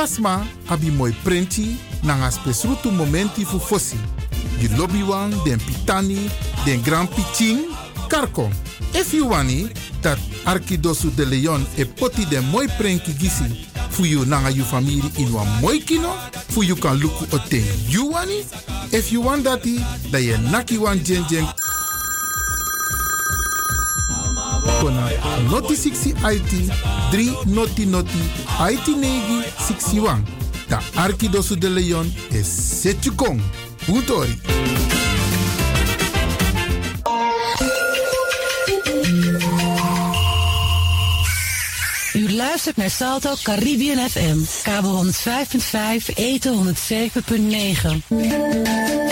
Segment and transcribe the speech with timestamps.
[0.00, 3.98] Alasma abi moi prenti nanga spesrutu momenti fu fosi.
[4.58, 6.30] Di lobby wan, den pitani,
[6.64, 7.68] den grand pitin,
[8.08, 8.48] karko.
[8.94, 9.68] If you wani,
[10.00, 15.02] dat Arkidosu de Leon e poti den moi prenki gisi fu you nanga you family
[15.18, 16.14] in wan moi kino,
[16.48, 18.42] fu you kan luku o ten you wani.
[18.92, 21.44] If you want dati, da ye naki wan jen jen
[24.80, 25.10] kona
[25.50, 26.72] noti 60 IT
[27.10, 28.22] 3 noti noti
[28.72, 30.22] IT negi 61.
[30.68, 33.40] Da Arkidosu de Leon is Setjukong.
[33.88, 34.38] Utori.
[42.14, 44.38] U luistert naar Salto Caribbean FM.
[44.62, 49.09] Kabel 105.5, eten 107.9.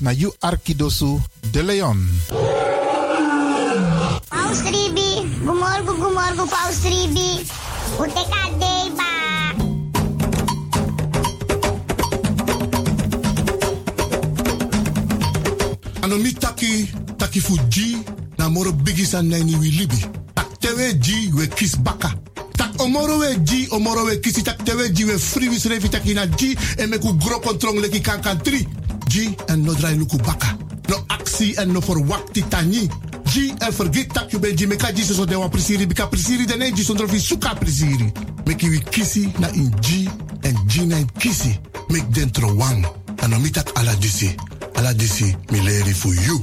[0.00, 1.20] na you Arkidosu
[1.52, 1.98] de Leon.
[4.30, 5.10] Paus Ribi,
[5.44, 7.44] gumorgo gumorgo Paus Ribi.
[7.98, 9.10] Uteka deba.
[16.02, 17.98] Anomi taki taki fuji
[18.38, 20.04] na moro bigisan na ni wilibi.
[20.34, 22.12] Tak tewe ji we kis baka.
[22.56, 26.14] Tak omoro we ji omoro we kisi tak tewe ji we free wis revi taki
[26.14, 28.66] na ji e meku gro kontrong leki kankan tri.
[29.10, 30.56] G en no drai luku baka.
[30.88, 32.88] No actie en no verwakti tani.
[33.24, 36.46] G en vergeet dat je bent G meka G so de wan prisiri bika prisiri
[36.46, 37.52] de ne G zonder vi suka.
[38.44, 40.08] Meki wi kisi na in G
[40.40, 41.58] en G na in kisi.
[41.88, 42.86] Mek dentro wang.
[43.16, 44.34] En dan mitak ala disi.
[44.74, 46.40] Ala disi mi leri for you.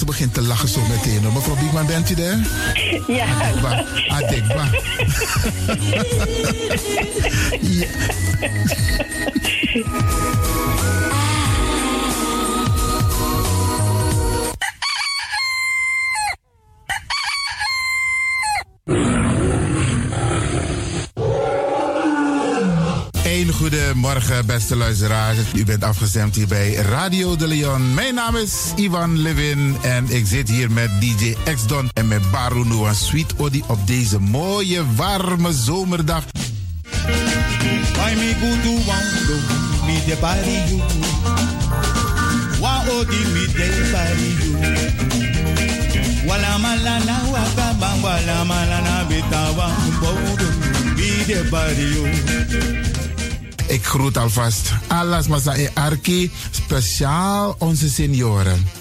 [0.00, 1.32] Ze begint te lachen zo meteen.
[1.32, 2.38] Mevrouw Biekman, bent u er?
[3.06, 3.26] Ja.
[3.26, 3.84] Adekba.
[4.08, 4.68] Adekba.
[7.80, 7.88] ja.
[24.20, 25.38] Goedemorgen, beste luisteraars.
[25.54, 27.94] U bent afgestemd hier bij Radio de Leon.
[27.94, 32.64] Mijn naam is Ivan Levin en ik zit hier met DJ X-Don en met Baru
[32.64, 36.24] Noah Sweet Odi op deze mooie, warme zomerdag.
[46.26, 49.70] Wala malana waka bang wala malana bitawa
[50.00, 50.48] bodo
[50.96, 52.99] me de body you.
[53.70, 58.79] Ik groet alvast alles Masa e Arki, speciaal onze senioren.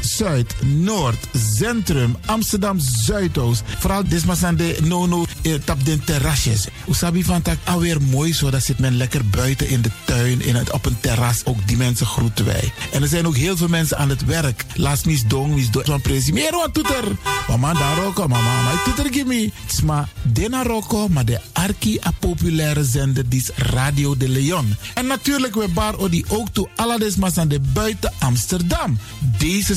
[0.00, 1.26] Zuid, Noord,
[1.56, 3.62] Centrum, Amsterdam Zuidoost.
[3.78, 6.66] Vooral desmasande nono eh, tap den terrasjes.
[6.88, 8.50] Usabi van tak alweer mooi zo.
[8.50, 11.44] Dat zit men lekker buiten in de tuin, in het, op een terras.
[11.44, 12.72] Ook die mensen groeten wij.
[12.92, 14.64] En er zijn ook heel veel mensen aan het werk.
[14.74, 15.86] Laat mis dong, mis dong.
[15.86, 16.32] Zo'n presi.
[16.32, 17.04] Meer wat toeter.
[17.48, 19.50] Mama daar roko, mama, maar toeter gimme.
[19.66, 24.76] Sma dena roko, maar de arki a populaire zender die is Radio de Leon.
[24.94, 28.98] En natuurlijk we bar odi ook toe alle desmasande buiten Amsterdam.
[29.38, 29.74] Deze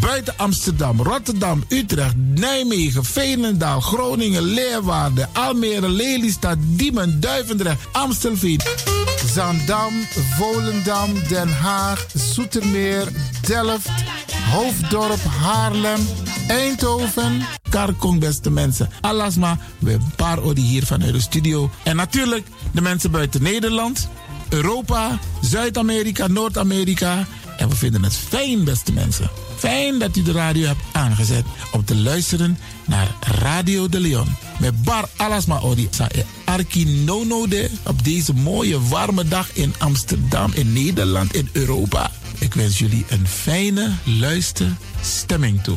[0.00, 8.60] Buiten Amsterdam, Rotterdam, Utrecht, Nijmegen, Veenendaal, Groningen, Leeuwarden, Almere, Lelystad, Diemen, Duivendrecht, Amstelveen.
[9.34, 9.92] Zandam,
[10.36, 13.08] Volendam, Den Haag, Zoetermeer,
[13.46, 13.88] Delft,
[14.50, 16.00] Hoofddorp, Haarlem,
[16.48, 18.90] Eindhoven, Karkong, beste mensen.
[19.00, 21.70] Alasma, we paar odi hier vanuit de studio.
[21.84, 24.08] En natuurlijk de mensen buiten Nederland,
[24.48, 27.26] Europa, Zuid-Amerika, Noord-Amerika.
[27.58, 29.30] En we vinden het fijn, beste mensen.
[29.56, 34.36] Fijn dat u de radio hebt aangezet om te luisteren naar Radio de Leon.
[34.58, 40.52] Met Bar Alasma Odi e Arki Nono de op deze mooie warme dag in Amsterdam,
[40.54, 42.10] in Nederland, in Europa.
[42.38, 45.76] Ik wens jullie een fijne luisterstemming toe.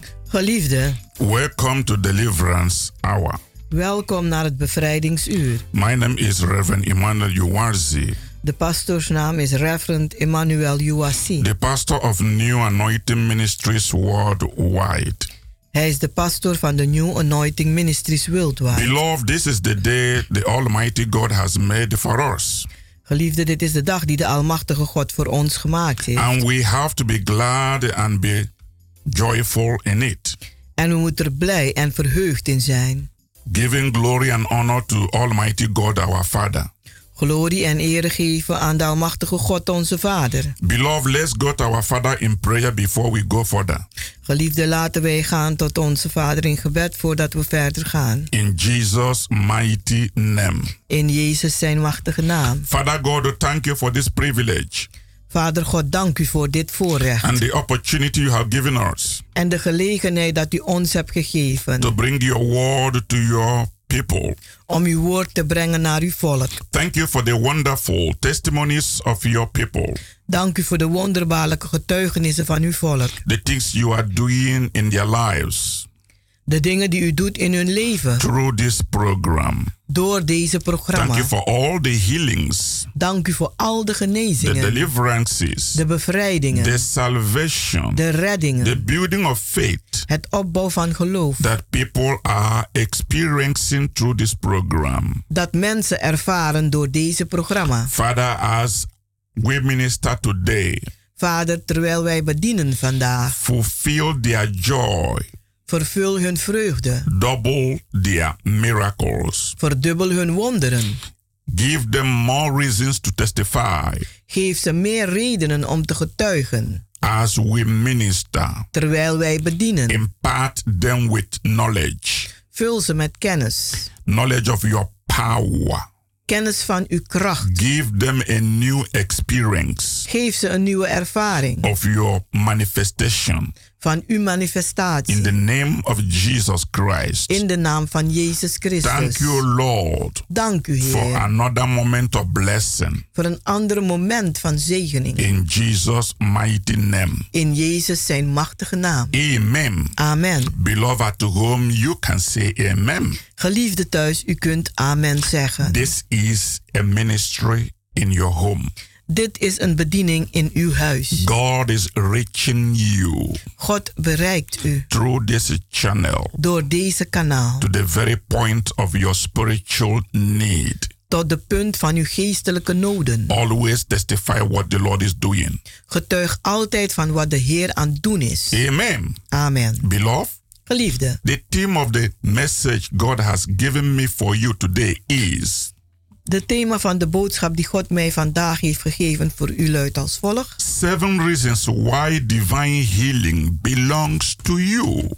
[0.31, 3.35] Geliefde, welcome to Deliverance Hour.
[3.69, 5.59] welkom naar het bevrijdingsuur.
[5.71, 11.41] My name is Reverend Emmanuel Uwazi, De pastoorsnaam is Reverend Emmanuel Uwasi.
[11.41, 15.15] the pastor of New Anointing Ministries worldwide.
[15.71, 18.81] Hij is de pastor van de New Anointing Ministries Worldwide.
[18.85, 22.67] Beloved, this is the day the Almighty God has made for us.
[23.03, 26.19] Geliefde, dit is de dag die de Almachtige God voor ons gemaakt heeft.
[26.19, 28.49] And we have to be glad and be
[29.03, 30.37] joyful in it.
[30.75, 33.09] En we moeten er blij en verheugd in zijn.
[33.51, 36.69] Giving glory and honor to Almighty God our Father.
[37.15, 40.53] Glorie en ere geven aan de Almachtige God onze Vader.
[40.59, 43.87] Beloved, let's go to our Father in prayer before we go further.
[44.21, 48.25] Geliefde, laten wij gaan tot onze Vader in gebed voordat we verder gaan.
[48.29, 50.61] In Jesus' mighty name.
[50.87, 52.63] In Jezus zijn machtige naam.
[52.65, 54.87] Father God, thank you for this privilege
[55.31, 57.23] Vader God, dank u voor dit voorrecht.
[57.23, 61.79] and the opportunity you have given us En de gelegenheid dat u ons hebt gegeven.
[61.79, 64.35] to bring your word to your people.
[64.65, 66.49] Om uw woord te brengen naar uw volk.
[66.69, 69.95] Thank you for the wonderful testimonies of your people,
[70.25, 73.09] Dank u voor de wonderbaarlijke getuigenissen van uw volk.
[73.25, 75.87] the things you are doing in their lives
[76.51, 78.17] De dingen die u doet in hun leven.
[78.17, 79.65] through this program.
[79.85, 81.15] Door deze Thank programma.
[81.15, 84.61] you for all the healings, Dank u voor al de the genezingen.
[84.61, 86.63] deliverances, De bevrijdingen.
[86.63, 88.63] the salvation, De reddingen.
[88.63, 91.37] the building of faith Het opbouw van geloof.
[91.41, 95.23] that people are experiencing through this program.
[95.27, 97.87] Dat mensen ervaren door deze programma.
[97.89, 98.85] Father, as
[99.33, 100.81] we minister today,
[101.15, 103.35] Vader, terwijl wij bedienen vandaag.
[103.35, 105.21] fulfill their joy,
[105.71, 107.03] Vervul hun vreugde.
[107.19, 110.97] double their miracles, Verdubbel hun wonderen.
[111.55, 113.93] give them more reasons to testify
[114.25, 116.87] Geef ze meer redenen om te getuigen.
[116.99, 118.65] as we minister.
[118.71, 119.87] Terwijl wij bedienen.
[119.87, 123.89] Impart them with knowledge, Vul ze met kennis.
[124.05, 125.89] knowledge of your power.
[126.25, 127.47] Kennis van uw kracht.
[127.59, 134.21] Give them a new experience Geef ze een nieuwe ervaring of your manifestation van uw
[134.21, 135.15] manifestatie.
[135.15, 137.31] in the name of Jesus Christ.
[137.31, 138.91] In de naam van Jezus Christus.
[138.91, 143.05] Thank you, Lord, Dank u, for Heer, another moment of blessing.
[143.13, 145.17] voor een ander moment van zegening.
[145.17, 147.13] In Jesus' mighty name.
[147.31, 149.07] In Jezus zijn machtige naam.
[149.11, 149.85] Amen.
[149.93, 150.43] Amen.
[150.55, 153.17] Beloved at home, you can say amen.
[153.35, 155.71] Geliefde thuis, u kunt amen zeggen.
[155.71, 158.69] This is a ministry in your home.
[159.13, 161.21] Dit is een bediening in uw huis.
[161.25, 167.87] God is reaching you God bereikt u through this channel door deze kanaal to the
[167.87, 170.87] very point of your spiritual need.
[171.07, 173.25] tot de punt van uw geestelijke noden.
[173.27, 175.61] Always testify what the Lord is doing.
[175.85, 178.51] Getuig altijd van wat de Heer aan het doen is.
[178.67, 179.15] Amen.
[179.29, 179.77] Amen.
[179.81, 185.70] Beloved, Geliefde, the theme of the message God has given me for you today is
[186.23, 190.17] de thema van de boodschap die God mij vandaag heeft gegeven voor u luidt als
[190.17, 190.61] volgt.
[190.79, 195.09] Seven reasons why divine healing belongs to you.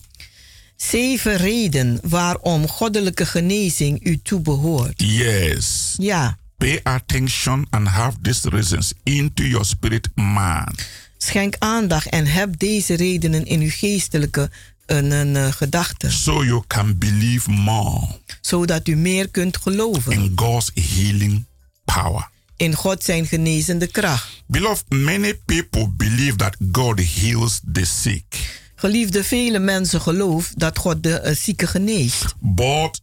[0.75, 4.93] Zeven reden waarom goddelijke genezing u toebehoort.
[5.01, 5.93] Yes.
[5.97, 10.75] Ja, Pay attention and have these reasons into your spirit man.
[11.17, 14.49] schenk aandacht en heb deze redenen in uw geestelijke
[14.85, 16.11] een, een, eh, gedachte.
[16.11, 18.07] So you can believe more
[18.41, 21.45] Zodat u meer kunt geloven in God's healing
[21.85, 22.29] power.
[22.57, 24.43] in God zijn genezende kracht.
[24.47, 31.03] Beloved, many people believe that God heals the sick, Geliefde, vele mensen geloven dat God
[31.03, 32.35] de eh, zieke geneest.
[32.39, 33.01] but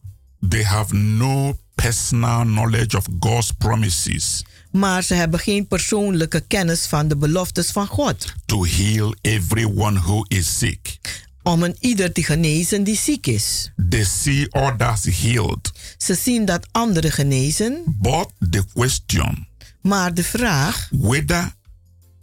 [0.49, 7.09] they have no personal knowledge of God's promises Maar ze hebben geen persoonlijke kennis van
[7.09, 8.33] de beloftes van God.
[8.47, 10.99] to heal everyone who is sick.
[11.51, 13.71] Om een ieder te genezen die ziek is.
[13.89, 19.49] They see others healed, Ze zien dat anderen genezen, but the question
[19.81, 21.53] maar de vraag, whether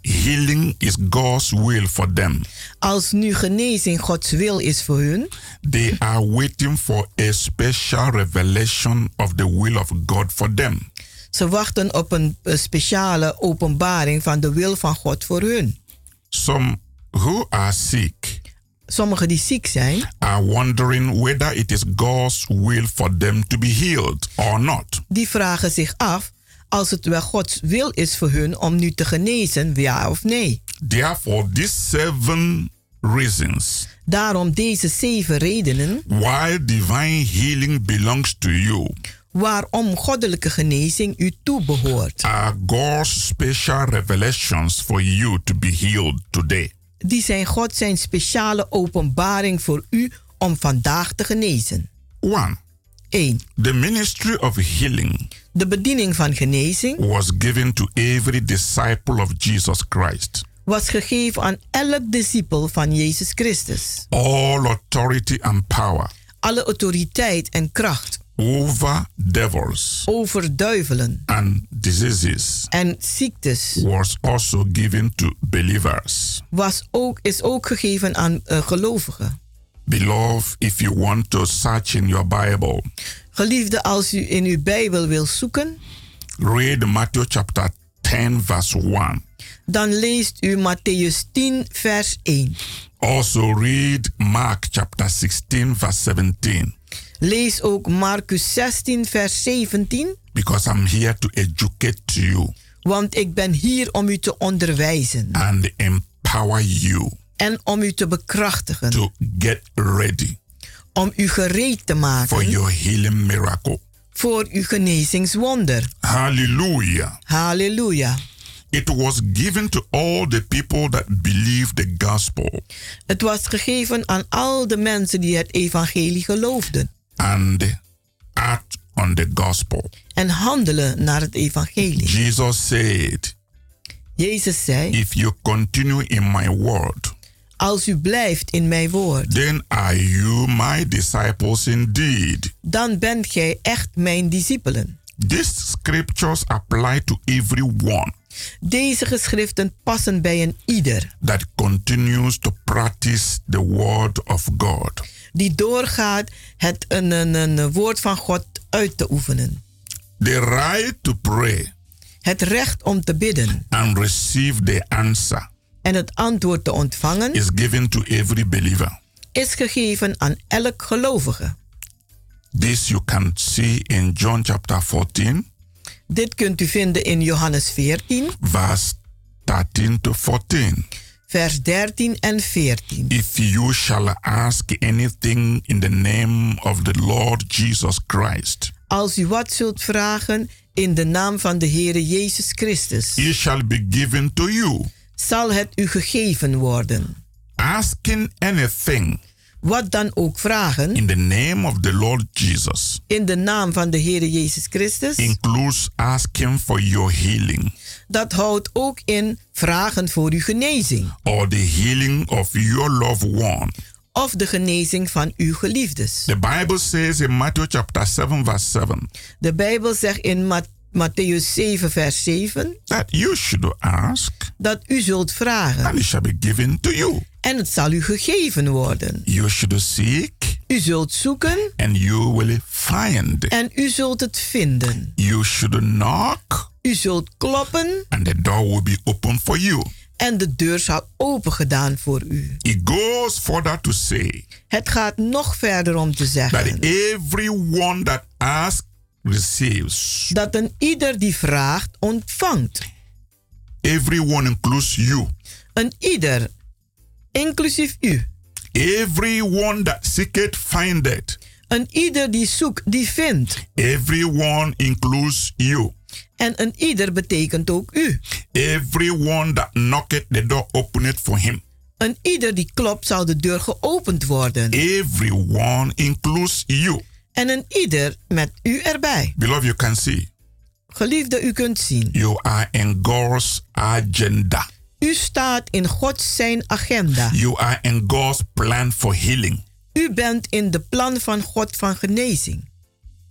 [0.02, 2.42] healing is God's will for them,
[2.80, 5.30] als nu genezing Gods wil is voor hun,
[5.70, 10.92] they are waiting for a special revelation of the will of God for them.
[11.30, 15.78] ze wachten op een eh, speciale openbaring van de wil van God voor hun.
[16.30, 16.78] Some
[17.12, 18.46] who are sick
[18.88, 23.68] Sommigen die ziek zijn, are wondering whether it is God's will for them to be
[23.68, 25.02] healed or not.
[25.08, 26.32] die vragen zich af
[26.70, 30.62] als het wel Gods wil is voor hun om nu te genezen, ja of nee.
[30.88, 32.70] Therefore, these seven
[33.02, 38.90] reasons Daarom deze zeven redenen why divine healing belongs to you
[39.32, 42.24] waarom goddelijke genezing u toebehoort.
[42.24, 46.72] are God's special revelations for you to be healed today.
[47.08, 51.90] Die zijn God zijn speciale openbaring voor u om vandaag te genezen.
[52.20, 52.60] 1.
[53.10, 53.40] 1.
[53.62, 59.84] The ministry of healing De bediening van genezing was given to every disciple of Jesus
[59.90, 60.44] Christ.
[60.64, 64.06] was gegeven aan elk discipel van Jezus Christus.
[64.10, 72.96] All authority and power Alle autoriteit en kracht over devils over duivelen and diseases en
[73.00, 76.42] ziektes was also given to believers.
[76.50, 79.40] was ook, is ook gegeven aan eh, gelovigen.
[79.84, 82.84] Beloved, if you want to search in your Bible,
[83.38, 85.78] Geliefde, als u in uw Bijbel wil zoeken,
[86.38, 87.70] read Matthew chapter
[88.02, 89.24] 10, verse 1.
[89.66, 92.56] dan leest u Matthäus 10, vers 1.
[92.98, 96.77] Also read Mark chapter 16, verse 17.
[97.20, 100.16] Lees ook Marcus 16, vers 17.
[100.34, 105.72] Because I'm here to educate you Want ik ben hier om u te onderwijzen and
[105.76, 110.38] empower you en om u te bekrachtigen, to get ready
[110.94, 113.80] om u gereed te for maken your healing miracle.
[114.14, 115.90] voor uw genezingswonder.
[116.00, 117.16] Hallelujah.
[117.24, 118.18] Halleluja.
[118.70, 122.62] It was given to all the people that believe the gospel
[123.06, 127.80] Het was gegeven aan al de mensen die het evangelie geloofden and
[128.34, 129.90] act on the gospel.
[130.14, 132.08] en handelen naar het evangelie.
[132.08, 133.36] Jesus said,
[134.16, 137.14] Jezus zei, If you continue in my word,
[137.56, 142.54] als u blijft in mijn woord, then are you my disciples indeed.
[142.62, 145.00] dan bent gij echt mijn discipelen.
[145.28, 148.14] These scriptures apply to everyone
[148.60, 155.02] Deze geschriften passen bij een ieder that continues to practice the word of God.
[155.38, 159.64] Die doorgaat het een, een, een woord van God uit te oefenen.
[160.20, 161.74] The right to pray
[162.22, 165.50] Het recht om te bidden and receive the answer
[165.82, 169.00] en het antwoord te ontvangen is given to every believer.
[169.32, 171.56] is gegeven aan elk gelovige.
[172.60, 175.52] This you can see in John chapter 14,
[176.08, 178.94] Dit kunt u vinden in Johannes 14, verse
[179.44, 180.86] 13 to 14.
[181.28, 183.06] Vers 13 en 14.
[183.10, 189.28] If you shall ask anything in the name of the Lord Jesus Christ, Als u
[189.28, 194.34] wat zult vragen in de naam van de Heere Jezus Christus, it shall be given
[194.34, 194.86] to you.
[195.16, 197.16] zal het u gegeven worden.
[197.56, 199.20] Asking anything
[199.68, 203.90] Wat dan ook vragen in the name of the Lord Jesus in de naam van
[203.90, 207.74] de Heere Jezus Christus, includes asking for your healing
[208.08, 213.72] dat houdt ook in vragen voor uw genezing or the healing of your loved one.
[214.12, 216.24] of de genezing van uw geliefdes.
[216.26, 221.54] The Bible says in Matthew chapter 7, verse 7, De Bijbel zegt in Ma- Matthäus
[221.54, 226.36] 7, vers 7 that you should ask dat u zult vragen and it shall be
[226.40, 227.22] given to you.
[227.48, 229.22] En het zal u gegeven worden.
[229.26, 233.48] You should seek U zult zoeken and you will find.
[233.48, 235.12] en u zult het vinden.
[235.16, 239.82] You should knock U zult kloppen and the door will be open for you.
[240.16, 242.56] en de deur zal open gedaan voor u.
[242.62, 248.24] It goes further to say Het gaat nog verder om te that zeggen everyone that
[248.38, 248.86] asks
[249.24, 250.30] receives.
[250.34, 252.82] dat een ieder die vraagt ontvangt.
[253.82, 255.28] Everyone includes you.
[255.74, 256.48] Een ieder,
[257.38, 258.26] inclusief u.
[258.72, 261.38] Everyone that seeketh findeth.
[261.68, 263.64] Een ieder die zoekt, die vindt.
[263.76, 265.92] Everyone includes you.
[266.36, 268.20] En een ieder betekent ook u.
[268.52, 271.62] Everyone that knocketh the door openeth for him.
[271.98, 274.72] Een ieder die klopt zal de deur geopend worden.
[274.72, 277.02] Everyone includes you.
[277.32, 279.34] En een ieder met u erbij.
[279.36, 280.30] Beloved, you can see
[280.88, 282.10] Geliefde, u kunt zien.
[282.12, 284.70] you are in God's agenda.
[285.00, 287.30] U staat in God zijn agenda.
[287.34, 289.64] You are in God's plan for healing.
[289.94, 292.70] U bent in de plan van God van genezing.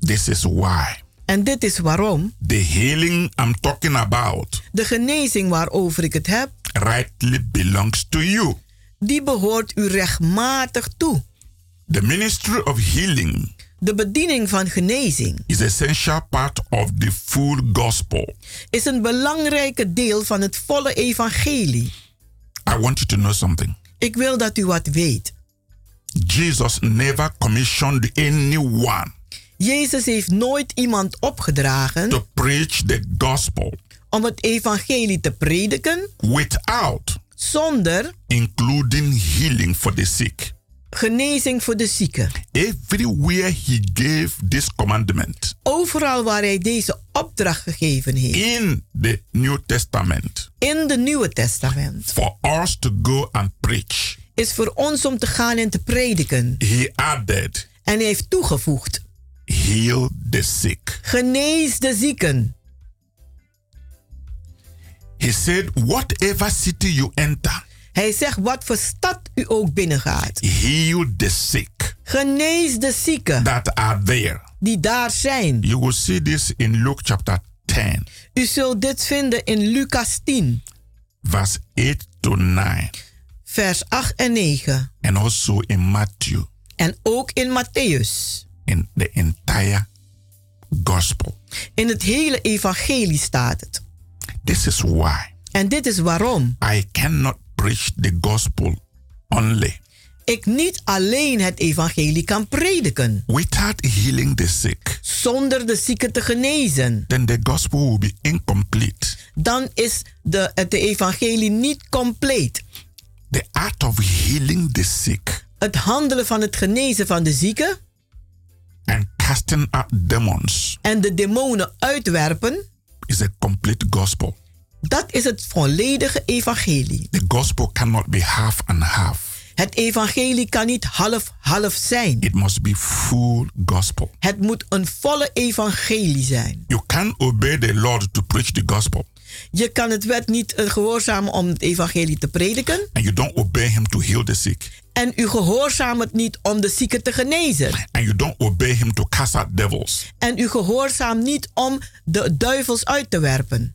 [0.00, 6.05] This is why En dit is waarom the healing I'm talking about de genezing waarover
[6.05, 8.55] ik het heb, rightly belongs to you.
[8.98, 11.22] die behoort u rechtmatig toe.
[11.90, 18.35] The ministry of healing De bediening van genezing is essential part of the full gospel.
[18.71, 21.93] is een belangrijke deel van het volle evangelie.
[22.71, 23.77] I want you to know something.
[23.99, 25.33] Ik wil dat u wat weet.
[26.27, 29.15] Jesus never commissioned anyone
[29.57, 33.75] Jezus heeft nooit iemand opgedragen to preach the gospel
[34.11, 40.56] om het evangelie te prediken without zonder including healing for the sick.
[40.90, 42.31] Genezing voor de zieken.
[42.53, 48.37] Everywhere he gave this commandment Overal waar hij deze opdracht gegeven heeft.
[48.37, 52.05] in the New Testament In de Nieuwe Testament.
[52.12, 56.55] for us to go and preach, Is voor ons om te gaan en te prediken.
[56.59, 59.03] he added, En hij heeft toegevoegd.
[59.44, 60.99] heal the sick.
[61.03, 62.57] Genees de zieken.
[65.18, 67.64] He said, whatever city you enter,
[67.96, 70.40] Hij zegt wat voor stad u ook binnengaat.
[70.40, 74.40] heal the sick Genees de zieken that are there.
[74.59, 75.61] die daar zijn.
[75.61, 80.62] You will see this in Luke chapter 10, U zult dit vinden in Lucas 10,
[81.22, 82.90] verse 8 to 9,
[83.44, 84.90] vers 8 en 9.
[85.00, 86.42] and also in Matthew,
[86.76, 88.44] En ook in Matthäus.
[88.64, 89.87] in the entire
[90.85, 91.38] gospel.
[91.74, 93.82] In het hele evangelie staat het.
[94.44, 95.18] This is why
[95.50, 98.74] En dit is waarom I cannot preach the gospel
[99.29, 99.81] only
[100.24, 103.22] ik niet alleen het evangelie kan prediken.
[103.26, 104.98] without healing the sick.
[105.02, 107.05] Zonder de zieken te genezen.
[107.07, 109.07] Then the gospel will be incomplete.
[109.35, 112.62] Dan is de, het evangelie niet compleet.
[113.31, 117.79] The art of healing the sick Het handelen van het genezen van de zieken
[118.85, 122.64] and casting out demons en de demonen uitwerpen,
[123.07, 124.37] is a complete gospel.
[124.88, 127.09] Dat is het volledige evangelie.
[127.11, 129.35] The gospel cannot be half and half.
[129.55, 132.16] Het evangelie kan niet half-half zijn.
[132.20, 134.11] It must be full gospel.
[134.18, 136.64] Het moet een volle evangelie zijn.
[136.66, 139.05] You can obey the Lord to preach the gospel,
[139.51, 142.88] Je kan het wet niet eh, gehoorzamen om het evangelie te prediken.
[142.92, 146.61] and you don't obey Him to heal the sick, En u gehoorzaamt het niet om
[146.61, 147.72] de zieken te genezen.
[147.72, 150.12] and you don't obey Him to cast out devils.
[150.18, 153.75] En u gehoorzaamt niet om de duivels uit te werpen.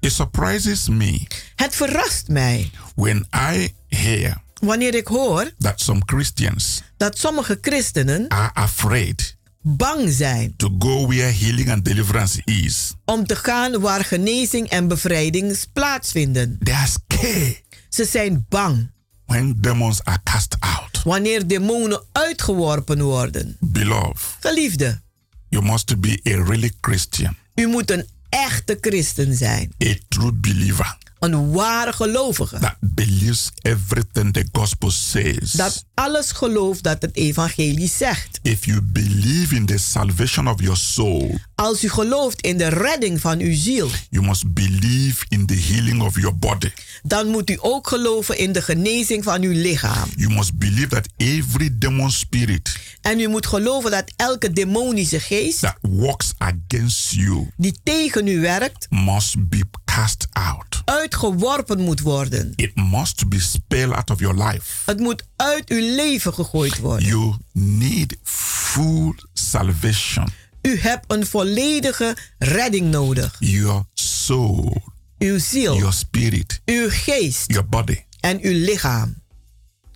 [0.00, 6.82] It surprises me Het verrast mij when I hear wanneer ik hoor that some Christians
[6.96, 12.92] dat sommige christenen are afraid bang zijn to go where healing and deliverance is.
[13.04, 16.58] om te gaan waar genezing en bevrijding plaatsvinden.
[16.62, 18.90] They are scared Ze zijn bang
[19.26, 21.02] when demons are cast out.
[21.04, 23.56] wanneer demonen uitgeworpen worden.
[23.60, 25.00] Beloved, Geliefde,
[25.48, 29.72] you must be a really Christian, u moet een echte christen zijn.
[29.84, 32.58] a true believer Een ware gelovige.
[32.58, 35.50] that believes everything the gospel says.
[35.52, 38.38] Dat alles gelooft dat het evangelie zegt.
[38.42, 43.20] if you believe in the salvation of your soul, Als u gelooft in de redding
[43.20, 46.70] van uw ziel, you must believe in the healing of your body.
[47.02, 50.08] Dan moet u ook geloven in de genezing van uw lichaam.
[50.16, 55.60] You must believe that every demon spirit En u moet geloven dat elke demonische geest
[55.60, 60.82] that works against you die tegen u werkt, must be cast out.
[60.84, 62.52] uitgeworpen moet worden.
[62.56, 64.62] It must be spelled out of your life.
[64.86, 67.08] Het moet uit uw leven gegooid worden.
[67.08, 70.28] You need full salvation.
[70.62, 73.36] U hebt een volledige redding nodig.
[73.38, 74.82] Your soul,
[75.20, 78.04] Uw ziel, your spirit, uw geest your body.
[78.20, 79.18] en uw lichaam.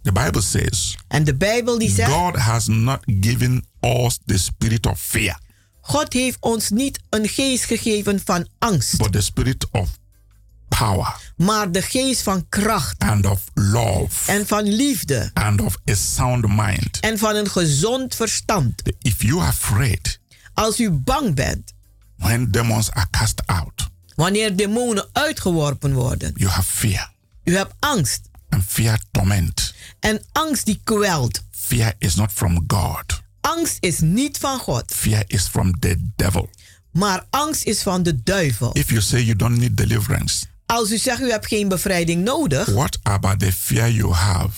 [0.02, 4.87] The Bible says En de Bijbel die zegt, God has not given us the spirit
[4.87, 5.38] of fear,
[5.80, 9.88] God heeft ons niet een geest gegeven van angst, but the spirit of
[10.68, 15.94] power maar de geest van kracht and of love en van liefde and of a
[15.94, 17.00] sound mind.
[17.00, 18.82] en van een gezond verstand.
[19.02, 20.20] If you are afraid
[20.54, 21.72] Als u bang bent
[22.16, 27.12] when demons are cast out, wanneer demonen uitgeworpen worden, you have fear,
[27.44, 29.74] u hebt angst and fear torment.
[30.00, 31.42] en angst die kwelt.
[31.50, 33.22] Fear is not from God.
[33.40, 36.48] Angst is niet van God, Fear is from the devil.
[36.92, 38.70] maar angst is van de duivel.
[38.77, 42.66] If you say you don't need deliverance, Als u zegt u hebt geen bevrijding nodig,
[42.68, 44.57] what about the fear you have?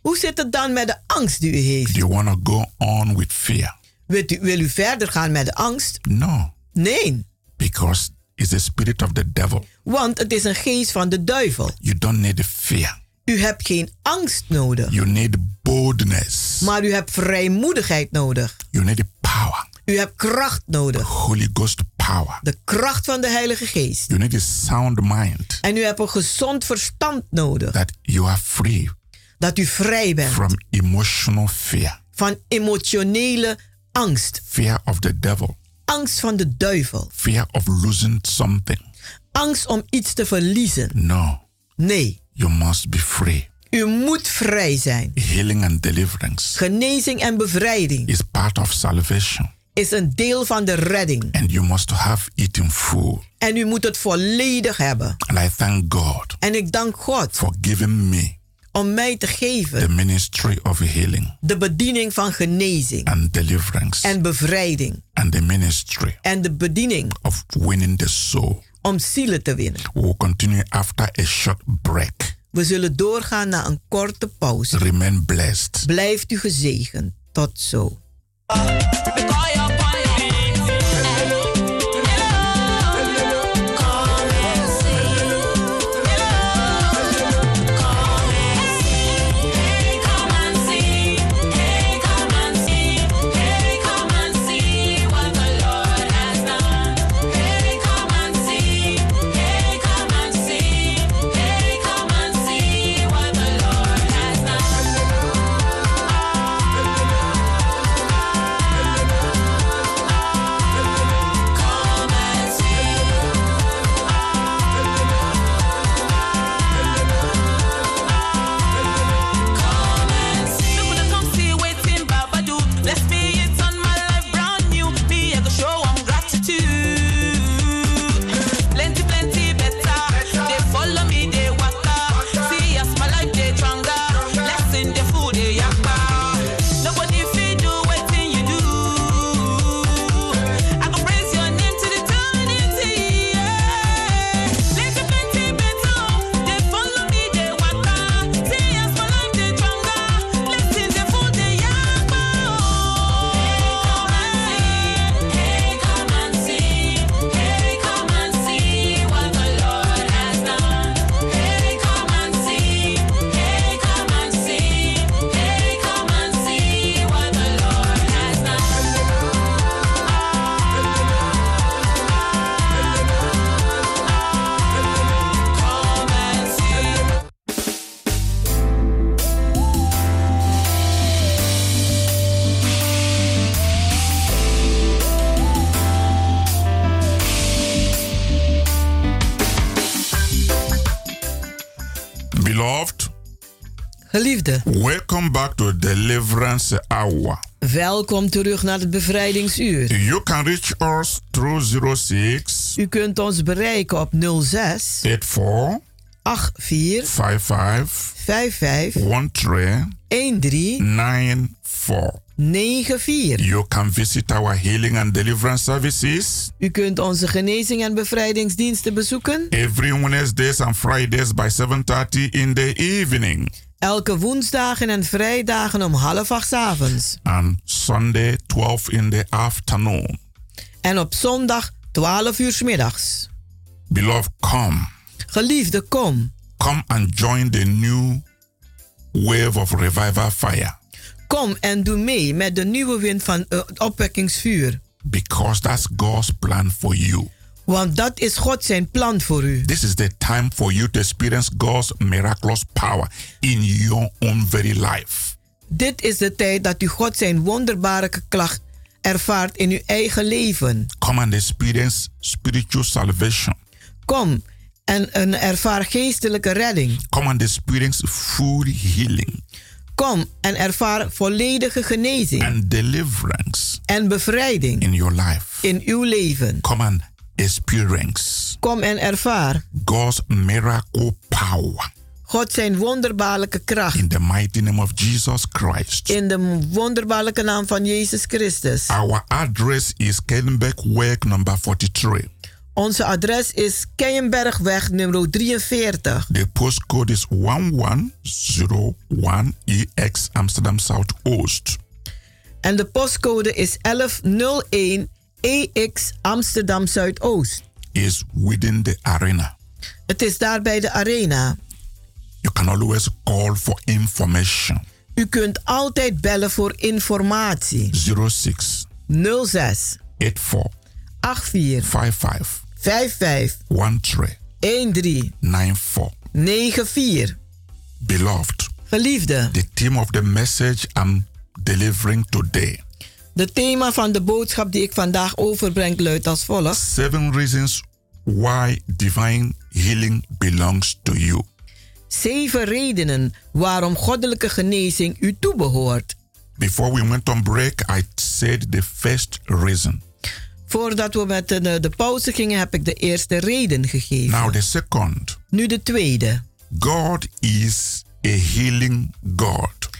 [0.00, 1.94] hoe zit het dan met de angst die u heeft?
[1.94, 3.76] Do you want to go on with fear?
[4.06, 5.98] Wilt u, wil u verder gaan met de angst?
[6.02, 7.24] No, Nee,
[7.56, 8.08] because
[8.42, 9.66] it's the spirit of the devil.
[9.82, 11.70] want het is een geest van de duivel.
[11.78, 13.00] You don't need fear.
[13.24, 16.60] U hebt geen angst nodig, You need boldness.
[16.60, 18.56] maar u hebt vrijmoedigheid nodig.
[18.70, 19.66] You need power.
[19.84, 22.38] U hebt kracht nodig, Holy Ghost power.
[22.42, 24.08] de kracht van de Heilige Geest.
[24.08, 28.38] You need a sound mind En u hebt een gezond verstand nodig, that you are
[28.42, 28.90] free
[29.38, 33.58] dat u vrij bent from emotional fear, van emotionele
[33.92, 35.56] angst, fear of the devil,
[35.92, 38.80] angst van de duivel, fear of losing something.
[39.32, 40.90] angst om iets te verliezen.
[40.94, 41.40] No,
[41.76, 43.48] Nee, you must be free.
[43.70, 45.10] u moet vrij zijn.
[45.14, 50.74] Healing and deliverance Genezing en bevrijding is part of salvation, is een deel van de
[50.74, 51.24] redding.
[51.32, 53.18] and you must have it in full.
[53.38, 55.14] En u moet het volledig hebben.
[55.18, 58.34] And I thank God En ik dank God for giving me
[58.72, 64.22] om mij te the geven ministry of healing de bediening van genezing and deliverance en
[64.22, 68.62] bevrijding and the ministry en de bediening of winning the soul.
[68.82, 69.80] om zielen te winnen.
[69.94, 72.36] We will continue after a short break.
[72.50, 74.78] We zullen doorgaan naar een korte pauze.
[74.78, 75.82] Remain blessed.
[75.86, 77.12] Blijft u gezegend.
[77.32, 78.00] Tot zo.
[194.42, 197.38] Welcome back to Deliverance Hour.
[197.58, 199.96] welkom terug naar het bevrijdingsuur.
[199.96, 208.12] You can reach us through 06 U kunt ons bereiken op 06 84 84 55
[208.14, 209.02] 55
[210.08, 212.20] 13 13 94.
[212.36, 213.46] 94.
[213.46, 219.46] You can visit our healing and deliverance services U kunt onze genezing en bevrijdingsdiensten bezoeken.
[219.48, 226.30] every Wednesdays and Fridays by 7:30 in the evening Elke woensdagen en vrijdagen om half
[226.30, 227.16] acht 's avonds.
[227.22, 230.18] and Sunday 12 in the afternoon.
[230.80, 233.28] En op zondag 12 uur 's middags.
[233.88, 234.86] Beloved, come.
[235.26, 236.32] Geliefde, kom.
[236.56, 238.16] Come and join the new
[239.12, 240.74] wave of revival fire
[241.26, 244.80] Kom en doe mee met de nieuwe wind van eh, het opwekkingsvuur.
[245.04, 247.28] because that's God's plan for you.
[247.64, 249.64] Want dat is God zijn plan voor u.
[249.64, 254.72] This is the time for you to experience God's miraculous power in your own very
[254.80, 255.34] life.
[255.68, 258.60] Dit is de tijd dat u God zijn wonderbare klacht
[259.00, 260.86] ervaart in uw eigen leven.
[260.98, 263.54] Come and experience spiritual salvation.
[264.04, 264.42] Kom
[264.84, 267.08] en, en ervaar geestelijke redding.
[267.08, 269.42] Come and experience full healing
[269.94, 275.66] Kom en ervaar volledige genezing and deliverance en bevrijding in your life.
[275.66, 276.60] in uw leven.
[276.60, 277.00] Come and
[277.42, 284.82] experience Kom en ervaar God's miracle power God zijn wonderbaarlijke kracht in the mighty name
[284.82, 286.08] of Jesus Christ.
[286.08, 288.88] in de wonderbaarlijke naam van Jezus Christus.
[288.88, 290.84] Our address is Kenbeck
[291.24, 292.28] number 43.
[292.74, 296.26] Onze adres is Keienbergweg nummer 43.
[296.32, 301.76] The postcode is 1101EX Amsterdam Southoost.
[302.60, 305.08] En de postcode is 1101
[305.42, 307.62] EX Amsterdam Zuidoost.
[307.92, 309.56] Is within the arena.
[310.06, 311.56] Het is daar bij de arena.
[312.40, 314.84] You can always call for information.
[315.14, 317.90] U kunt altijd bellen voor informatie.
[318.28, 318.86] 06
[319.44, 320.70] 06 84
[321.20, 326.10] 84 55 55 13 13 94.
[326.32, 327.36] 94.
[327.98, 331.26] Beloved, Geliefde, the theme of the message I'm
[331.62, 332.80] delivering today
[333.34, 336.80] de thema van de boodschap die ik vandaag overbreng luidt als volgt.
[336.80, 337.82] Seven reasons
[338.24, 341.42] why divine healing belongs to you.
[342.08, 346.14] Zeven redenen waarom goddelijke genezing u toebehoort.
[346.56, 350.02] Before we went on break, I said the first reason.
[350.66, 354.30] Voordat we met de, de pauze gingen, heb ik de eerste reden gegeven.
[354.30, 356.42] Now, the second Nu de tweede.
[356.78, 359.90] God is a healing God.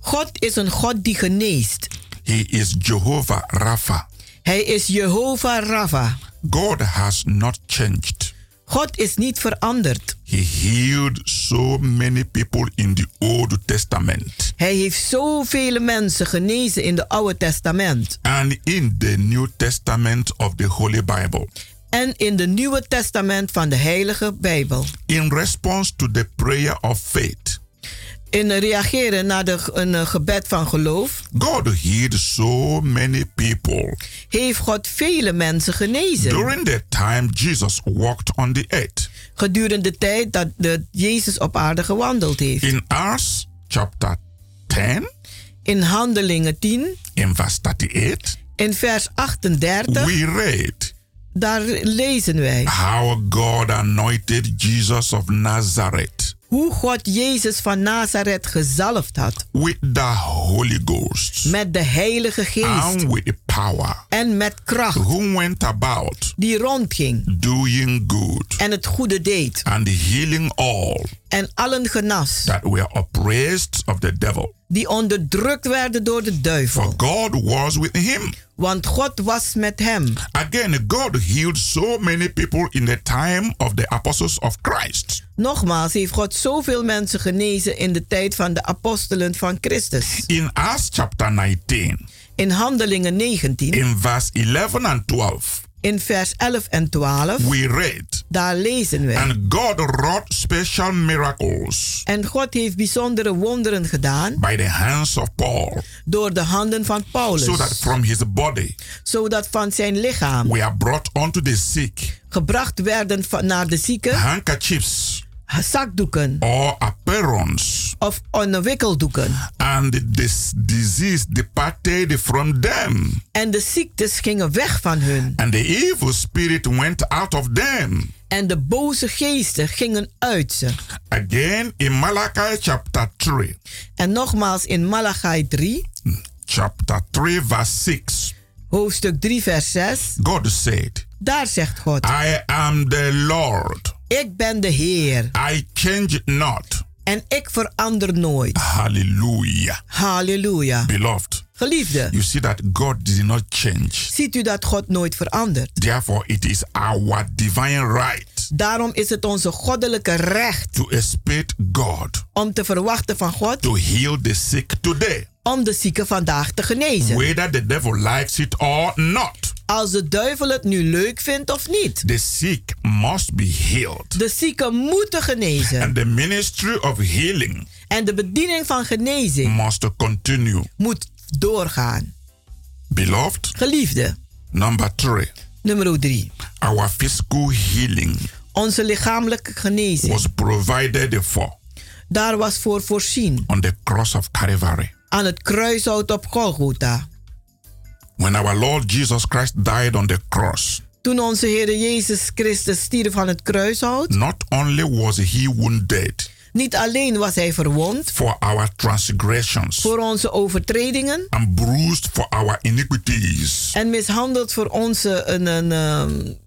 [0.00, 1.88] God is een God die geneest.
[2.30, 4.08] He is Jehovah Rapha.
[4.42, 6.18] Hij is Jehovah Rapha.
[6.50, 8.34] God has not changed.
[8.64, 10.16] God is niet veranderd.
[10.24, 14.52] He healed so many people in the Old Testament.
[14.56, 18.18] Hij heeft zoveel mensen genezen in het Oude Testament.
[18.22, 21.48] And in the New Testament of the Holy Bible.
[21.88, 24.84] En in het Nieuwe Testament van de Heilige Bijbel.
[25.06, 27.59] In response to the prayer of faith.
[28.30, 31.22] In reageren naar de, een eh, gebed van geloof.
[31.38, 33.98] God healed so many people.
[34.28, 36.30] Heeft God vele mensen genezen.
[36.30, 39.10] During the time Jesus walked on the earth.
[39.34, 42.62] Gedurende de tijd dat de Jezus op aarde gewandeld heeft.
[42.62, 44.16] In Acts chapter
[44.66, 45.10] 10.
[45.62, 46.96] In Handelingen 10.
[47.14, 48.36] In vers 38.
[48.56, 50.04] In vers 38.
[50.04, 50.94] We read.
[51.32, 52.64] Daar lezen wij.
[52.64, 56.38] How God anointed Jesus of Nazareth.
[56.50, 59.46] Hoe God Jezus van Nazareth gezalfd had.
[59.52, 61.44] With the Holy Ghost.
[61.44, 62.66] Met de Heilige Geest.
[62.66, 64.04] And with power.
[64.08, 64.96] En met kracht.
[64.96, 66.32] Who went about.
[66.36, 67.40] Die rondging.
[67.40, 68.54] Doing good.
[68.58, 69.60] En het goede deed.
[69.64, 71.06] And healing all.
[71.28, 72.44] En allen genas.
[72.44, 74.54] That were oppressed of the devil.
[74.72, 76.82] Die onderdrukt werden door de duivel.
[76.82, 78.32] For God was with him.
[78.54, 80.12] Want God was met hem.
[80.32, 85.24] Again, God healed so many people in the time of the apostles of Christ.
[85.36, 90.22] Nogmaals heeft God zoveel mensen genezen in de tijd van de apostelen van Christus.
[90.26, 92.08] In Acts chapter 19.
[92.34, 93.72] In Handelingen 19.
[93.72, 95.68] In vers 11 and 12.
[95.80, 97.36] In vers 11 en 12.
[97.48, 98.24] We read.
[98.28, 99.18] Daar lezen we.
[99.18, 102.00] And God wrought special miracles.
[102.04, 104.34] En God heeft bijzondere wonderen gedaan.
[104.38, 105.82] By the hands of Paul.
[106.04, 107.44] Door de handen van Paulus.
[107.44, 108.74] So that from his body.
[109.02, 110.48] Zodat van zijn lichaam.
[110.48, 112.20] We are brought unto the sick.
[112.28, 114.18] Gebracht werden naar de zieken.
[114.18, 115.19] Handkerchiefs.
[115.58, 116.36] Zakdoeken.
[116.40, 117.94] Or aprons.
[117.98, 119.34] Of onderwikkeldoeken.
[119.56, 123.22] And this disease departed from them.
[123.32, 125.32] En de ziektes gingen weg van hun.
[125.36, 128.10] And the evil spirit went out of them.
[128.28, 130.70] En de boze geesten gingen uit ze.
[131.08, 133.58] Again in Malachi chapter 3.
[133.94, 135.84] En nogmaals in Malachi 3.
[136.44, 138.34] Chapter 3 verse 6.
[138.68, 140.16] Hoofdstuk 3 vers 6.
[140.22, 141.06] God said.
[141.18, 142.06] Daar zegt God.
[142.06, 143.98] I am the Lord.
[144.18, 145.30] Ik ben de Heer.
[145.52, 146.82] I change not.
[147.02, 148.56] En ik verander nooit.
[148.56, 149.76] Hallelujah.
[149.86, 150.86] Hallelujah.
[150.86, 151.44] Beloved.
[151.52, 152.08] Geliefde.
[152.10, 153.88] You see that God did not change.
[153.90, 155.70] Ziet u dat God nooit verandert?
[155.74, 158.39] Therefore it is our divine right.
[158.54, 160.74] Daarom is het onze goddelijke recht.
[160.74, 162.24] To expect God.
[162.32, 163.62] Om te verwachten van God.
[163.62, 165.28] To heal the sick today.
[165.42, 167.16] Om de zieken vandaag te genezen.
[167.16, 169.52] Whether the devil likes it or not.
[169.66, 172.02] Als de duivel het nu leuk vindt of niet.
[172.06, 174.18] The sick must be healed.
[174.18, 175.82] De zieken moeten genezen.
[175.82, 177.68] And the ministry of healing.
[177.88, 179.56] En de bediening van genezing.
[179.56, 180.62] Must continue.
[180.76, 181.06] Moet
[181.38, 182.14] doorgaan.
[182.88, 183.50] Beloved.
[183.56, 184.16] Geliefde.
[184.50, 185.30] Number three.
[185.62, 186.30] Nummer drie.
[186.58, 188.18] Our physical healing.
[188.52, 190.12] Onze lichamelijke genezing.
[190.12, 191.58] Was provided for.
[192.08, 193.44] Daar was voor voorzien.
[193.46, 194.94] On the cross of Calvary.
[195.08, 197.08] Aan het kruishout op Golgotha.
[198.16, 200.82] When our Lord Jesus Christ died on the cross.
[201.00, 204.08] Toen onze Heer Jezus Christus stierf van het kruishout.
[204.08, 206.30] Not only was he wounded.
[206.52, 208.10] Niet alleen was hij verwond.
[208.10, 209.80] For our transgressions.
[209.80, 211.26] Voor onze overtredingen.
[211.28, 213.70] And bruised for our iniquities.
[213.74, 216.38] En mishandeld voor onze, een, een, um,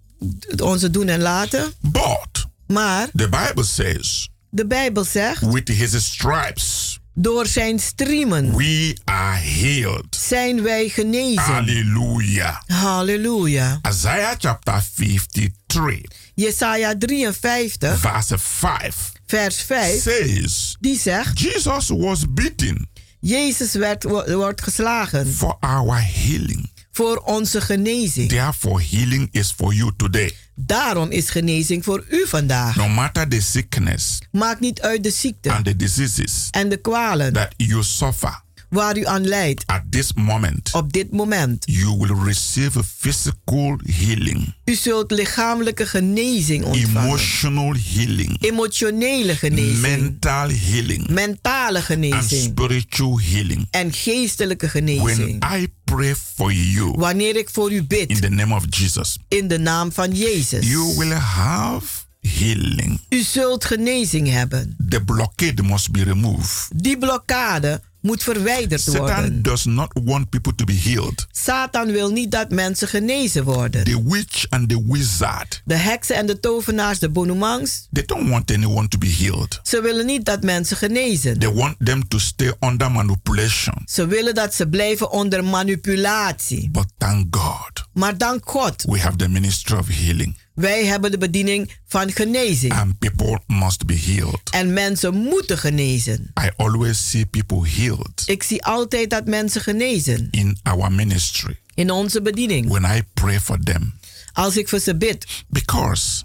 [0.62, 1.74] onze doen en laten.
[1.80, 2.46] But.
[2.68, 3.08] Maar.
[3.16, 4.30] The Bible says.
[4.50, 5.42] De Bijbel zegt.
[5.42, 7.00] With his stripes.
[7.16, 8.56] Door zijn striemen.
[8.56, 10.16] We are healed.
[10.16, 11.42] Zijn wij genezen.
[11.42, 12.64] Halleluja.
[12.68, 13.80] Halleluja.
[13.90, 16.02] Isaiah chapter 53.
[16.36, 18.00] Jesaja 53.
[18.00, 19.12] Verse 5.
[19.26, 20.02] Vers 5.
[20.02, 20.76] Says.
[20.80, 21.40] Die zegt.
[21.40, 22.90] Jesus was beaten.
[23.20, 25.34] Jezus werd, wordt geslagen.
[25.34, 26.72] For our healing.
[26.96, 28.30] Voor onze genezing.
[28.30, 30.36] Therefore healing is for you today.
[30.56, 32.76] Daarom is genezing voor u vandaag.
[32.76, 34.20] No matter the sickness.
[34.32, 35.52] Maakt niet uit de ziekte.
[35.52, 36.48] And the diseases.
[36.52, 37.34] En de kwalen.
[37.34, 38.42] That you suffer.
[38.74, 39.64] Waar u aan lijdt.
[39.66, 40.72] At this moment.
[40.72, 41.64] Op dit moment.
[41.66, 44.56] You will receive a physical healing.
[44.66, 47.04] U zult lichamelijke genezing ontvangen.
[47.04, 48.42] Emotional healing.
[48.42, 49.80] Emotionele genezing.
[49.80, 51.10] Mental healing.
[51.10, 52.42] Mentale genezing.
[52.42, 53.68] And spiritual healing.
[53.72, 55.40] En geestelijke genezing.
[55.40, 56.92] When I pray for you.
[56.92, 58.10] Wanneer ik voor u bid.
[58.10, 59.18] In the name of Jesus.
[59.28, 60.68] In de naam van Jezus.
[60.68, 61.86] You will have
[62.22, 63.02] healing.
[63.10, 64.76] U zult genezing hebben.
[64.90, 66.68] The blockade must be removed.
[66.76, 69.08] Die blokkade moet verwijderd worden.
[69.16, 71.28] Satan does not want people to be healed.
[71.32, 73.84] Satan wil niet dat mensen genezen worden.
[73.84, 78.52] The witch and the wizard, De heksen en de tovenaars, de bonoemangs, they don't want
[78.52, 79.60] anyone to be healed.
[79.64, 81.40] ze willen niet dat mensen genezen.
[81.40, 83.76] They want them to stay under manipulation.
[83.86, 86.70] Ze willen dat ze blijven onder manipulatie.
[86.72, 90.38] But thank God, Maar dank God, we have the ministry of healing.
[90.56, 92.74] Wij hebben de bediening van genezing.
[92.74, 94.50] And people must be healed.
[94.52, 96.32] En mensen moeten genezen.
[96.46, 101.92] I always see people healed Ik zie altijd dat mensen genezen in our ministry in
[101.92, 102.70] onze bediening.
[102.70, 103.94] when I pray for them.
[104.34, 105.44] Als ik voor ze bid.
[105.48, 106.24] Because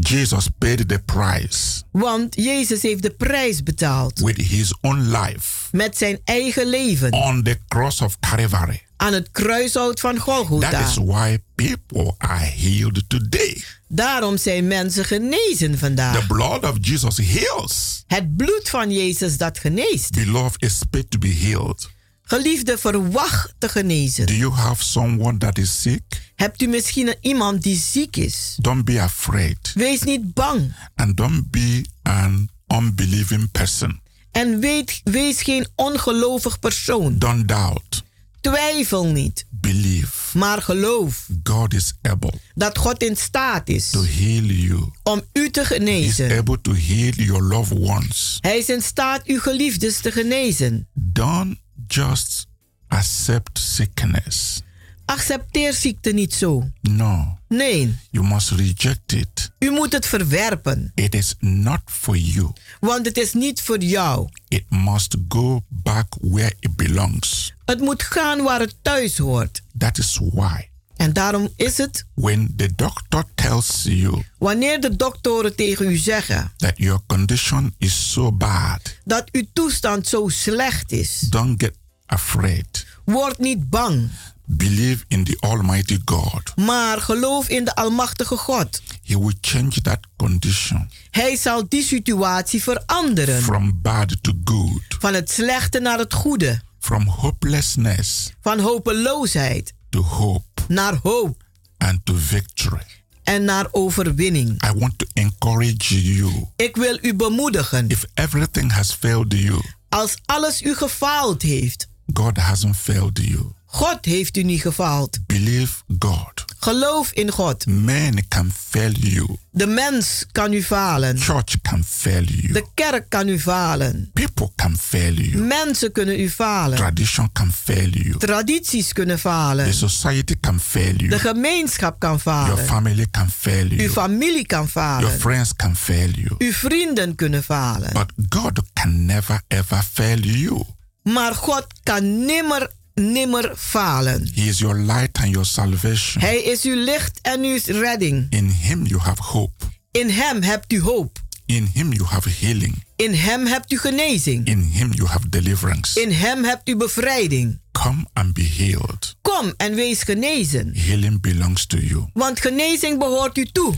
[0.00, 5.96] Jesus paid the price Want Jezus heeft de prijs betaald with his own life met
[5.96, 8.82] zijn eigen leven on the cross of Calvary.
[9.00, 10.80] Aan het kruishout van That Golgotha.
[10.88, 13.62] is why people are healed today.
[13.88, 16.26] Daarom zijn mensen genezen The vandaag.
[16.26, 18.04] blood of Jesus heals.
[18.06, 20.10] Het bloed van Jezus dat geneest.
[20.14, 21.90] Beloved, expect to be healed.
[22.22, 24.26] Geliefde, verwacht te genezen.
[24.26, 26.02] Do you have someone that is sick?
[26.34, 28.56] Hebt u misschien iemand die ziek is?
[28.58, 29.72] Don't be afraid.
[29.74, 30.74] Wees niet bang.
[30.94, 34.00] And don't be an unbelieving person.
[34.32, 37.18] En weet, wees geen ongelovig persoon.
[37.18, 38.02] Don't doubt.
[38.40, 40.38] Twijfel niet, Believe.
[40.38, 44.90] maar geloof God is able dat God in staat is to heal you.
[45.02, 46.38] om u te genezen.
[46.38, 48.38] able to heal your loved ones.
[48.40, 50.88] Hij is in staat uw geliefdes te genezen.
[50.92, 52.46] Don't just
[52.88, 54.62] accept sickness.
[55.04, 56.70] Accepteer ziekte niet zo.
[56.80, 59.50] No, Nee, you must reject it.
[59.58, 62.52] u moet het verwerpen, It is not for you.
[62.80, 64.28] want het is niet voor jou.
[64.48, 67.54] It must go back where it belongs.
[67.70, 69.62] Het moet gaan waar het thuis hoort.
[69.78, 75.56] That is why En daarom is het, when the doctor tells you wanneer de doktoren
[75.56, 81.18] tegen u zeggen that your condition is so bad, dat uw toestand zo slecht is,
[81.20, 81.74] don't get
[82.06, 82.86] afraid.
[83.04, 84.10] word niet bang,
[84.44, 86.56] Believe in the Almighty God.
[86.56, 88.82] maar geloof in de Almachtige God.
[89.02, 93.42] He will change that condition Hij zal die situatie veranderen.
[93.42, 96.60] from bad to good, Van het slechte naar het goede.
[96.80, 101.42] From hopelessness Van hopeloosheid to hope naar hoop
[101.78, 102.82] and to victory.
[103.22, 104.62] en naar overwinning.
[104.64, 106.46] I want to encourage you.
[106.56, 107.88] Ik wil u bemoedigen.
[107.88, 113.52] If everything has failed you, Als alles u gefaald heeft, God hasn't failed you.
[113.72, 115.18] God heeft u niet gefaald.
[115.26, 116.44] Believe God.
[116.58, 117.66] Geloof in God.
[117.66, 119.36] Man can fail you.
[119.50, 121.18] De mens kan u falen.
[121.18, 122.52] Church can fail you.
[122.52, 124.10] De kerk kan u falen.
[124.12, 125.42] People can fail you.
[125.42, 126.78] Mensen kunnen u falen.
[126.78, 128.18] Tradition can fail you.
[128.18, 129.64] Tradities kunnen falen.
[129.64, 131.08] The society can fail you.
[131.08, 132.66] De gemeenschap kan Your falen.
[132.66, 133.90] family can fail Uw you.
[133.90, 135.20] familie kan Your falen.
[135.20, 136.34] friends can fail you.
[136.38, 137.92] Uw vrienden kunnen falen.
[137.92, 140.62] But God can never ever fail you.
[141.02, 142.70] Maar God kan nimmer,
[143.00, 144.30] nimmer falen.
[144.34, 146.22] He is your light and your salvation.
[146.22, 148.26] Hij is uw licht en uw redding.
[148.30, 149.64] In Him you have hope.
[149.90, 151.18] In Hem hebt u hoop.
[151.46, 152.84] In Him you have healing.
[152.96, 154.46] In Hem hebt u genezing.
[154.46, 156.00] In Him you have deliverance.
[156.00, 157.60] In Hem hebt u bevrijding.
[157.72, 159.16] Come and be healed.
[159.22, 160.72] Kom en wees genezen.
[160.76, 162.08] Healing belongs to you.
[162.12, 163.74] Want genezing behoort u toe.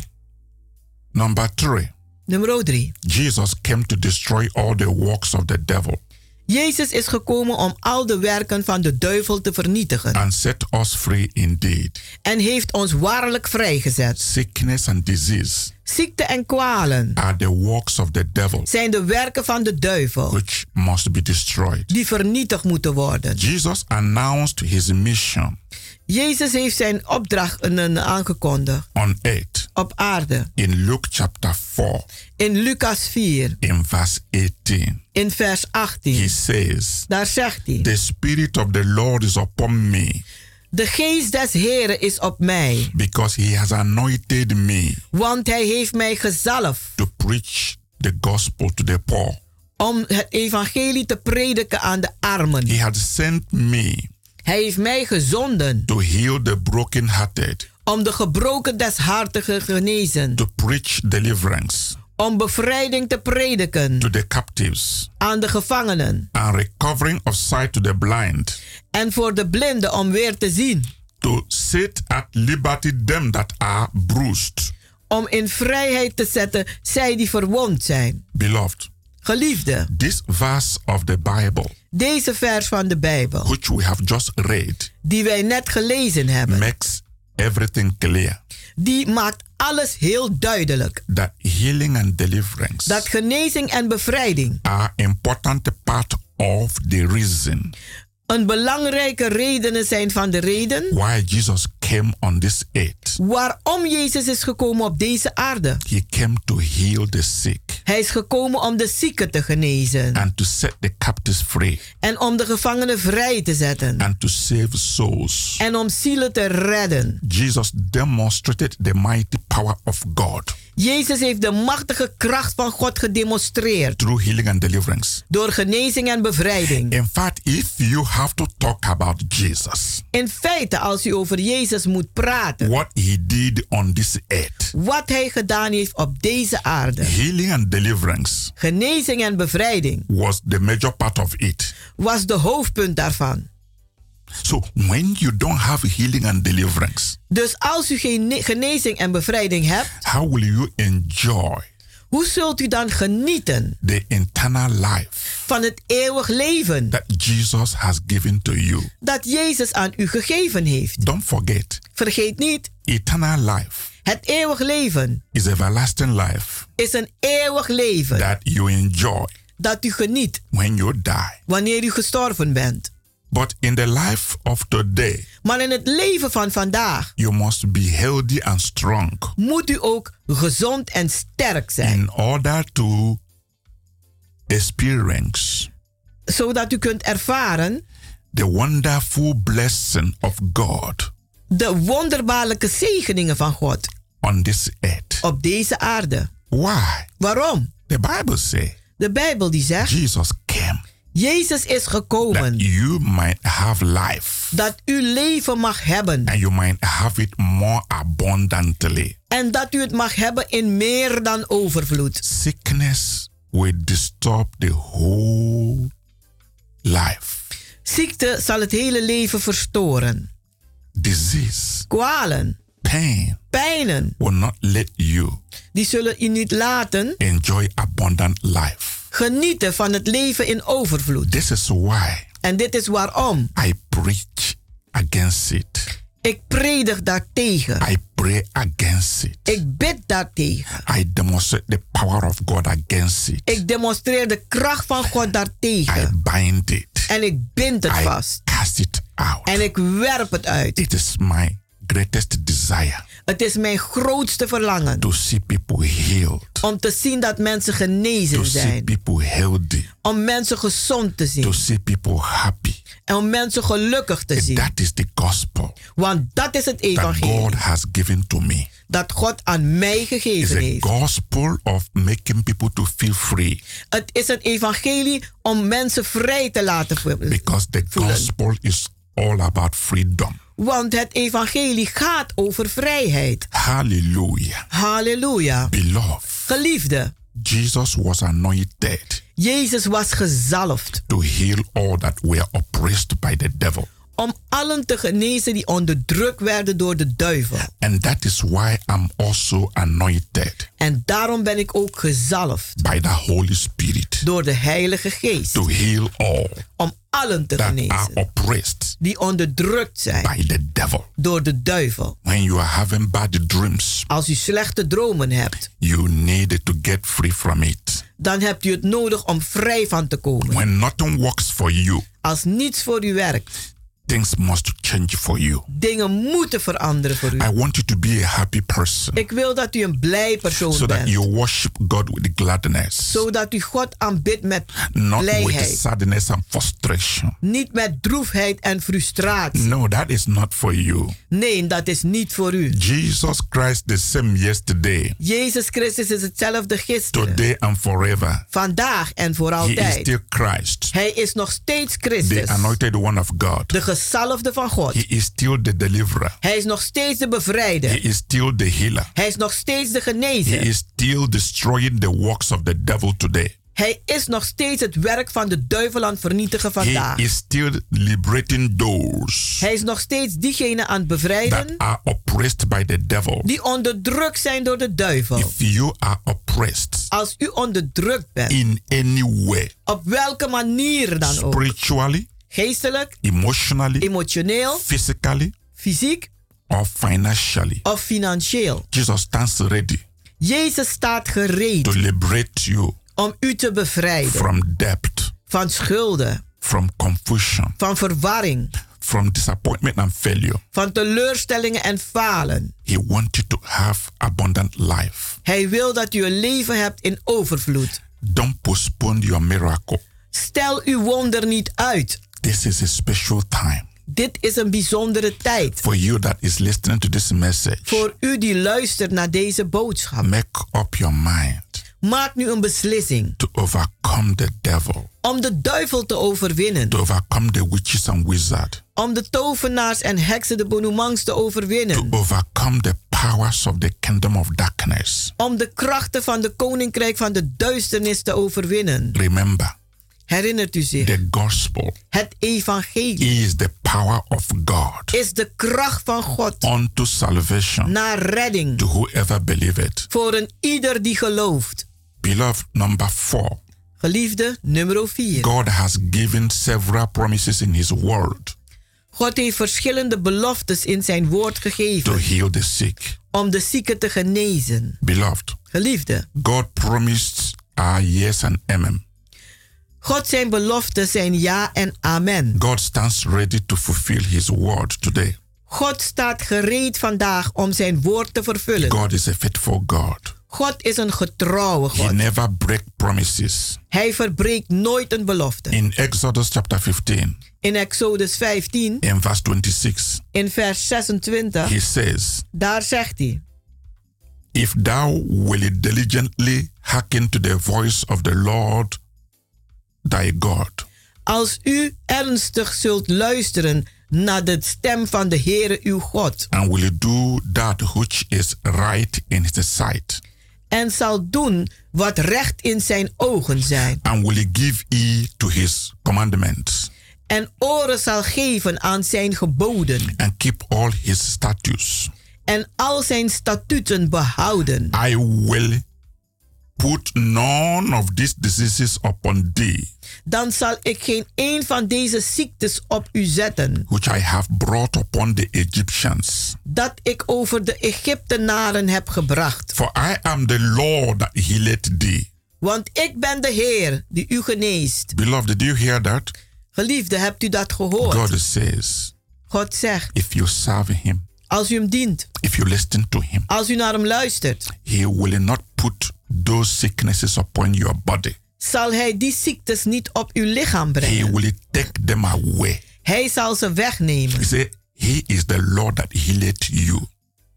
[1.12, 1.90] Number three,
[2.24, 2.92] Nummer 3.
[3.00, 6.00] Jesus came to destroy all the works of the devil
[6.46, 10.12] Jezus is gekomen om al de werken van de duivel te vernietigen.
[10.14, 12.00] and set us free indeed.
[12.22, 14.20] En heeft ons waarlijk vrijgezet.
[14.20, 19.44] Sickness and disease Ziekte en kwalen are the works of the devil zijn de werken
[19.44, 20.30] van de duivel.
[20.32, 21.88] which must be destroyed.
[21.88, 23.34] Die vernietigd moeten worden.
[23.36, 25.58] Jesus announced his mission
[26.06, 27.62] Jezus heeft zijn opdracht
[27.98, 30.50] aangekondigd on earth op aarde.
[30.54, 32.04] in Luke chapter 4
[32.36, 35.02] In Lucas 4, in verse 18.
[35.12, 36.30] in vers He 18.
[36.30, 37.78] says, Daar zegt hij.
[37.82, 40.22] The Spirit of the Lord is upon me
[40.70, 45.92] De geest des Heren is op mij, because he has anointed me want hij heeft
[45.94, 49.38] mij gezalfd to preach the gospel to the poor.
[49.76, 52.68] om het evangelie te prediken aan de armen.
[52.68, 54.08] He had sent me
[54.42, 55.84] Hij heeft mij gezonden.
[55.84, 61.94] To heal the brokenhearted, om de gebroken des harten te genezen, to preach deliverance.
[62.16, 63.98] Om bevrijding te prediken.
[63.98, 66.28] To the captives, aan de gevangenen.
[66.32, 70.84] And recovering of sight to the blind, en voor de blinden om weer te zien,
[71.18, 74.72] to set at liberty them that are bruised.
[75.08, 78.24] om in vrijheid te zetten zij die verwond zijn.
[78.32, 78.90] Beloved,
[79.24, 84.30] Geliefde, this verse of the Bible, deze vers van de Bijbel, which we have just
[84.34, 87.02] read, die wij net gelezen hebben, makes
[87.34, 88.42] everything clear.
[88.74, 91.02] Die maakt alles heel duidelijk.
[91.14, 97.74] that healing and deliverance Dat genezing en bevrijding are important part of the reason
[98.26, 103.16] Een belangrijke redenen zijn van de reden why Jesus came on this earth.
[103.18, 105.76] waarom Jezus is gekomen op deze aarde.
[105.88, 110.36] He came to heal the sick Hij is gekomen om de zieken te genezen and
[110.36, 114.68] to set the captives free en om de gevangenen vrij te zetten and to save
[114.70, 115.56] souls.
[115.58, 117.18] en om zielen te redden.
[117.28, 123.98] Jesus demonstrated the mighty power of God Jezus heeft de machtige kracht van God gedemonstreerd
[123.98, 125.22] through healing and deliverance.
[125.28, 126.92] door genezing en bevrijding.
[126.92, 131.86] In fact, if you have to talk about Jesus, In feite, als u over Jezus
[131.86, 137.04] moet praten, what he did on this earth, wat hij gedaan heeft op deze aarde,
[137.04, 141.74] healing and deliverance genezing en bevrijding, was the major part of it.
[141.96, 143.50] was de hoofdpunt daarvan.
[144.42, 149.10] So when you don't have healing and deliverance, Dus als u geen ne- genezing en
[149.12, 151.70] bevrijding hebt, how will you enjoy
[152.08, 155.08] hoe zult u dan genieten the eternal life
[155.46, 158.88] van het eeuwig leven that Jesus has given to you?
[159.00, 161.04] dat Jezus aan u gegeven heeft?
[161.06, 167.68] Don't forget, Vergeet niet, eternal life het eeuwig leven is everlasting life is een eeuwig
[167.68, 169.26] leven that you enjoy
[169.56, 171.40] dat u geniet when you die.
[171.46, 172.90] wanneer u gestorven bent.
[173.34, 177.80] But in the life of today, Maar in het leven van vandaag you must be
[177.80, 183.18] healthy and strong moet u ook gezond en sterk zijn, in order to
[184.46, 185.70] experience
[186.24, 187.84] zodat u kunt ervaren
[188.34, 191.10] the wonderful blessing of God
[191.48, 193.88] de wonderbaarlijke zegeningen van God
[194.20, 195.18] on this earth.
[195.20, 196.28] op deze aarde.
[196.48, 197.04] Why?
[197.18, 197.72] Waarom?
[197.86, 200.80] The Bible says De Bijbel die zegt, Jesus came
[201.12, 206.52] Jezus is gekomen that you might have life dat u leven mag hebben and you
[206.52, 209.16] might have it more abundantly.
[209.28, 212.18] en dat u het mag hebben in meer dan overvloed.
[212.24, 215.90] Sickness will disturb the whole
[216.80, 217.40] life.
[217.82, 220.30] Ziekte zal het hele leven verstoren.
[220.92, 225.30] Disease, Kwalen, pain pijnen, will not let you
[225.72, 229.01] die zullen u niet laten enjoy abundant life.
[229.12, 231.30] Genieten van het leven in overvloed.
[231.30, 232.10] This is why
[232.40, 234.54] En dit is waarom I preach
[234.90, 236.00] against it.
[236.20, 237.90] ik predig daartegen.
[237.90, 239.36] I pray against it.
[239.42, 240.84] Ik bid daartegen.
[240.96, 243.40] I demonstrate the power of God against it.
[243.44, 246.20] Ik demonstreer de kracht van God I daartegen.
[246.22, 247.06] bind it.
[247.08, 248.40] En ik bind het I vast.
[248.44, 249.48] cast it out.
[249.48, 250.78] En ik werp het uit.
[250.78, 256.78] It is my greatest desire Het is mijn grootste verlangen to see people healed, om
[256.78, 258.84] te zien dat mensen genezen to see zijn.
[258.84, 261.54] people healthy, Om mensen gezond te to zien.
[261.54, 262.74] see people happy.
[263.04, 264.56] En om mensen gelukkig te zien.
[264.56, 268.66] That is the gospel Want dat is het evangelie God has given to me.
[268.86, 270.84] dat God aan mij It's gegeven a heeft.
[270.84, 276.64] gospel of making people to feel free Het is het evangelie om mensen vrij te
[276.64, 277.28] laten voelen.
[277.28, 280.40] because the gospel is all about freedom.
[280.56, 283.46] Want het evangelie gaat over vrijheid.
[283.50, 284.62] Hallelujah.
[284.68, 285.68] Halleluja.
[285.68, 293.36] Beloved, Geliefde, Jesus was anointed Jezus was gezalfd to heal all that were oppressed by
[293.36, 293.88] the devil.
[294.14, 297.58] om allen te genezen die onderdrukt werden door de duivel.
[297.78, 303.08] And that is why I'm also anointed En daarom ben ik ook gezalfd by the
[303.08, 309.18] Holy Spirit door de Heilige Geest to heal all om allen te genezen oppressed die
[309.20, 311.06] onderdrukt zijn by the devil.
[311.16, 312.16] door de duivel.
[312.22, 316.98] When you are having bad dreams, Als u slechte dromen hebt, you need to get
[317.02, 318.04] free from it.
[318.16, 320.54] dan hebt u het nodig om vrij van te komen.
[320.54, 323.71] When nothing works for you, Als niets voor u werkt,
[324.12, 325.62] things must change for you.
[325.66, 327.36] dingen moeten veranderen voor u.
[327.36, 330.72] I want you to be a happy person Ik wil dat u een blij persoon
[330.72, 331.08] so that bent.
[331.08, 335.78] you worship God with gladness, Zodat u God aanbidt met not with blijheid.
[335.78, 337.36] sadness and frustration.
[337.40, 339.62] Niet met droefheid en frustratie.
[339.62, 341.08] No, that is not for you.
[341.28, 342.70] Nee, dat is niet voor u.
[342.78, 348.44] Jesus Christ, the same yesterday, Jezus Christus is hetzelfde gisteren, today, and forever.
[348.50, 350.00] vandaag en voor He is altijd.
[350.00, 353.68] still Christ, Hij is nog steeds the Christus, anointed one of God.
[353.68, 354.94] de gezalfde van God.
[354.94, 356.36] He is still the deliverer.
[356.40, 358.04] Hij is nog steeds de He bevrijder.
[358.04, 359.10] is still the healer.
[359.12, 360.60] Hij is nog steeds de He genezer.
[360.60, 363.56] is still destroying the works of the devil today.
[363.72, 367.18] Hij is nog steeds het werk van de duivel aan het vernietigen He vandaag.
[367.18, 372.68] is still liberating those Hij is nog steeds diegene aan het bevrijden that are oppressed
[372.68, 373.42] by the devil.
[373.44, 375.38] die onderdrukt zijn door de duivel.
[375.38, 381.42] If you are oppressed Als u onderdrukt bent, in any way, op welke manier dan
[381.42, 386.30] ook, spiritually, geestelijk, emotionally, emotioneel, physically, fysiek
[386.66, 388.86] or financially, of financieel.
[388.90, 389.98] Jesus stands ready
[390.36, 396.90] Jezus staat gereed to liberate you om u te bevrijden from debt, van schulden, from
[396.96, 400.60] confusion, van verwarring, from disappointment and failure.
[400.70, 402.74] van teleurstellingen en falen.
[402.82, 405.38] He wants you to have abundant life.
[405.42, 408.00] Hij wil dat u een leven hebt in overvloed.
[408.20, 410.00] Don't postpone your miracle.
[410.30, 412.20] Stel uw wonder niet uit.
[412.42, 415.80] This is a special time Dit is een bijzondere tijd.
[415.80, 417.78] for you that is listening to this message.
[417.82, 420.26] Voor u die luistert naar deze boodschap.
[420.26, 421.60] Make up your mind
[422.00, 426.88] Maak nu een beslissing to overcome the devil, om de duivel te overwinnen.
[426.88, 431.96] to overcome the witches and wizards, Om de tovenaars en heksen de bonoemangs te overwinnen.
[431.96, 435.32] to overcome the powers of the kingdom of darkness.
[435.36, 439.10] Om de krachten van de koninkrijk van de duisternis te overwinnen.
[439.12, 439.76] Remember,
[440.32, 441.06] Herinnert u zich?
[441.06, 447.04] the gospel Het evangelie is the power of God is de kracht van God unto
[447.04, 450.06] salvation naar redding to whoever believeth.
[450.08, 451.86] voor een ieder die gelooft.
[452.20, 453.58] Beloved, number four,
[453.98, 455.44] Geliefde, nummer 4.
[455.44, 458.56] God has given several promises in His word
[459.10, 463.18] God heeft verschillende beloftes in zijn woord to gegeven heal the sick.
[463.30, 464.96] om de zieken te genezen.
[465.00, 469.06] Beloved, Geliefde, God promised our yes and amen.
[470.04, 472.54] God zijn beloften zijn ja en amen.
[472.58, 475.36] God stands ready to fulfill His word today.
[475.64, 478.90] God staat gereed vandaag om zijn woord te vervullen.
[478.90, 480.34] God is a faithful God.
[480.46, 482.12] God is een getrouwe He God.
[482.12, 483.78] never break promises.
[483.88, 485.70] Hij verbreekt nooit een belofte.
[485.70, 492.42] In Exodus chapter 15, In Exodus 15, in verse 26, in vers 26, He says,
[492.50, 493.42] daar zegt hij:
[494.52, 498.98] If thou wilt diligently hearken to the voice of the Lord
[500.02, 500.86] thy God,
[501.22, 506.46] Als u ernstig zult luisteren naar de stem van de Heere uw God.
[506.50, 510.20] And will do that which is right in his sight,
[510.68, 513.98] en zal doen wat recht in zijn ogen zijn.
[514.02, 516.90] And will give ear to his commandments,
[517.26, 520.14] en oren zal geven aan zijn geboden.
[520.16, 522.10] And keep all his statutes,
[522.44, 525.82] en al zijn statuten behouden, I will
[526.82, 529.88] put none of these diseases upon thee,
[530.24, 534.96] dan zal ik geen een van deze ziektes op u zetten, which I have brought
[534.96, 536.54] upon the Egyptians.
[536.62, 539.72] dat ik over de Egyptenaren heb gebracht.
[539.74, 542.30] For I am the Lord that healeth thee.
[542.58, 545.14] Want ik ben de Heer die u geneest.
[545.14, 546.30] Beloved, did you hear that?
[546.70, 548.14] Geliefde, hebt u dat gehoord?
[548.14, 549.14] God says,
[549.46, 553.42] God zegt, if you serve him, als u hem dient, if you listen to him,
[553.46, 556.10] als u naar hem luistert, he will not put
[556.42, 558.34] those sicknesses upon your body.
[558.56, 561.34] zal hij die ziektes niet op uw lichaam He brengen.
[561.34, 562.82] will take them away.
[563.02, 564.36] Hij zal ze wegnemen.
[564.36, 567.06] He say, He is the Lord that healeth you.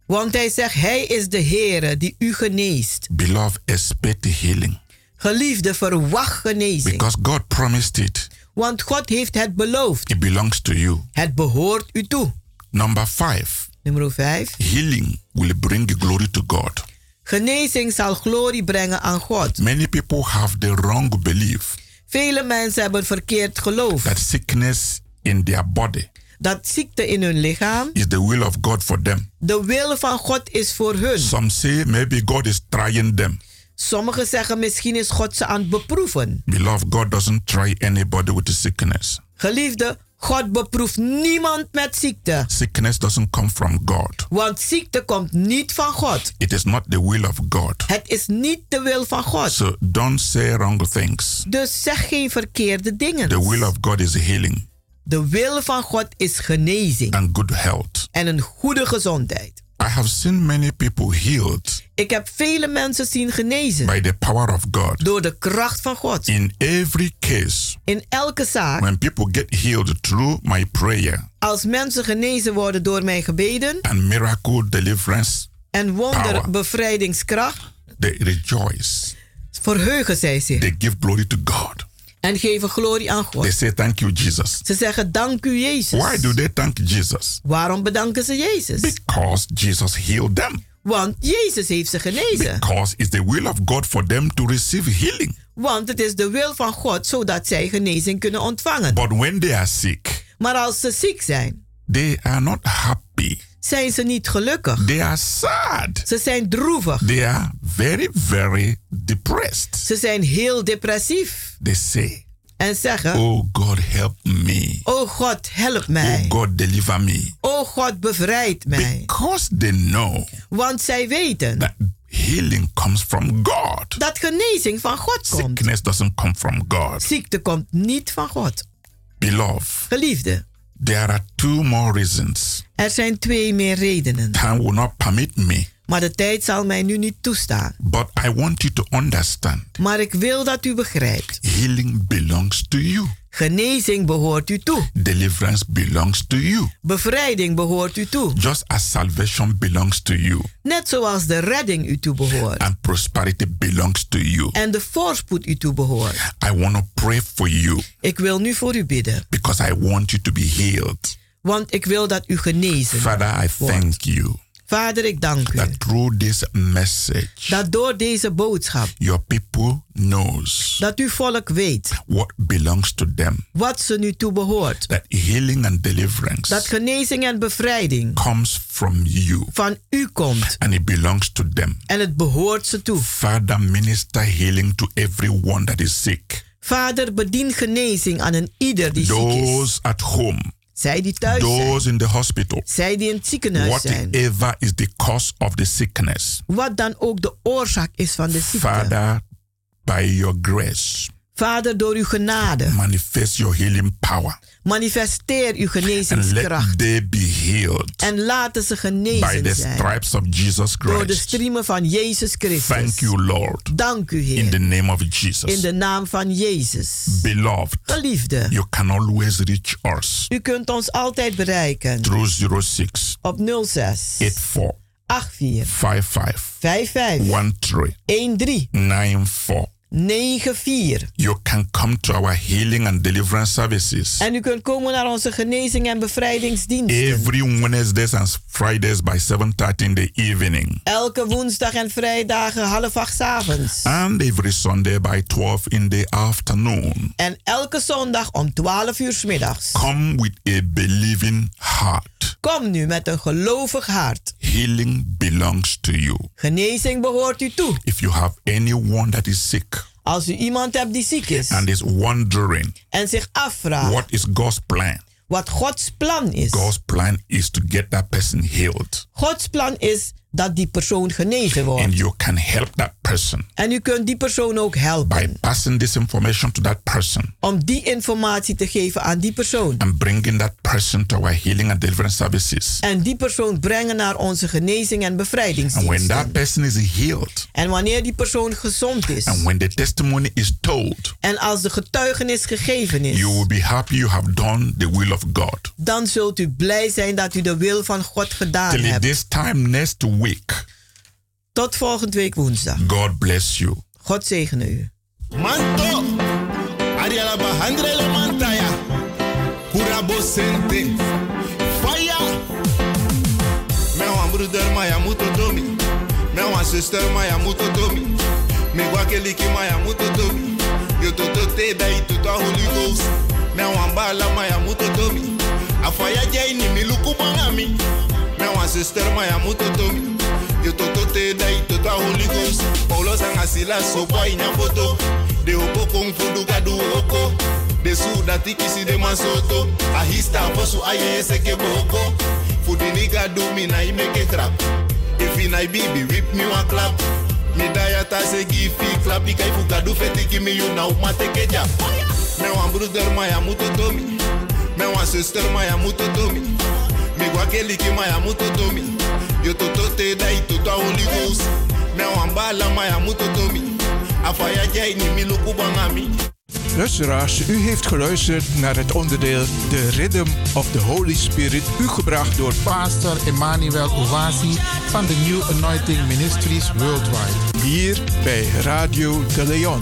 [0.05, 3.07] Want hij zegt, hij is de Heere die u geneest.
[3.11, 4.79] Beloved, expect healing.
[5.15, 6.83] Geliefde, verwacht genezing.
[6.97, 8.27] Because God promised it.
[8.53, 10.09] Want God heeft het beloofd.
[10.09, 11.01] It belongs to you.
[11.11, 12.33] Het behoort u toe.
[12.71, 13.45] Number five,
[13.85, 14.55] Nummer 5.
[14.57, 16.83] healing will bring glory to God.
[17.23, 19.57] Genezing zal glorie brengen aan God.
[19.57, 21.75] Many people have the wrong belief
[22.07, 24.01] Vele mensen hebben verkeerd geloof.
[24.03, 26.09] that sickness in their body
[26.39, 29.29] Dat ziekte in hun lichaam is the will of God for them.
[29.39, 31.19] de wil van God is voor hun.
[31.19, 33.39] Some say maybe God is trying them.
[33.75, 36.41] Sommigen zeggen misschien is God ze aan het beproeven.
[36.45, 39.19] Beloved, God doesn't try anybody with sickness.
[39.35, 42.43] Geliefde, God beproeft niemand met ziekte.
[42.47, 44.25] Sickness doesn't come from God.
[44.29, 46.33] Want ziekte komt niet van God.
[46.37, 47.83] It is not the will of God.
[47.87, 49.51] Het is niet de wil van God.
[49.51, 51.43] So don't say wrong things.
[51.47, 53.29] Dus zeg geen verkeerde dingen.
[53.29, 54.67] The will of God is healing
[55.03, 58.07] De wil van God is genezing and good health.
[58.11, 59.63] en een goede gezondheid.
[59.83, 64.53] I have seen many people healed Ik heb vele mensen zien genezen by the power
[64.53, 65.05] of God.
[65.05, 66.27] door de kracht van God.
[66.27, 72.03] In every case, In elke zaak, when people get healed through my prayer als mensen
[72.03, 77.61] genezen worden door mijn gebeden and miracle deliverance, en wonder bevrijdingskracht,
[77.99, 79.13] they rejoice.
[79.61, 81.85] verheugen zij zich They give glory to God.
[82.25, 83.53] En geven glorie aan They God.
[83.53, 84.59] say, Thank you, Jesus.
[84.63, 85.99] Ze zeggen dank u Jezus.
[86.01, 87.39] Why do they thank Jesus?
[87.43, 88.79] Waarom bedanken ze Jezus?
[88.81, 90.63] Because Jesus healed them.
[90.81, 92.59] Want Jezus heeft ze genezen.
[92.59, 95.37] Because it's the will of God for them to receive healing.
[95.53, 98.93] Want het is de wil van God zodat zij genezing kunnen ontvangen.
[98.93, 103.37] But when they are sick, Maar als ze ziek zijn, they are not happy.
[103.67, 104.85] Zijn ze niet gelukkig.
[104.85, 106.01] They are sad.
[106.05, 107.01] Ze zijn droevig.
[107.05, 109.75] They are very, very depressed.
[109.85, 111.57] Ze zijn heel depressief.
[111.63, 112.25] They say,
[112.57, 114.79] En zeggen, Oh God, help me.
[114.83, 116.25] oh God, help Oh mij.
[116.29, 117.31] God, deliver me.
[117.41, 118.97] Oh God, bevrijd mij.
[118.99, 121.73] Because they know Want zij weten that
[122.07, 123.99] healing comes from God.
[123.99, 125.57] Dat genezing van God komt.
[125.57, 127.03] Sickness doesn't come from God.
[127.03, 128.63] Ziekte komt niet van God.
[129.17, 130.45] Beloved, Geliefde,
[130.83, 132.65] there are two more reasons.
[132.75, 134.31] er zijn twee meer redenen.
[134.31, 137.75] Time will not permit me, Maar de tijd zal mij nu niet toestaan.
[137.77, 141.39] but I want you to understand Maar ik wil dat u begrijpt.
[141.41, 143.07] healing belongs to you.
[143.35, 144.89] Genezing behoort u toe.
[144.93, 146.67] Deliverance belongs to you.
[146.81, 148.33] Bevrijding behoort u toe.
[148.33, 152.59] Just as salvation belongs to you Net zoals de redding u toe behoort.
[152.59, 154.49] and prosperity belongs to you.
[154.51, 156.15] En de voorspoed u toe behoort.
[156.45, 159.25] I want to pray for you Ik wil nu voor u bidden.
[159.29, 161.17] because I want you to be healed.
[161.41, 163.73] Want ik wil dat u genezen Father, I wordt.
[163.79, 164.35] thank you
[164.67, 165.57] Vader, ik dank u.
[165.57, 168.87] that through this message, Dat door deze boodschap.
[168.97, 171.89] your people knows Dat uw volk weet.
[172.07, 173.45] what belongs to them.
[173.51, 174.87] Wat ze nu toe behoort.
[174.87, 180.55] That healing and deliverance Dat genezing en bevrijding comes from you van u komt.
[180.59, 181.77] and it belongs to them.
[181.85, 182.99] En het behoort ze toe.
[183.01, 186.43] Father, minister healing to everyone that is sick.
[186.59, 189.49] Vader, bedien genezing aan een ieder die ziek is.
[189.49, 190.41] Those at home,
[190.75, 191.67] Zij die thuis zijn.
[191.67, 192.61] those in the hospital.
[192.65, 194.11] Zij die in het ziekenhuis zijn.
[194.11, 198.39] Whatever is the cause of the sickness, Wat dan ook de oorzaak is van de
[198.39, 198.57] ziekte.
[198.67, 199.19] Father,
[199.83, 202.69] by your grace, Vader, door uw genade.
[202.69, 206.81] manifest your healing power Manifesteer uw genezingskracht.
[207.97, 209.77] En laten ze by genezen the zijn.
[209.77, 211.21] stripes of Jesus Door de Christ.
[211.21, 212.65] striemen van Jezus Christus.
[212.77, 213.77] Thank you, Lord.
[213.77, 214.61] Dank u, In the Heer.
[214.61, 215.61] name of In Jesus.
[215.61, 217.05] de naam van Jezus.
[217.21, 222.01] Beloved, Geliefde, you can always reach us u kunt ons altijd bereiken.
[222.01, 224.71] through 06 Op 06 84
[225.07, 227.25] 84 55 55
[228.05, 229.74] 13 13 94.
[229.89, 231.07] 94.
[231.15, 235.31] You can come to our healing and deliverance services En u kunt komen naar onze
[235.31, 236.97] genezing en bevrijdingsdiensten.
[237.13, 243.21] every Wednesdays and Fridays by 7:30 in the evening, Elke woensdag en vrijdagen half acht
[243.21, 243.83] avonds.
[243.83, 247.13] and every Sunday by 12 in the afternoon.
[247.15, 249.71] En elke zondag om 12 uur 's middags.
[249.71, 252.37] Come with a believing heart.
[252.39, 254.33] Kom nu met een gelovig hart.
[254.39, 256.17] Healing belongs to you.
[256.35, 257.77] Genezing behoort u toe.
[257.83, 261.69] If you have anyone that is sick Als u iemand hebt die ziek is and
[261.69, 266.51] is wondering en zich afvraagt what is God's plan, wat Gods plan is.
[266.51, 269.07] God's plan is to get that person healed.
[269.11, 271.83] Gods plan is dat die persoon genezen wordt.
[271.83, 275.37] And you can help that person En u kunt die persoon ook by helpen.
[275.39, 279.75] passing this information to that person Om die informatie te geven aan die persoon.
[279.77, 282.77] and bringing that person to our healing and deliverance services.
[282.79, 286.07] En die persoon brengen naar onze genezing en And when bevrijdingsdiensten.
[286.07, 289.25] that person is healed En wanneer die persoon gezond is.
[289.25, 293.17] and when the testimony is told, En als de getuigenis gegeven is.
[293.17, 295.59] you will be happy you have done the will of God.
[295.75, 299.01] Dan zult u blij zijn dat u de wil van God gedaan Till hebt.
[299.01, 300.24] this time next week,
[301.53, 302.77] Tot volgende week woensdag.
[302.87, 303.75] God bless you.
[304.07, 304.89] God zegene u.
[305.37, 306.03] Manto,
[306.97, 308.69] Ariala Bahandre la Mantaya,
[309.71, 310.85] Kurabo Sente,
[311.81, 312.39] Fire.
[313.97, 315.61] Me wan broeder Maya muto domi,
[316.33, 318.01] me wan sister Maya muto domi,
[318.73, 320.57] me wake liki Maya muto domi,
[321.01, 323.03] yo toto te da i toto Holy Ghost,
[323.55, 325.37] me wan bala Maya muto domi,
[325.83, 326.83] afaya jai ni mi
[328.65, 330.17] wan sister Maya muto domi,
[330.63, 334.97] yo toto te da i toto Holy Ghost, Paulo sanga sila so boy ina foto,
[335.45, 337.31] de oko kung fudu kadu oko,
[337.83, 342.13] de su da tikisi de masoto, ahista fosu aye ese ke boko,
[342.65, 344.51] fudi nigga do me na i make a trap,
[345.19, 346.93] if in I bibi whip me one clap,
[347.55, 350.89] me daya ta se give fi clap, ikai fu kadu feti ki me you now
[351.01, 351.69] mate ke jap,
[352.41, 354.17] me wan brother maya muto domi,
[354.77, 355.41] me sister
[356.15, 356.55] domi,
[357.35, 358.81] me gwake liki maya muto domi,
[359.43, 361.43] yo toto te da i toto Holy Ghost,
[361.97, 363.61] me wan bala maya muto domi,
[364.23, 366.09] afaya jai ni mi luku bangami.
[366.77, 372.37] Luisteraars, u heeft geluisterd naar het onderdeel The Rhythm of the Holy Spirit, u gebracht
[372.37, 374.57] door Pastor Emmanuel Owasi
[374.89, 377.59] van de New Anointing Ministries Worldwide.
[377.63, 379.81] hier bij Radio de Leon.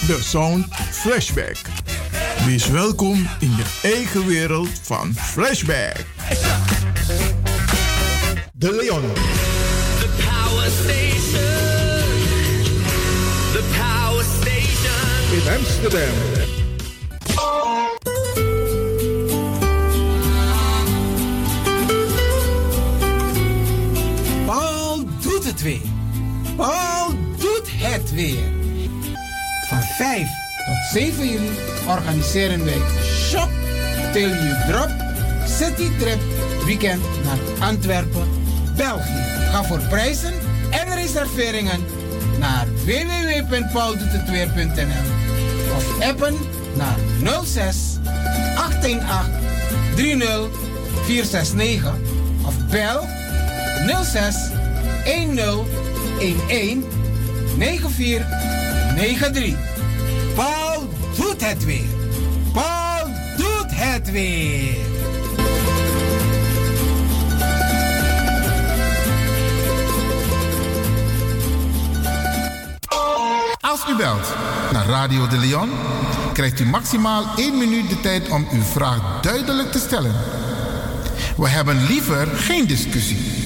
[0.00, 1.56] De Sound Flashback.
[2.44, 6.04] Wees welkom in je eigen wereld van Flashback.
[8.52, 9.02] De Leon.
[9.98, 11.42] The power station.
[13.52, 15.32] The power station.
[15.32, 16.14] In Amsterdam.
[24.46, 25.80] Paul doet het weer.
[26.56, 28.55] Paul doet het weer.
[29.96, 30.28] Van 5
[30.66, 31.50] tot 7 juli
[31.88, 33.50] organiseren wij Shop
[34.12, 34.90] Till You Drop
[35.46, 36.20] City Trip
[36.64, 37.38] Weekend naar
[37.68, 38.28] Antwerpen,
[38.76, 39.24] België.
[39.50, 40.32] Ga voor prijzen
[40.70, 41.84] en reserveringen
[42.38, 45.04] naar www.pauldoetetweer.nl
[45.76, 46.34] of appen
[46.74, 46.96] naar
[47.44, 47.76] 06
[48.56, 49.32] 818
[49.96, 50.48] 30
[51.04, 51.94] 469
[52.46, 53.06] of bel
[54.04, 54.36] 06
[55.04, 55.66] 10 11
[57.56, 59.56] 9493.
[59.56, 59.75] Paul
[61.16, 61.88] doet het weer.
[62.52, 63.06] Paul
[63.36, 64.74] doet het weer.
[73.60, 74.34] Als u belt
[74.72, 75.70] naar Radio de Leon,
[76.32, 80.14] krijgt u maximaal 1 minuut de tijd om uw vraag duidelijk te stellen.
[81.36, 83.45] We hebben liever geen discussie.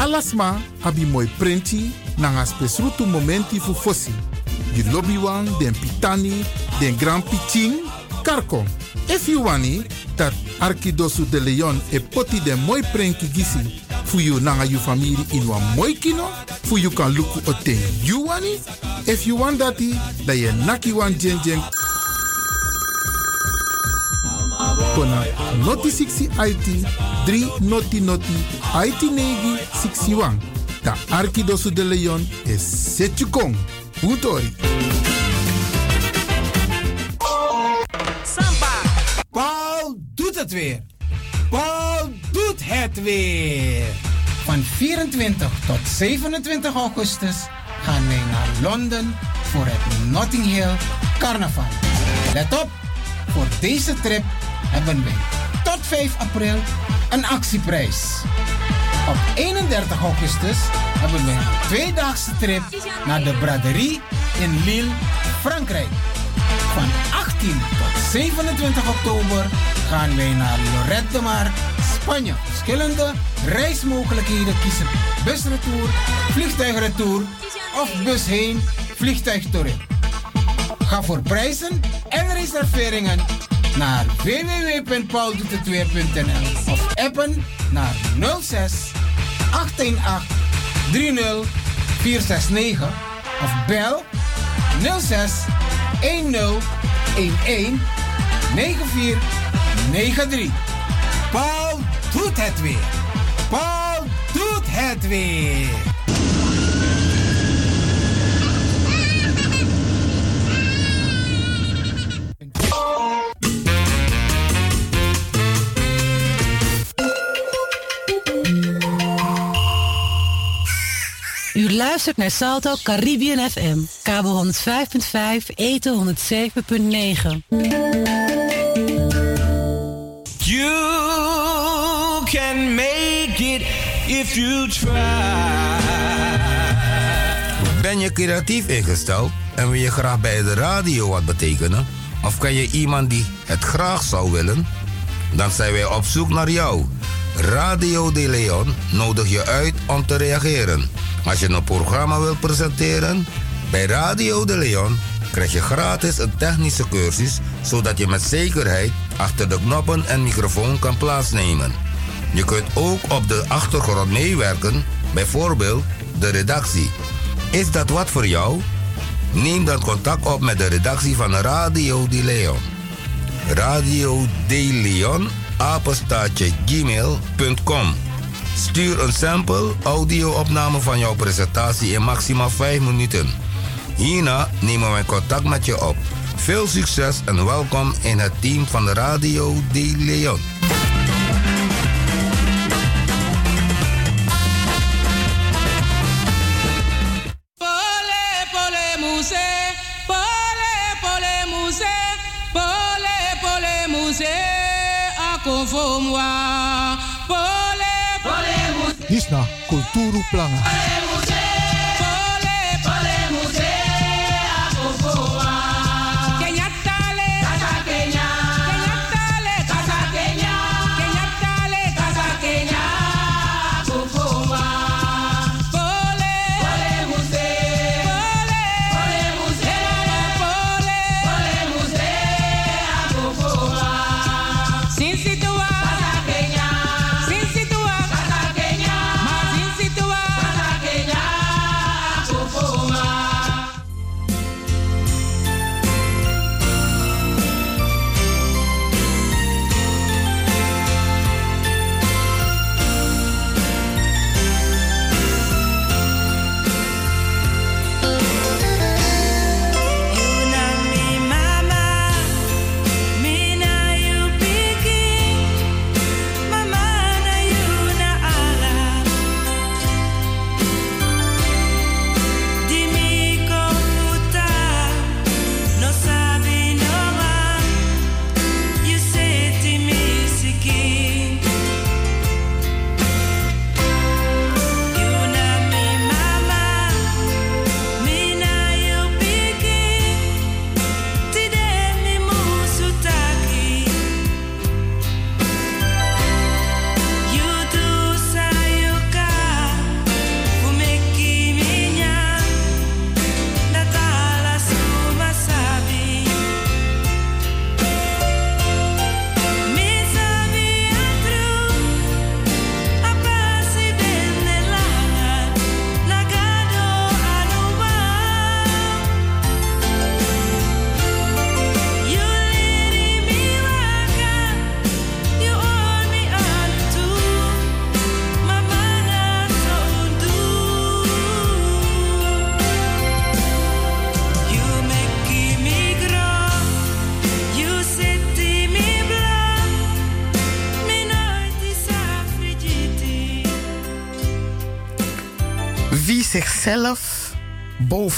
[0.00, 4.10] Alasma abi moi prenti nanga spesrutu momenti fu fosi.
[4.72, 6.44] Di lobby wan, den pitani,
[6.78, 7.74] den grand piching,
[8.22, 8.64] karko.
[9.08, 9.84] If you wani,
[10.16, 15.16] dat Arkidosu de Leon e poti den moi prenki gisi fu you nanga you family
[15.32, 16.28] in wan moi kino,
[16.62, 18.58] fu you kan luku o ten you wani.
[19.06, 19.92] If you want dati,
[20.24, 21.38] da ye naki wan jen
[25.00, 25.24] kona
[25.64, 26.66] noti 60 IT
[27.26, 28.36] 3 noti noti
[28.86, 30.36] IT negi 61.
[30.82, 32.62] Da Arkidosu de Leon is
[32.96, 33.56] Setjukong.
[34.02, 34.54] Utori.
[38.34, 38.74] Samba.
[39.30, 40.80] Paul doet het weer.
[41.50, 43.86] Paul doet het weer.
[44.44, 47.36] Van 24 tot 27 augustus
[47.82, 50.76] gaan wij naar Londen voor het Notting Hill
[51.18, 51.64] Carnaval.
[52.34, 52.68] Let op,
[53.28, 54.22] voor deze trip
[54.66, 55.16] hebben wij
[55.64, 56.56] tot 5 april
[57.10, 58.22] een actieprijs.
[59.08, 60.56] Op 31 augustus
[60.98, 62.62] hebben we een tweedaagse trip
[63.06, 64.00] naar de braderie
[64.40, 64.90] in Lille,
[65.40, 65.88] Frankrijk.
[66.74, 69.46] Van 18 tot 27 oktober
[69.88, 71.50] gaan wij naar Lorette de Mar,
[71.94, 72.34] Spanje.
[72.44, 73.12] Verschillende
[73.46, 74.86] reismogelijkheden kiezen.
[75.24, 75.88] Busretour,
[76.30, 77.22] vliegtuigretour
[77.82, 78.60] of bus heen,
[78.94, 79.76] vliegtuig terug.
[80.78, 83.18] Ga voor prijzen en reserveringen
[83.76, 87.94] naar www.pauldoetetweer.nl of appen naar
[88.40, 88.72] 06
[89.52, 90.36] 818
[90.92, 91.46] 30
[92.00, 92.88] 469
[93.42, 94.04] of bel
[95.00, 95.32] 06
[96.00, 96.68] 10 11
[98.54, 100.50] 9493.
[101.30, 101.78] Paul
[102.12, 102.88] doet het weer.
[103.50, 105.89] Paul doet het weer.
[121.60, 123.78] U luistert naar Salto Caribbean FM.
[124.02, 127.56] Kabel 105.5, eten 107.9.
[130.36, 130.70] You
[132.24, 133.62] can make it
[134.06, 134.92] if you try.
[137.82, 141.86] Ben je creatief ingesteld en wil je graag bij de radio wat betekenen?
[142.24, 144.66] Of ken je iemand die het graag zou willen?
[145.32, 146.84] Dan zijn wij op zoek naar jou.
[147.40, 150.88] Radio De Leon nodig je uit om te reageren.
[151.24, 153.26] Als je een programma wilt presenteren,
[153.70, 154.98] bij Radio De Leon
[155.32, 160.78] krijg je gratis een technische cursus, zodat je met zekerheid achter de knoppen en microfoon
[160.78, 161.72] kan plaatsnemen.
[162.32, 164.84] Je kunt ook op de achtergrond meewerken,
[165.14, 165.84] bijvoorbeeld
[166.18, 166.90] de redactie.
[167.50, 168.60] Is dat wat voor jou?
[169.32, 172.58] Neem dan contact op met de redactie van Radio De Leon.
[173.48, 175.28] Radio De Leon,
[175.60, 177.94] apenstaatje gmail.com.
[178.56, 183.26] Stuur een sample audio-opname van jouw presentatie in maximaal 5 minuten.
[183.96, 185.96] Hierna nemen wij contact met je op.
[186.36, 190.59] Veel succes en welkom in het team van Radio De Leon.
[209.08, 211.39] Disna Kulturu Planga.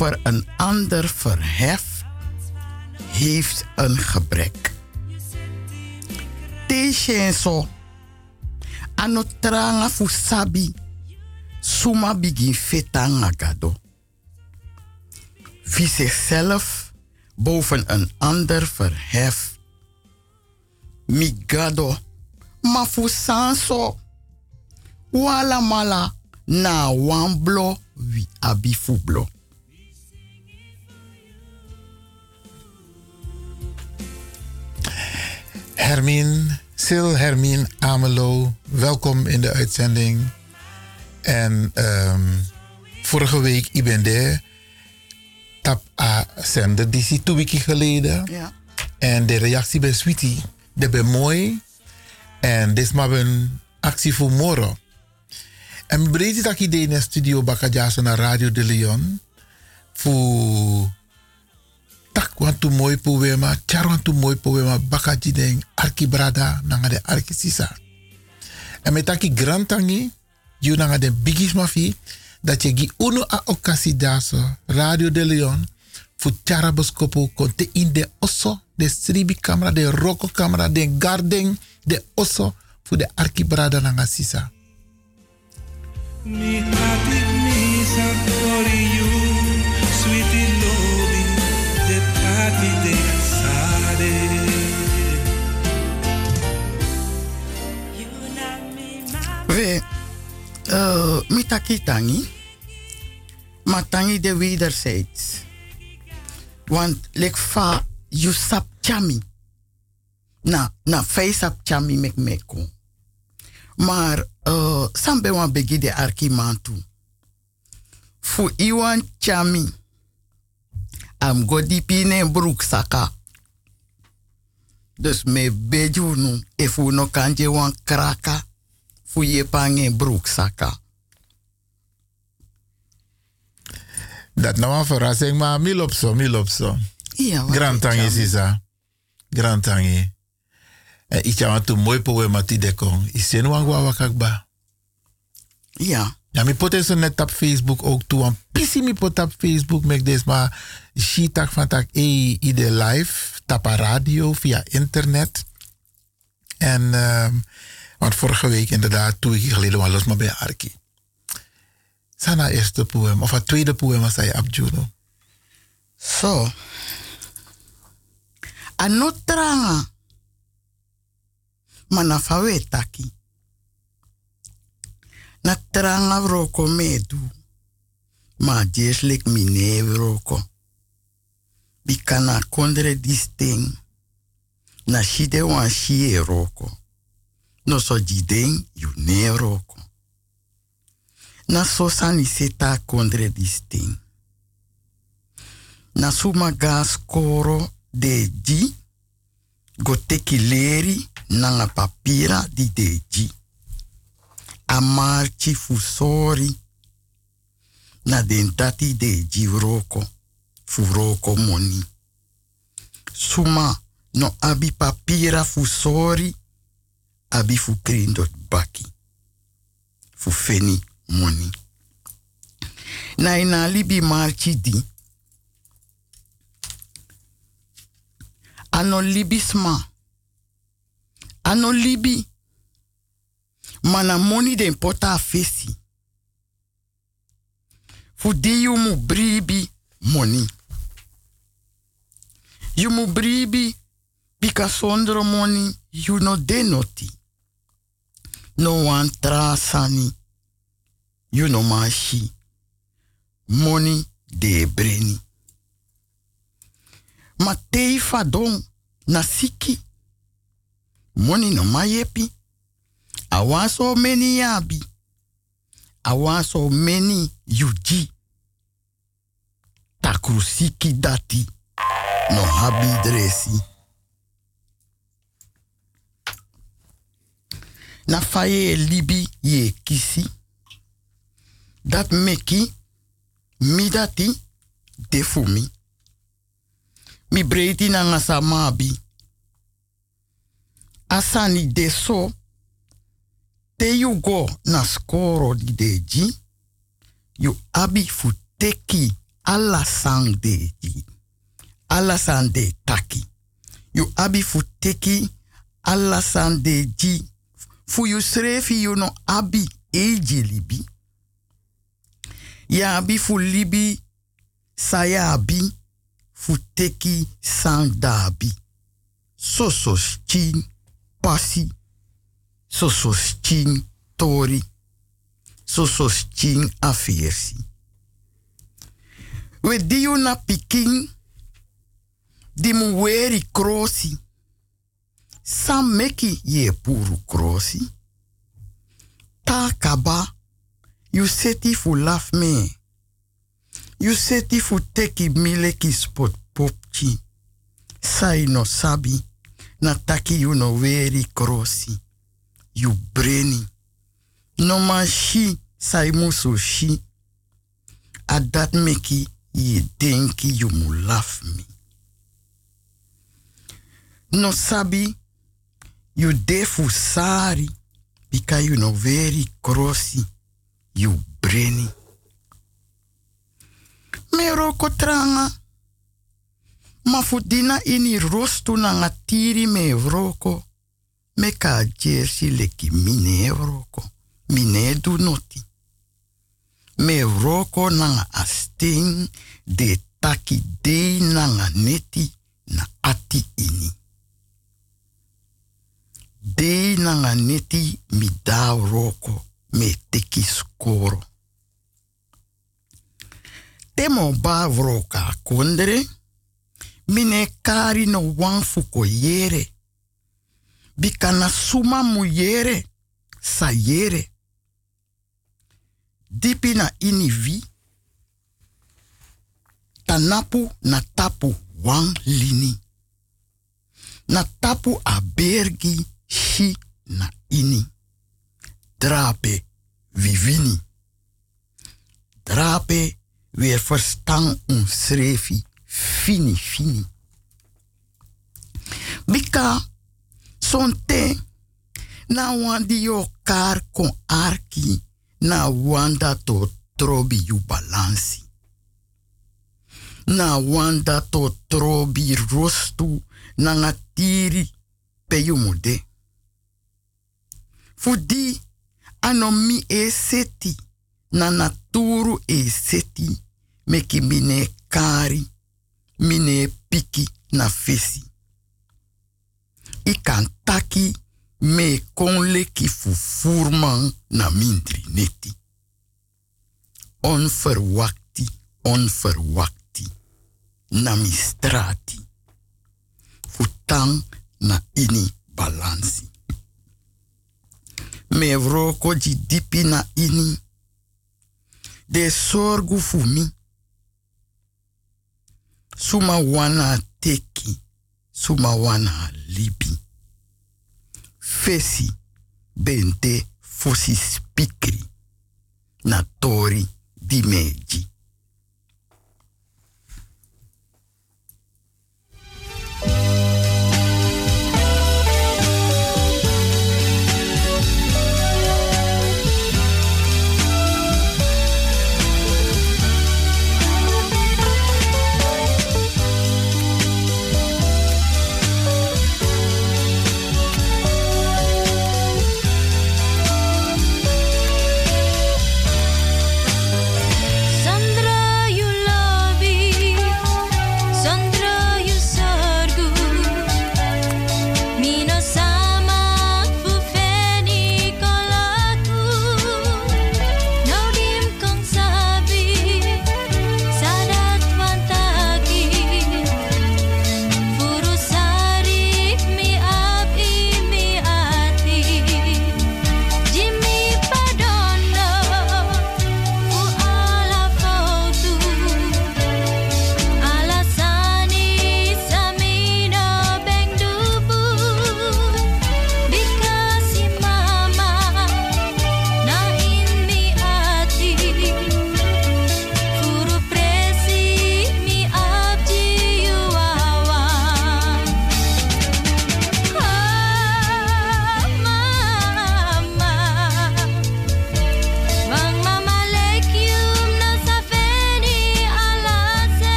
[0.00, 2.04] Boven een ander verheft,
[3.10, 4.72] heeft een gebrek.
[6.66, 7.68] Teshenso,
[8.94, 10.72] anotranga fusabi,
[11.60, 13.74] suma bigin fetanga gado.
[15.64, 16.92] Wie zichzelf
[17.36, 19.58] boven een ander verheft,
[21.06, 21.96] migado,
[22.60, 23.98] mafusanso,
[25.10, 29.28] wala mala, na wamblo, wi abifublo.
[35.80, 40.28] Hermine, Sil Hermine Amelo, welkom in de uitzending.
[41.20, 42.20] En ehm,
[43.02, 44.42] vorige week, ik ben daar.
[45.62, 48.26] Tap a zender, die zie twee weken geleden.
[48.30, 48.52] Ja.
[48.98, 50.42] En de reactie bij Sweetie,
[50.74, 51.60] dat ben mooi.
[52.40, 54.78] En dit is maar een actie voor morgen.
[55.86, 59.20] En ik breed dat idee in de studio Bakajaso naar Radio de Leon.
[59.92, 60.92] Voor
[62.12, 66.88] tak want tu mooi poema, char want tu mooi poema, bakaji den arki brada nanga
[66.88, 67.76] de arki sisa.
[68.82, 70.12] En met taki grantangi,
[70.60, 71.94] de bigis mafi,
[72.40, 75.68] dat je gi uno a okasi daso, Radio de Leon,
[76.16, 81.58] fu chara boskopo konte in de osso, de stribi camera, de roko camera, de garden,
[81.84, 84.06] de osso, fu de arki brada nanga
[87.94, 88.99] santori
[99.50, 99.82] We,
[100.70, 102.28] uh, mitaki tangi,
[104.20, 105.42] de wederzijds.
[106.64, 109.18] Want lek fa, you sap chami.
[110.42, 111.32] Na, na fei
[111.62, 112.68] chami mek meko.
[113.76, 116.82] Maar, uh, sambe wan begi de arki mantu.
[118.20, 119.74] Fu iwan chami.
[121.18, 123.12] Am godi pine broek saka.
[124.94, 128.48] Dus me beju nu, efu no kanje wan kraka.
[129.10, 130.78] Fu je pange broek saka.
[134.34, 136.78] Dat nou een verrassing, maar milopso, milopso.
[137.16, 138.62] Ja, Grantangi ik sisa.
[139.30, 140.12] Grantangi.
[141.08, 143.08] En ik heb een mooi poema ti dekong.
[143.12, 144.46] Ik zie nu aan wakakba.
[145.70, 146.18] Ja.
[146.30, 148.20] Ja, mi poten zo net op Facebook ook toe.
[148.20, 150.62] Want pisi mi pot op Facebook met deze maar
[150.98, 155.44] shitak van tak e ide live tapa radio via internet.
[156.58, 157.34] En ehm
[158.00, 160.74] want vorige week inderdaad twee weken geleden was maar bij Arki.
[162.16, 164.90] Sana eerste poem of het tweede poem zei op Juno.
[165.96, 166.52] Zo.
[168.76, 169.90] Anotranga.
[171.88, 173.12] Mana fawe taki.
[175.42, 177.20] Na tranga roko medu.
[178.36, 180.48] Ma jeslik mine roko.
[181.82, 183.78] Bikana kondre disting.
[184.84, 186.79] Na shide wan shie roko.
[187.66, 189.76] No so jideng yu ne roko.
[191.48, 193.98] Na so sani seta kondre disting.
[195.94, 198.74] Na suma gas koro de ji.
[199.76, 203.30] Go teki leri nanga papira di de ji.
[205.54, 206.60] Fusori.
[208.04, 210.08] Na den tati de ji roko.
[210.64, 211.84] Fu roko moni.
[213.12, 213.82] Suma
[214.12, 216.34] no abi papira fusori.
[217.30, 218.86] Abi fu krindo baki.
[220.16, 221.50] Fu feni moni.
[223.18, 224.86] Na ina libi marchi di.
[228.70, 229.88] Ano libi sma.
[231.42, 232.26] Ano libi.
[233.82, 235.76] Mana moni den pota fesi.
[238.14, 239.70] Fu di you mu bribi
[240.00, 240.46] moni.
[242.76, 243.74] You mu bribi
[244.40, 247.10] bika sondro moni you no denoti.
[248.60, 250.12] No wan trasani.
[251.32, 252.30] You no mashi.
[253.48, 255.18] Moni de breni.
[257.38, 258.62] Ma tei fadon
[259.06, 259.78] na siki.
[261.16, 262.30] Moni no mayepi.
[263.30, 264.84] Awa so many yabi.
[266.04, 267.30] Awa so many.
[270.02, 271.46] Takru siki dati.
[272.30, 273.62] No habi dresi.
[278.10, 280.24] Na faye libi ye kisi.
[281.84, 282.72] Dat meki
[283.60, 284.40] mi dati
[285.10, 285.70] defumi.
[287.30, 289.00] Mi breiti na nga samabi.
[291.08, 292.32] Asani deso.
[293.76, 296.40] Te you go na skoro di deji.
[297.38, 299.12] You abi futeki
[299.42, 301.04] ala sang deji.
[301.88, 302.18] Ala
[302.84, 303.24] taki.
[303.94, 305.28] You abi futeki
[305.82, 307.30] ala san deji.
[307.90, 310.86] Fu you srefi you no abi eji libi.
[312.68, 314.00] Ya abi fu libi
[314.76, 315.72] saya abi
[316.32, 318.52] futeki sang dabi.
[319.36, 320.64] Sosos chin
[321.20, 321.68] pasi.
[322.68, 323.84] Sosos chin
[324.16, 324.62] tori.
[325.64, 327.56] Sosos chin afiersi.
[329.62, 329.78] We
[330.18, 331.08] na pikin
[332.54, 333.42] di mu weri.
[335.50, 337.80] Sam meki ye puru krosi.
[339.44, 340.34] Ta kaba,
[341.12, 342.70] you seti fu laf me.
[343.98, 347.18] You seti fu teki mileki spot popchi.
[348.00, 349.24] Sai no sabi,
[349.80, 351.98] na taki you no weri krosi.
[352.74, 353.66] You breni.
[354.58, 357.02] No man shi, sai muso shi.
[358.28, 361.64] A dat meki ye denki you mu laf me.
[364.32, 365.16] No sabi,
[366.16, 367.68] you defu sari,
[368.30, 370.24] bika you no very crossi,
[370.94, 371.88] you breni.
[374.32, 375.50] Me roko tranga,
[377.04, 380.62] ma fudina ini rostu na ngatiri me vroko,
[381.36, 384.02] me ka jersey leki mine vroko,
[384.48, 385.62] mine du noti.
[386.98, 389.28] Me vroko na asting
[389.64, 392.30] de taki de na neti
[392.66, 393.99] na ati ini.
[396.60, 400.44] De nanga neti mi da roko me teki.
[403.94, 406.06] Temo ba vroka kondre,
[407.06, 409.72] mine kari no wan fuko yere.
[410.96, 412.84] Bikana suma mu yere,
[413.40, 414.32] sa yere.
[416.28, 417.64] Dipi na ini vi,
[420.04, 422.80] tanapu na tapu wan lini.
[424.28, 427.82] Na tapu a bergi shi na ini.
[428.98, 429.64] Drape
[430.12, 430.80] vivini.
[432.42, 433.18] Drape
[433.50, 435.64] weer verstaan un srefi.
[435.84, 437.04] Fini, fini.
[439.26, 439.90] Bika,
[440.58, 441.40] son te,
[442.26, 445.02] na wandi yo kar kon arki,
[445.38, 448.42] na wanda to trobi yu balansi.
[450.26, 453.22] Na wanda to trobi rostu,
[453.56, 454.70] na ngatiri
[455.26, 456.04] pe yu mude.
[458.02, 458.60] Fudi,
[459.20, 460.76] anomi e seti,
[461.32, 463.42] na naturu e seti,
[463.86, 465.50] meki mine kari,
[466.18, 468.22] mine piki na fesi.
[470.06, 471.12] I kan taki
[471.60, 475.52] me kon leki fu furman na mindri neti.
[477.22, 478.48] Onverwakti,
[478.84, 480.08] onverwakti,
[480.90, 482.20] na mi strati.
[483.48, 484.22] Futang
[484.60, 486.29] na ini balansi.
[488.30, 490.58] Me vroko di dipi na ini.
[492.06, 493.54] De sorgu fu mi.
[495.96, 497.80] Suma wana teki,
[498.30, 499.98] suma wana libi.
[501.38, 502.12] Fesi
[502.74, 505.04] bente fosi spikri.
[506.02, 508.09] Na tori di meji.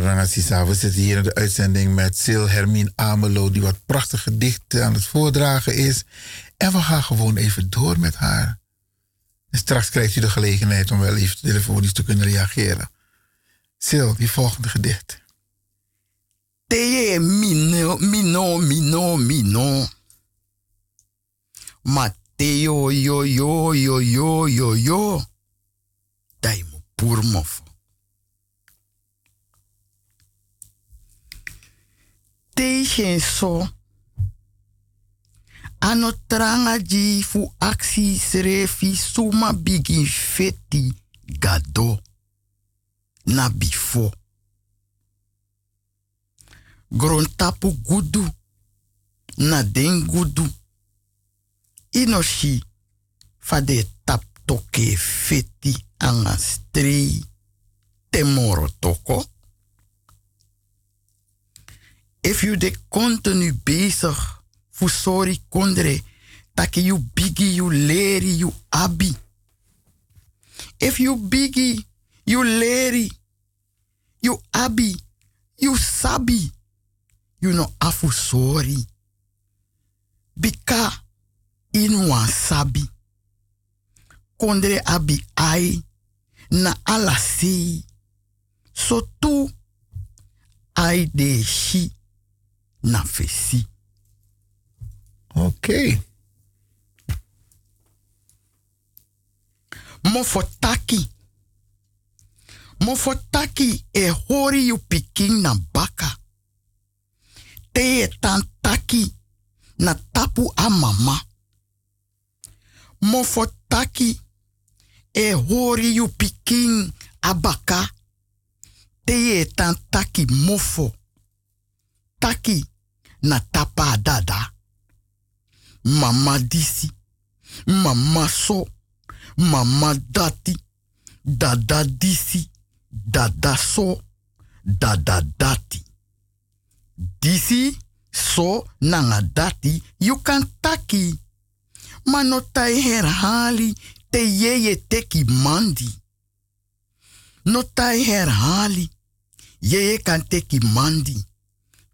[0.00, 4.94] We zitten hier in de uitzending met Sil Hermine Amelo, die wat prachtige gedichten aan
[4.94, 6.04] het voordragen is.
[6.56, 8.58] En we gaan gewoon even door met haar.
[9.50, 12.90] En straks krijgt u de gelegenheid om wel even telefonisch te kunnen reageren.
[13.86, 15.20] Sil, die volgende gedicht.
[16.66, 19.88] Teye mino, mino, mino, mino.
[21.82, 25.24] Mateo, yo, yo, yo, yo, yo, yo.
[26.40, 27.44] Dai mo.
[32.60, 33.64] Tegen so.
[35.78, 40.92] Ano tranga ji fu aksi srefi suma bigi feti
[41.24, 42.02] gado.
[43.22, 44.12] Na bifo.
[46.88, 48.28] Grontapu gudu.
[49.36, 50.44] Na den gudu.
[51.90, 52.62] Inoshi.
[53.38, 57.24] Fade tap toke feti anga strei.
[58.10, 59.24] Temoro toko.
[62.20, 66.02] If you de continu bezig voor sorry kondre,
[66.54, 69.16] take you bigi you leri you abi.
[70.76, 71.86] If you bigi
[72.24, 73.10] you leri
[74.20, 74.94] you abi,
[75.56, 76.52] you sabi,
[77.38, 78.84] you no afu sorry.
[80.34, 81.02] Bika
[81.70, 82.88] in wan sabi.
[84.36, 85.82] Kondre abi ai
[86.48, 87.84] na ala sei.
[88.72, 89.50] So tu
[90.76, 91.92] ai de shi
[92.82, 93.66] na fesi.
[95.34, 96.02] Oké.
[100.02, 101.10] Mofotaki.
[102.78, 106.18] Mofotaki e hori yu pikin na baka.
[107.72, 109.14] Te e tan taki
[109.76, 111.24] na tapu a mama.
[113.00, 114.20] Mofotaki
[115.12, 117.90] e hori yu pikin a baka.
[119.04, 120.94] Te e tan taki mofo.
[122.18, 122.69] Taki
[123.22, 124.52] na tapa dada.
[125.84, 126.90] Mama disi.
[127.66, 128.66] Mama so.
[129.36, 130.56] Mama dati.
[131.24, 132.50] Dada disi.
[132.90, 134.00] Dada so.
[134.64, 135.82] Dada dati.
[137.20, 137.76] Disi
[138.10, 139.82] so nanga dati.
[139.98, 141.18] You kan taki.
[142.52, 143.74] Tai herhali
[144.10, 145.88] te yeye teki mandi.
[147.44, 148.90] No tai herhali.
[149.60, 151.29] Yeye kan teki mandi.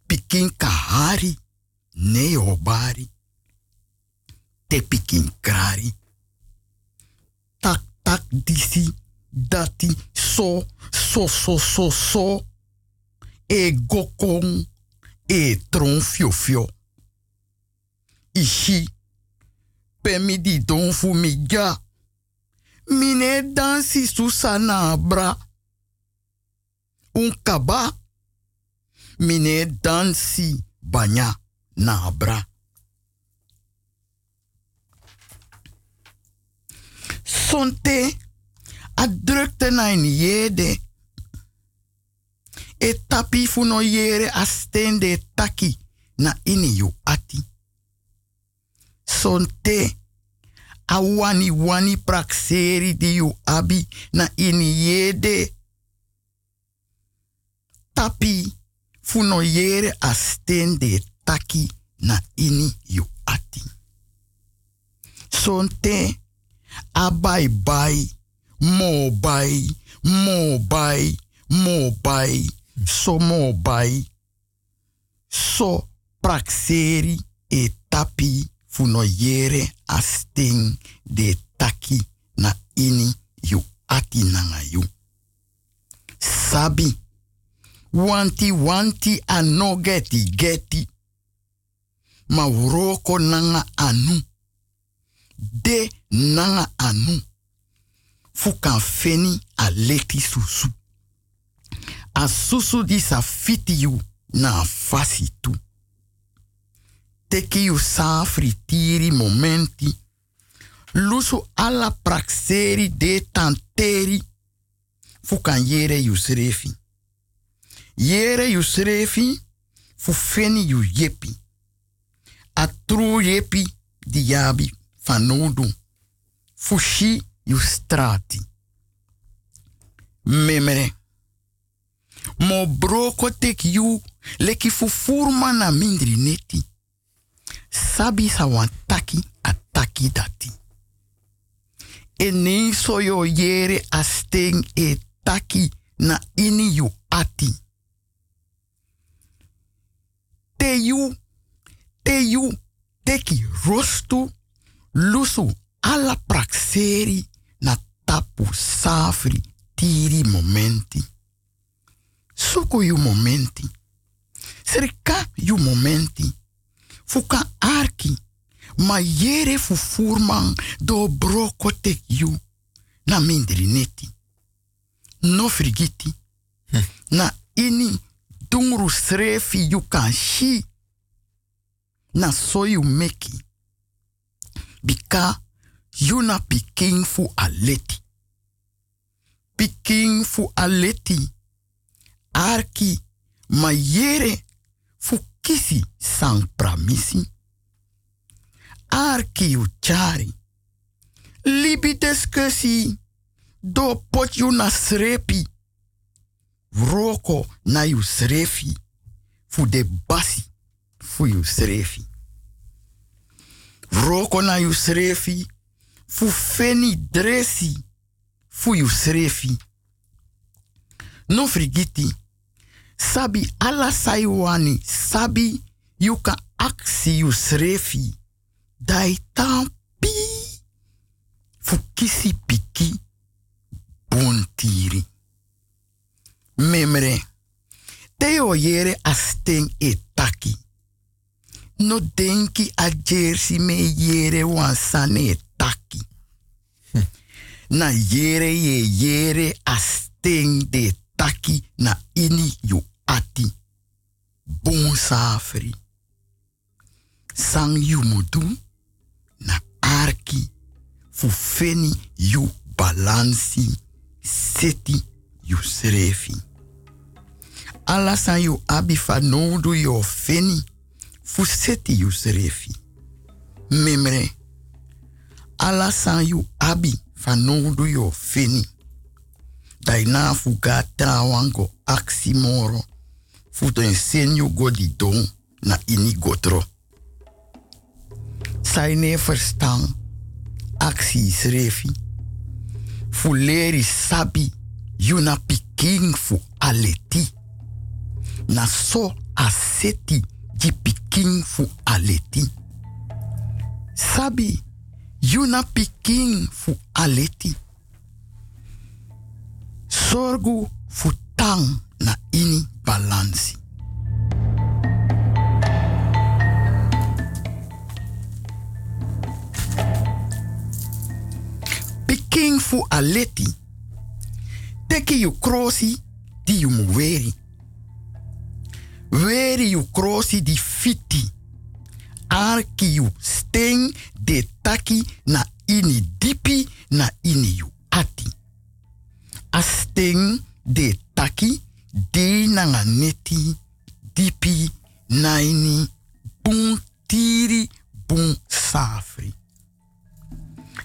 [0.06, 1.38] Pikin kahari.
[1.94, 3.10] Nee obari.
[4.66, 5.94] Te pikin krari.
[7.60, 8.94] Tak tak disi.
[9.30, 12.46] Dati so so so so so.
[13.48, 14.66] E gokong.
[15.28, 16.68] E tron fio fio.
[18.32, 18.88] Ishi.
[20.00, 21.82] Pemi di don fu mi ja.
[22.88, 25.36] Mine dansi susana bra.
[27.12, 28.05] Un kaba.
[29.18, 31.40] Mine dansi banya
[31.76, 32.46] na bra.
[37.24, 38.16] Sonte
[38.96, 40.80] a drukte na in yede.
[42.78, 45.78] E tapi fu no yere a stende taki
[46.18, 47.40] na ini yu ati.
[49.04, 49.96] Sonte
[50.86, 55.54] a wani wani prakseri di abi na ini yede.
[57.92, 58.55] Tapi
[59.06, 63.62] fu no yere a stende taki na ini yu ati.
[65.30, 66.20] Sonte
[66.92, 67.48] a bai
[68.58, 69.68] mo bai,
[70.02, 71.16] mo bai,
[71.48, 72.46] mo bai,
[72.84, 74.04] so mo bai.
[75.28, 75.88] So
[76.20, 77.16] prakseri
[77.48, 80.02] e tapi fu no yere a
[81.04, 82.00] de taki
[82.36, 84.82] na ini yu ati nanga yu.
[86.18, 87.05] Sabi,
[87.96, 90.88] wanti wanti a no geti geti.
[92.28, 94.22] Ma wroko nanga anu.
[95.36, 97.22] De nanga anu.
[98.32, 100.68] Fukan feni a leti susu.
[102.12, 103.22] A susu di sa
[104.32, 105.54] na fasi tu.
[107.28, 109.98] Teki yu sa fritiri momenti.
[110.92, 114.22] Lusu ala prakseri de tanteri.
[115.22, 116.76] Fukan yere yu srefi.
[117.96, 119.40] Yere yu srefi.
[119.96, 121.40] Fu feni yu yepi.
[122.54, 123.66] A tru yepi
[124.06, 125.74] diabi fanodu.
[126.54, 128.40] Fushi yu strati.
[130.24, 130.94] Memere.
[132.38, 134.02] Mo broko tek yu
[134.38, 134.86] leki fu
[135.58, 136.16] na mindri.
[137.70, 138.46] Sabi sa
[138.86, 140.50] taki a taki dati.
[142.18, 147.65] E nei so yo yere a steng e taki na ini yu ati.
[150.56, 151.16] Teyu,
[152.02, 152.52] teyu,
[153.04, 154.30] teki rostu,
[154.94, 157.28] lusu ala praxeri
[157.60, 159.42] na tapu safri
[159.74, 161.04] tiri momenti.
[162.34, 163.64] Suku yu momenti.
[164.64, 166.32] Serika yu momenti.
[167.04, 168.16] Fuka arki.
[168.76, 172.38] Ma yere fu furman do broko tek yu.
[173.04, 174.08] Na mindri neti.
[175.20, 176.12] No frigiti.
[177.10, 177.98] Na ini
[178.50, 180.64] dungru srefi yu kan shi.
[182.14, 183.42] Na so meki.
[184.82, 185.40] Bika
[185.98, 188.02] yu na piking fu aleti.
[189.56, 191.18] Piking fu aleti.
[192.32, 192.98] Arki
[193.48, 194.44] ma yere
[194.98, 197.30] fu kisi sang pramisi.
[198.88, 200.32] Arki yu chari.
[201.44, 202.96] Libi discussie.
[203.60, 205.46] Do pot yu na srepi.
[206.76, 208.76] Roko na yu srefi.
[209.48, 210.44] Fu de basi.
[210.98, 212.06] Fu yu srefi.
[213.90, 215.46] Roko na yu srefi.
[216.06, 217.76] Fu feni dresi.
[218.48, 219.58] Fu yu srefi.
[221.28, 222.14] No frigiti.
[222.96, 224.80] Sabi ala saiwani.
[224.84, 225.62] Sabi
[225.98, 228.14] yu ka aksi yu srefi.
[228.80, 230.12] Dai tampi.
[231.60, 233.00] Fu kisi piki.
[234.10, 235.04] Bontiri.
[236.56, 237.20] Memre.
[238.16, 240.56] Teo yere asten e taki.
[241.78, 246.00] No denki a jersey me yere wansane e taki.
[247.68, 253.52] Na yere ye yere asten de taki na ini yu ati.
[254.44, 255.74] Bon safri.
[257.34, 258.58] Sang yu mudu
[259.38, 260.50] na arki.
[261.12, 263.68] Fu feni yu balansi.
[264.22, 264.96] Seti
[265.42, 266.45] yu srefi.
[267.86, 270.64] Ala yu abi fa nodu yu feni.
[271.22, 272.72] Fu seti yu srefi.
[273.70, 274.30] Memre.
[275.58, 278.64] Ala san yu abi fa nodu yu feni.
[279.80, 282.82] Daina fu ga trawango aksi moro.
[283.52, 285.26] Fu den sen yu go di don
[285.62, 286.62] na ini gotro.
[288.62, 289.94] Saine verstaan.
[290.78, 291.90] Aksi srefi.
[293.10, 293.34] Fu
[293.82, 294.52] sabi.
[294.98, 297.35] Yuna piking fu aleti.
[298.48, 300.22] Na so aseti
[300.54, 302.50] di piking fu aleti.
[303.94, 304.62] Sabi.
[305.20, 307.54] Yuna piking fu aleti.
[309.88, 313.56] Sorgu fu tang na ini balansi.
[322.06, 323.46] Piking fu aleti.
[324.88, 325.98] Teki yu krosi
[326.44, 326.84] di yu mu
[329.56, 331.32] Weri yu krosi di fiti.
[332.28, 338.28] Arki yu steng de taki na ini dipi na ini yu ati.
[339.52, 341.62] A steng de taki
[342.12, 343.56] de na neti
[344.14, 344.70] dipi
[345.08, 345.88] na ini
[346.44, 346.76] bun
[347.08, 347.68] tiri
[348.06, 349.32] bun safri.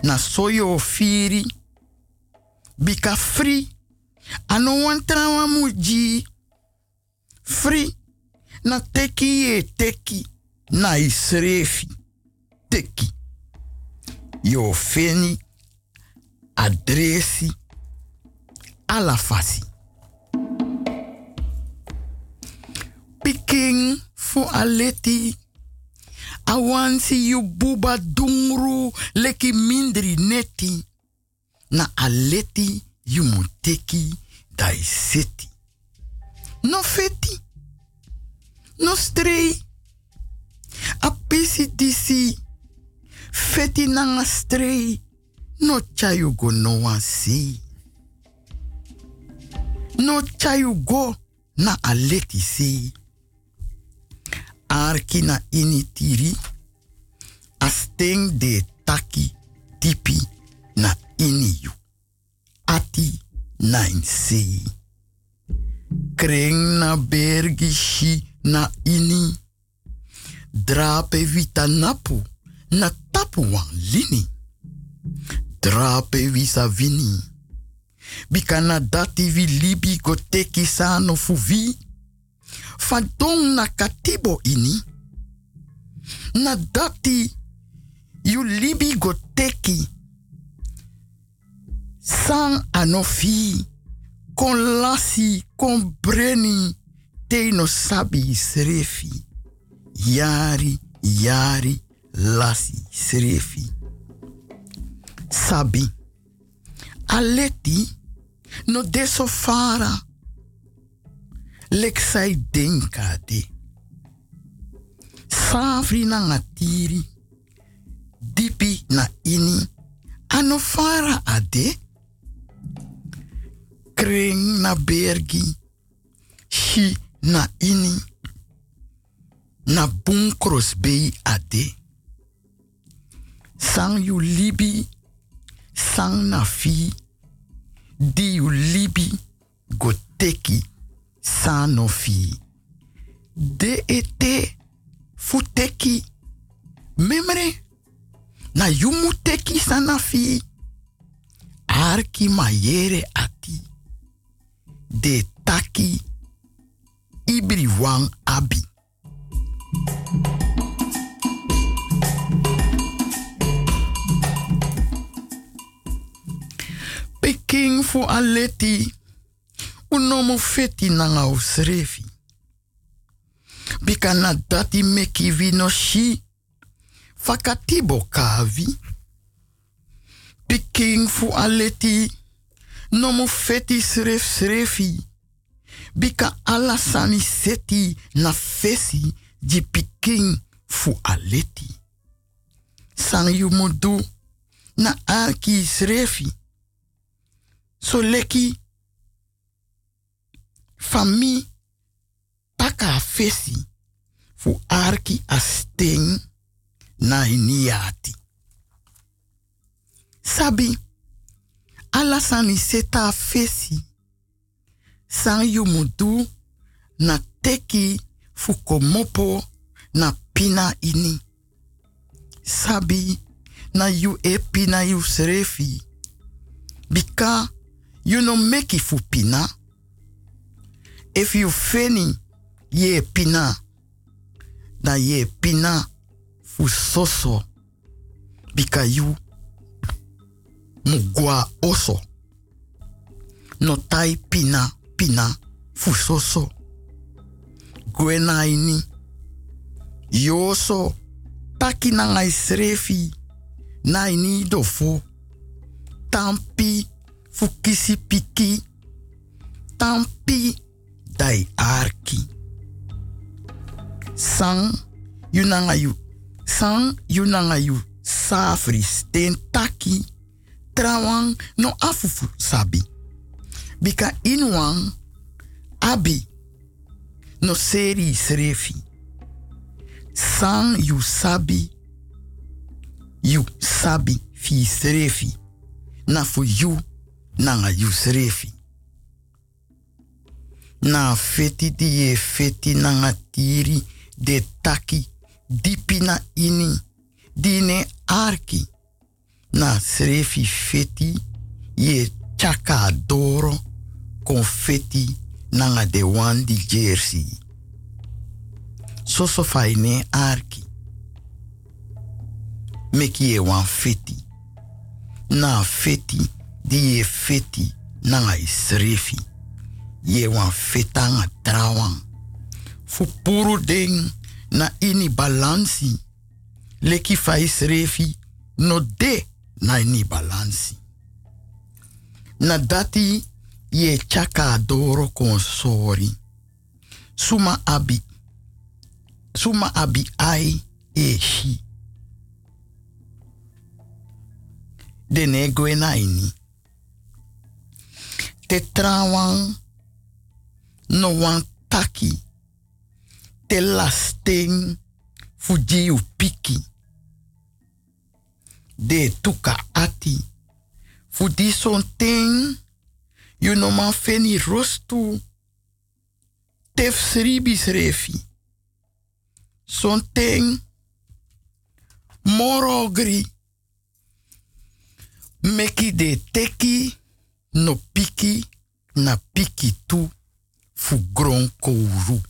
[0.04, 1.44] Na soyo firi
[2.78, 3.68] bika free
[4.48, 6.24] ano wan trawa muji
[7.44, 7.96] free
[8.64, 10.28] na teki e teki
[10.72, 11.88] na isrefi
[12.70, 13.12] teki
[14.44, 15.40] yo feni
[16.56, 17.52] adresi
[18.88, 19.64] ala fasi
[23.24, 25.36] piking fu aleti
[26.46, 30.86] awansi yu buba dungru leki mindri neti
[31.72, 34.14] na aleti yu muteki
[34.58, 35.50] dai seti.
[36.64, 37.40] No feti.
[38.82, 39.62] No strei.
[41.00, 42.38] A pisi disi.
[43.32, 45.00] Feti nanga strei.
[45.60, 47.00] No chayu go no wan.
[50.00, 51.16] No chayu go
[51.58, 52.92] na aleti si.
[54.68, 56.36] Arki na ini tiri.
[57.60, 59.32] Asteng de taki
[59.80, 60.18] tipi
[60.76, 61.72] na ini yu.
[62.66, 63.20] Ati
[63.60, 64.64] nain si.
[66.16, 69.38] Kring na bergi shi na ini.
[70.54, 72.24] Drape vita napu
[72.72, 74.28] na tapu wan lini.
[75.62, 77.22] Drape visa vini.
[78.30, 81.78] Bikana dati vi libi go teki sano fu vi.
[82.78, 84.84] Fadong na katibo ini.
[86.34, 87.36] Na dati
[88.24, 89.88] you libi go teki.
[92.00, 92.66] San.
[94.36, 96.76] Kon lasi, kon breni.
[97.32, 99.10] Te no sabi srefi.
[100.06, 101.82] yari, yari,
[102.12, 103.64] lasi, srefi.
[105.30, 105.90] Sabi,
[107.08, 107.88] aleti,
[108.68, 109.94] no deso fara.
[111.70, 113.48] Leksai denka de.
[115.30, 117.02] Safri na ngatiri,
[118.20, 119.70] dipi na ini,
[120.28, 121.80] ano fara ade.
[123.96, 125.44] Kring na bergi,
[126.50, 127.96] shi na ini,
[129.66, 131.76] na bunkros bei ade.
[133.58, 134.88] Sang yu libi,
[135.74, 136.90] sang na fi,
[137.98, 139.12] di yu libi,
[139.78, 140.64] go teki,
[141.22, 142.34] san no fi.
[143.36, 144.58] De ete,
[145.16, 146.04] futeki,
[146.98, 147.64] memre,
[148.54, 150.42] na yu mu teki san na fi.
[151.68, 153.62] Arki mayere ati,
[154.90, 156.02] de taki,
[157.26, 158.62] ibri wang abi.
[167.22, 168.94] Peking fu aleti,
[169.92, 172.06] unomo feti nanga usrefi.
[173.82, 176.24] Bika na dati meki vino shi,
[177.16, 178.68] fakatibo kavi.
[180.48, 182.12] Peking fu aleti,
[182.92, 185.11] nomo feti sref srefi.
[185.96, 191.68] Bika ala sani seti na fesi di piking fu aleti.
[192.96, 194.02] San yu modu
[194.78, 196.34] na aki srefi.
[197.80, 198.60] So leki
[200.78, 201.46] fami
[202.58, 203.66] taka fesi
[204.36, 206.20] fu arki asteng
[207.00, 208.16] na iniati.
[210.24, 210.78] Sabi,
[211.92, 213.84] ala sani seta fesi
[215.12, 216.28] san yu mudu
[217.00, 218.02] na teki
[218.34, 219.44] fu komopo
[219.94, 221.20] na pina ini.
[222.44, 223.20] Sabi,
[223.74, 225.82] na yu e pina yu srefi.
[226.90, 227.50] Bika,
[228.06, 229.48] you no meki fu pina.
[231.14, 232.18] If you feni
[232.72, 233.56] ye pina,
[234.84, 235.86] na ye pina
[236.44, 237.44] fu soso.
[238.56, 239.16] Bika you
[240.86, 242.00] mugwa oso.
[243.60, 244.72] No tai pina
[245.02, 245.36] pina
[245.74, 246.48] fu soso.
[247.92, 248.84] Gwena ini.
[250.12, 250.94] Yoso
[251.58, 253.12] taki na ngai srefi.
[253.84, 255.02] Na ini dofo.
[256.10, 256.88] Tampi
[257.32, 258.64] fu kisi piki.
[259.78, 260.56] Tampi
[261.18, 262.28] dai arki.
[264.16, 264.70] Sang
[265.32, 265.96] yu nanga yu.
[266.46, 267.82] Sang yu nanga yu.
[268.04, 270.06] Safri sten taki.
[270.76, 272.91] Trawang no afufu sabi.
[273.82, 274.94] Bika inwang
[275.80, 276.28] abi
[277.42, 278.76] no seri srefi.
[280.14, 281.72] Sang yu sabi.
[283.60, 285.38] Sabi fi srefi.
[286.08, 286.78] Na fu yu
[287.38, 288.54] nanga yu srefi.
[290.82, 293.84] Na feti di ye feti nanga tiri
[294.18, 295.08] de taki
[295.50, 296.80] dipi na ini
[297.34, 298.68] dine arki.
[299.54, 301.16] Na srefi feti
[301.76, 303.71] ye chaka doro
[304.32, 305.18] confetti
[305.50, 307.28] nanga de wan di jersey.
[309.04, 310.64] Soso faine arki.
[312.92, 314.16] Meki ye wan feti.
[315.30, 316.30] Na feti
[316.64, 319.20] di ye feti nanga isrefi.
[320.04, 322.00] Ye wan fetanga trawan.
[322.86, 324.12] Fu puru ding
[324.50, 326.00] na ini balansi.
[326.82, 328.16] Leki fa isrefi
[328.58, 329.26] no de
[329.62, 330.78] na ini balansi.
[332.40, 333.31] Na dati
[333.72, 336.16] ye chaka adoro konsori.
[337.16, 338.02] Suma abi.
[339.36, 341.64] Suma abi ai e shi.
[345.10, 346.34] De negwe na ini.
[348.48, 349.56] Te trawan
[350.90, 352.24] no wan taki.
[353.48, 354.78] Te lasting
[355.38, 356.66] fuji piki.
[358.76, 360.18] De tuka ati.
[361.10, 361.84] Fudi son.
[363.42, 365.20] You no man feni rostu.
[366.74, 368.14] Tef sribis refi.
[369.66, 370.60] Son ting.
[372.24, 373.26] Morogri.
[375.42, 376.96] Meki de teki.
[377.52, 378.46] No piki.
[378.96, 380.10] Na piki tu.
[380.74, 382.22] Fu gron kouru.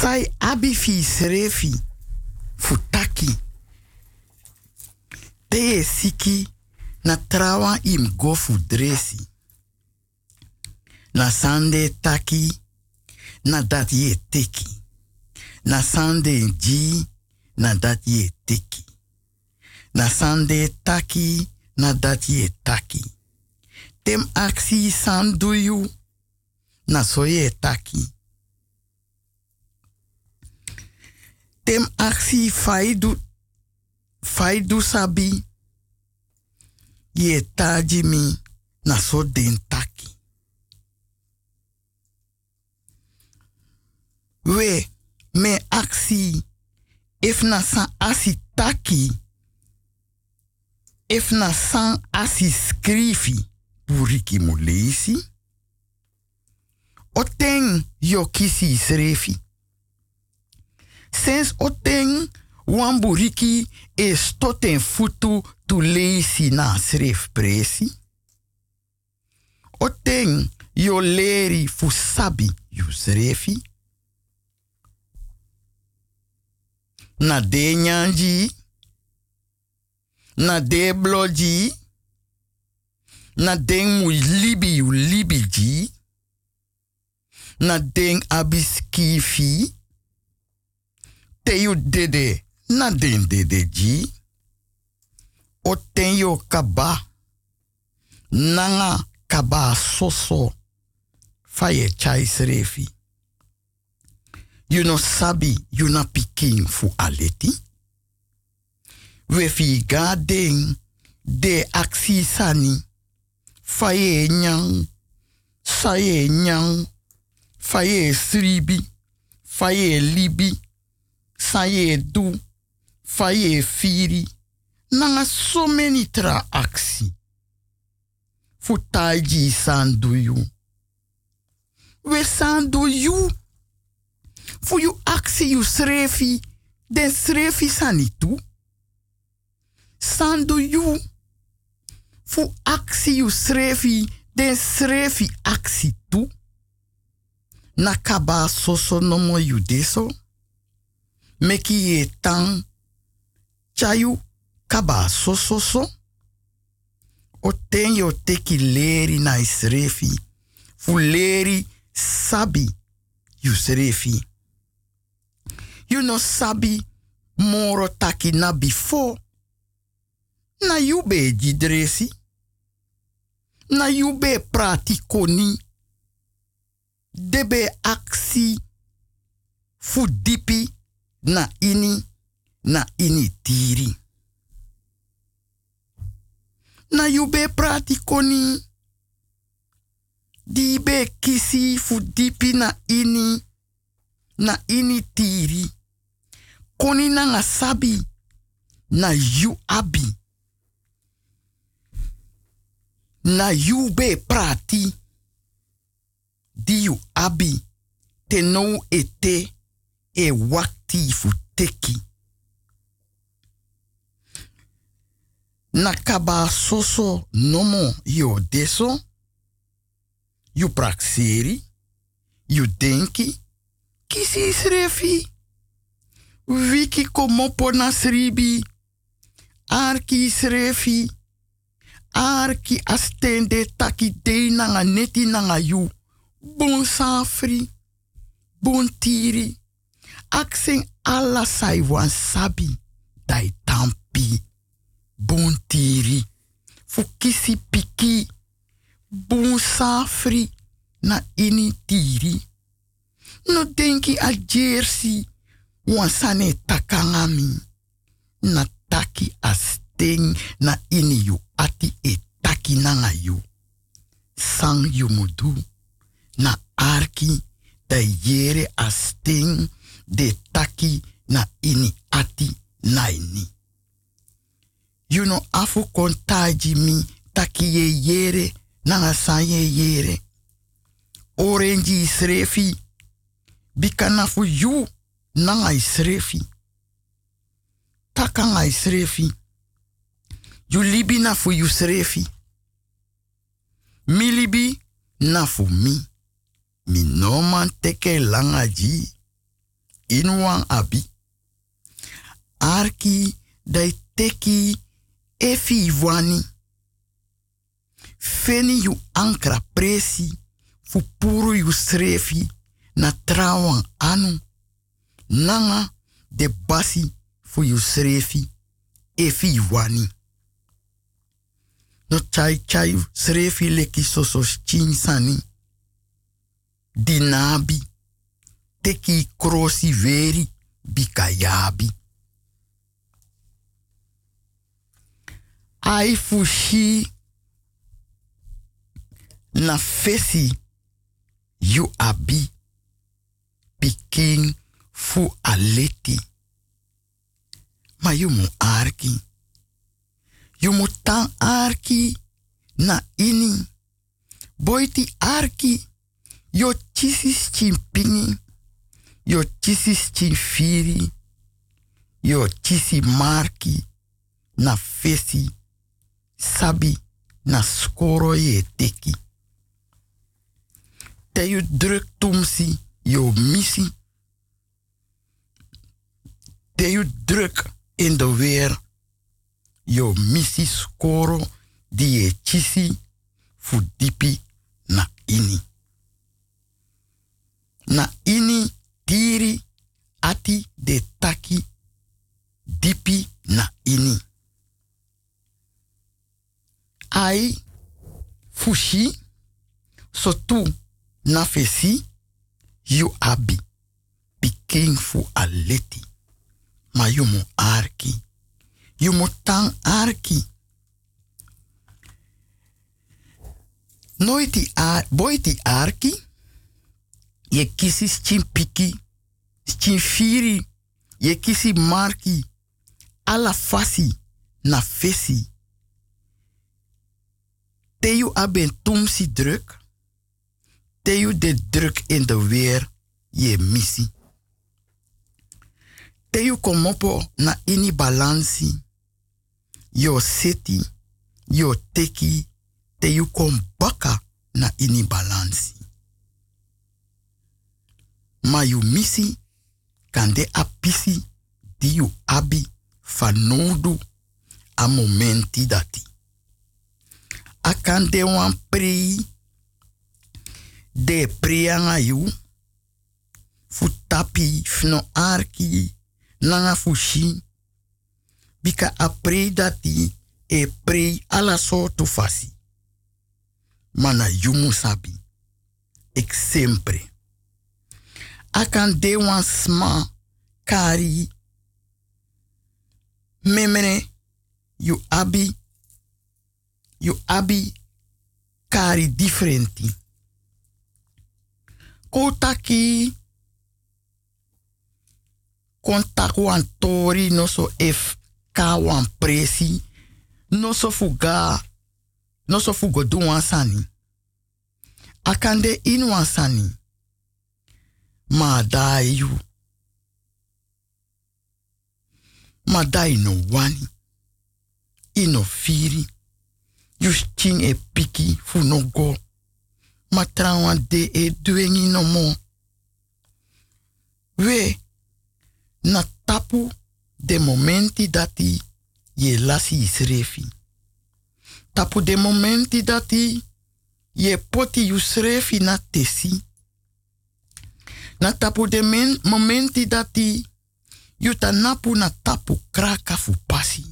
[0.00, 1.72] Sai abi fi srefi
[2.56, 3.38] fu taki.
[5.48, 6.48] Te siki
[7.04, 9.28] na trawa im go fu dresi.
[11.14, 12.60] Na sande taki
[13.44, 14.82] na dat ye teki.
[15.64, 17.06] Na sande ji
[17.56, 18.84] na dat ye teki.
[19.94, 23.04] Na sande taki na dat ye taki.
[24.02, 25.88] Tem aksi san duyu
[26.86, 28.13] na soye taki.
[31.64, 33.16] Tem aksi faidu
[34.24, 35.44] faidu sabi
[37.14, 38.38] ye taji mi
[38.84, 40.08] na so den taki.
[44.44, 44.86] We
[45.34, 46.42] me aksi
[47.22, 49.10] if na san asi taki
[51.08, 53.36] if na san asi skrifi
[53.86, 55.16] puriki mu leisi.
[57.14, 59.43] Oteng yo kisi srefi.
[61.14, 62.26] Sens oteng
[62.66, 67.88] wan buriki is tot en futu tu leisi na sref presi.
[69.78, 73.54] Oteng yo leri fu sabi yu srefi.
[77.18, 78.50] Na de nyanji.
[80.36, 81.70] Na de bloji
[83.36, 85.90] na den mu libi yu libi ji,
[87.58, 89.74] na den abiskifi,
[91.44, 92.44] te yu dede.
[92.68, 94.12] Na den dede ji,
[95.64, 95.76] o
[96.16, 96.98] yo kaba,
[98.30, 100.52] nanga kaba soso,
[101.42, 102.88] faye chai srefi.
[104.68, 107.52] You no sabi, you na pikin fu aleti.
[109.28, 110.76] We fi ga den
[111.22, 112.82] de aksi sani,
[113.62, 114.86] faye nyang,
[115.62, 116.86] saye nyang,
[117.58, 118.80] faye sribi,
[119.44, 120.50] faye libi,
[121.50, 122.40] saye du,
[123.04, 124.24] faye firi,
[124.90, 127.12] nanga so many tra aksi.
[128.58, 130.36] Futaji sandu you.
[132.04, 133.30] We sandu you.
[134.62, 136.40] Fu you aksi you srefi,
[136.90, 138.38] den srefi sanitu.
[139.98, 140.98] Sandu you.
[142.24, 146.28] Fu aksi you srefi, den srefi aksi tu.
[147.76, 150.08] Nakaba soso nomo you deso.
[151.40, 152.64] Meki ye tang.
[153.74, 154.18] Chayu
[154.68, 155.88] kaba soso so.
[157.42, 160.20] O ten yo teki leri na srefi.
[160.76, 162.68] Fu leri sabi
[163.42, 164.24] you srefi.
[165.88, 166.80] You no sabi
[167.38, 169.16] moro taki na before.
[170.62, 172.10] Na you be dresi.
[173.70, 175.58] Na you be prati koni.
[177.14, 178.58] Debe aksi
[179.78, 180.73] fu dipi
[181.24, 182.04] na ini
[182.64, 183.96] na ini tiri.
[186.90, 188.60] Na you be prati koni.
[190.46, 193.42] Di be kisi fu dipi na ini
[194.38, 195.70] na ini tiri.
[196.76, 198.00] Koni na sabi
[198.90, 200.04] na you abi.
[203.24, 204.94] Na you be prati.
[206.54, 207.64] Di you abi.
[208.28, 209.53] Te nou ete
[210.14, 212.02] e wakti fu teki.
[215.72, 219.00] Na kaba soso nomo yo deso.
[220.54, 221.62] You prakseri.
[222.48, 223.40] You denki.
[224.08, 225.26] Kisi srefi.
[226.46, 227.72] Wiki komopo.
[229.68, 231.10] Arki srefi.
[232.12, 235.58] Arki astende taki de nanga neti nanga.
[236.40, 237.68] Bon safri.
[238.60, 239.58] Bon tiri.
[240.40, 242.68] Aksen ala sai wan sabi.
[243.26, 244.42] Dai tampi.
[245.16, 246.24] Bon tiri.
[246.86, 248.26] Fukisi piki.
[249.10, 250.50] Bon safri.
[251.02, 252.34] Na ini tiri.
[253.52, 255.26] No denki a jersey.
[255.86, 257.48] Wan sane takangami.
[258.42, 263.40] Na taki a sting na ini you ati e taki nanga you.
[264.36, 265.54] Sang you mudu.
[266.38, 267.42] Na arki
[267.88, 267.96] da
[268.26, 269.68] yere a sting
[270.06, 273.50] de taki na ini ati na ini.
[275.08, 278.52] You know afu kontaji mi taki ye yere
[278.84, 280.20] nanga san ye yere.
[281.36, 282.76] Orange srefi.
[283.76, 284.86] Bikana fu you
[285.34, 286.42] nanga srefi.
[288.14, 289.32] Takanga srefi.
[290.68, 292.26] You libi na fu you srefi.
[294.06, 294.78] Mi libi
[295.20, 296.06] na mi.
[296.86, 299.13] Mi no man teke langa ji.
[300.08, 301.04] Inwan abi.
[302.60, 303.36] Arki
[303.66, 304.76] dai teki
[305.38, 306.42] efi wani.
[308.18, 310.38] Feni you ankra presi.
[310.82, 312.48] Fu puru you srefi.
[312.96, 314.40] Na trawan anu.
[315.28, 315.90] Nanga
[316.30, 317.12] de basi
[317.42, 318.48] fu you srefi.
[319.16, 320.08] Efi wani.
[322.10, 325.38] No chai chai srefi leki sosos chinsani.
[326.96, 327.82] Dinabi.
[328.84, 330.44] Teki krosi veri
[330.84, 331.90] bikayabi.
[335.80, 337.12] Ai fushi
[339.54, 340.58] na fesi
[341.60, 342.50] you abi
[343.78, 344.54] pikin
[344.92, 346.20] fu aleti.
[348.02, 349.20] Ma you mu arki.
[351.02, 352.16] Tan arki
[352.76, 353.66] na ini.
[354.58, 355.88] Boiti arki.
[356.52, 358.43] Yo chisis chimpini.
[359.24, 361.10] Yo chisis chinfiri.
[362.22, 363.86] Yo chisi marki.
[364.56, 365.50] Na fesi.
[366.36, 366.98] Sabi.
[367.44, 369.14] Na skoro ye teki.
[371.32, 372.78] Te you druk tumsi.
[373.02, 373.92] Yo misi.
[376.74, 377.64] Te you druk
[377.94, 378.80] in de weer.
[379.84, 381.40] Yo misi skoro.
[381.88, 382.98] Die je chisi.
[383.56, 384.40] Fu dipi
[384.86, 385.60] na ini.
[387.84, 388.72] Na ini
[389.04, 389.60] tiri
[390.20, 391.66] ati de taki
[392.64, 394.18] dipi na ini.
[397.08, 397.64] Ai
[398.50, 399.04] fushi
[400.12, 400.64] so tu
[401.24, 402.04] na fesi
[402.84, 403.60] yu abi
[404.40, 406.00] piking fu aleti.
[406.94, 407.24] Ma yu
[407.56, 408.22] arki.
[408.98, 410.44] Yu mu tang arki.
[414.18, 416.12] Noiti ar, boiti arki.
[417.54, 418.88] Je kisi chin piki,
[419.78, 420.56] chin firi,
[421.20, 422.44] je kisi marki,
[423.24, 424.08] ala fasi
[424.64, 425.36] na fesi.
[428.00, 429.76] Teyu aben tumsi druk,
[431.02, 432.90] teyu de druk in de weer
[433.30, 434.10] je missie.
[436.30, 438.82] Teyu komopo na ini balansi,
[439.92, 440.80] yo seti,
[441.44, 442.48] yo teki,
[442.98, 444.18] teyu kom baka
[444.52, 445.83] na ini balansi.
[448.44, 449.38] Ma yu misi
[450.10, 450.44] kan de
[451.80, 452.66] yu abi
[453.00, 453.98] fanodu
[454.76, 456.02] a momenti dati.
[457.60, 459.26] A kan de wan prei
[460.92, 462.32] de preanga yu
[463.68, 465.94] fu tapi fno arki
[466.40, 467.42] nanga fushi
[468.62, 470.16] bika a prei dati
[470.46, 472.52] e prei ala so tu fasi.
[473.92, 475.22] Mana yumu sabi.
[476.12, 477.13] Ik sempre.
[478.54, 480.06] Akan de wan sma
[480.64, 481.28] kari.
[483.44, 484.08] Memene
[484.78, 485.50] you abi.
[487.00, 487.72] You abi
[488.68, 489.90] kari differenti.
[492.10, 493.12] Kotaki
[495.82, 498.16] kontak wan tori no so if
[498.52, 499.82] ka wan presi
[500.50, 501.60] no so fuga
[502.48, 503.84] no so fugo do wan sani.
[505.26, 506.83] Wan sani.
[508.28, 509.38] Ma dai you.
[512.66, 513.88] Ma dai no wani.
[515.14, 516.06] Ino firi.
[516.98, 519.16] You sting e piki fu no go.
[520.10, 520.24] Ma
[520.88, 522.34] de e duengi no mo.
[524.36, 524.78] We
[525.82, 526.70] na tapu
[527.18, 528.60] de momenti dati
[529.16, 530.46] ye lasi isrefi.
[531.72, 533.42] Tapu de momenti dati
[534.14, 536.42] ye poti you srefi na tesi.
[538.24, 540.46] Na tapu de men, momenti dati
[541.18, 543.84] you ta napu na tapu kraka fu pasi.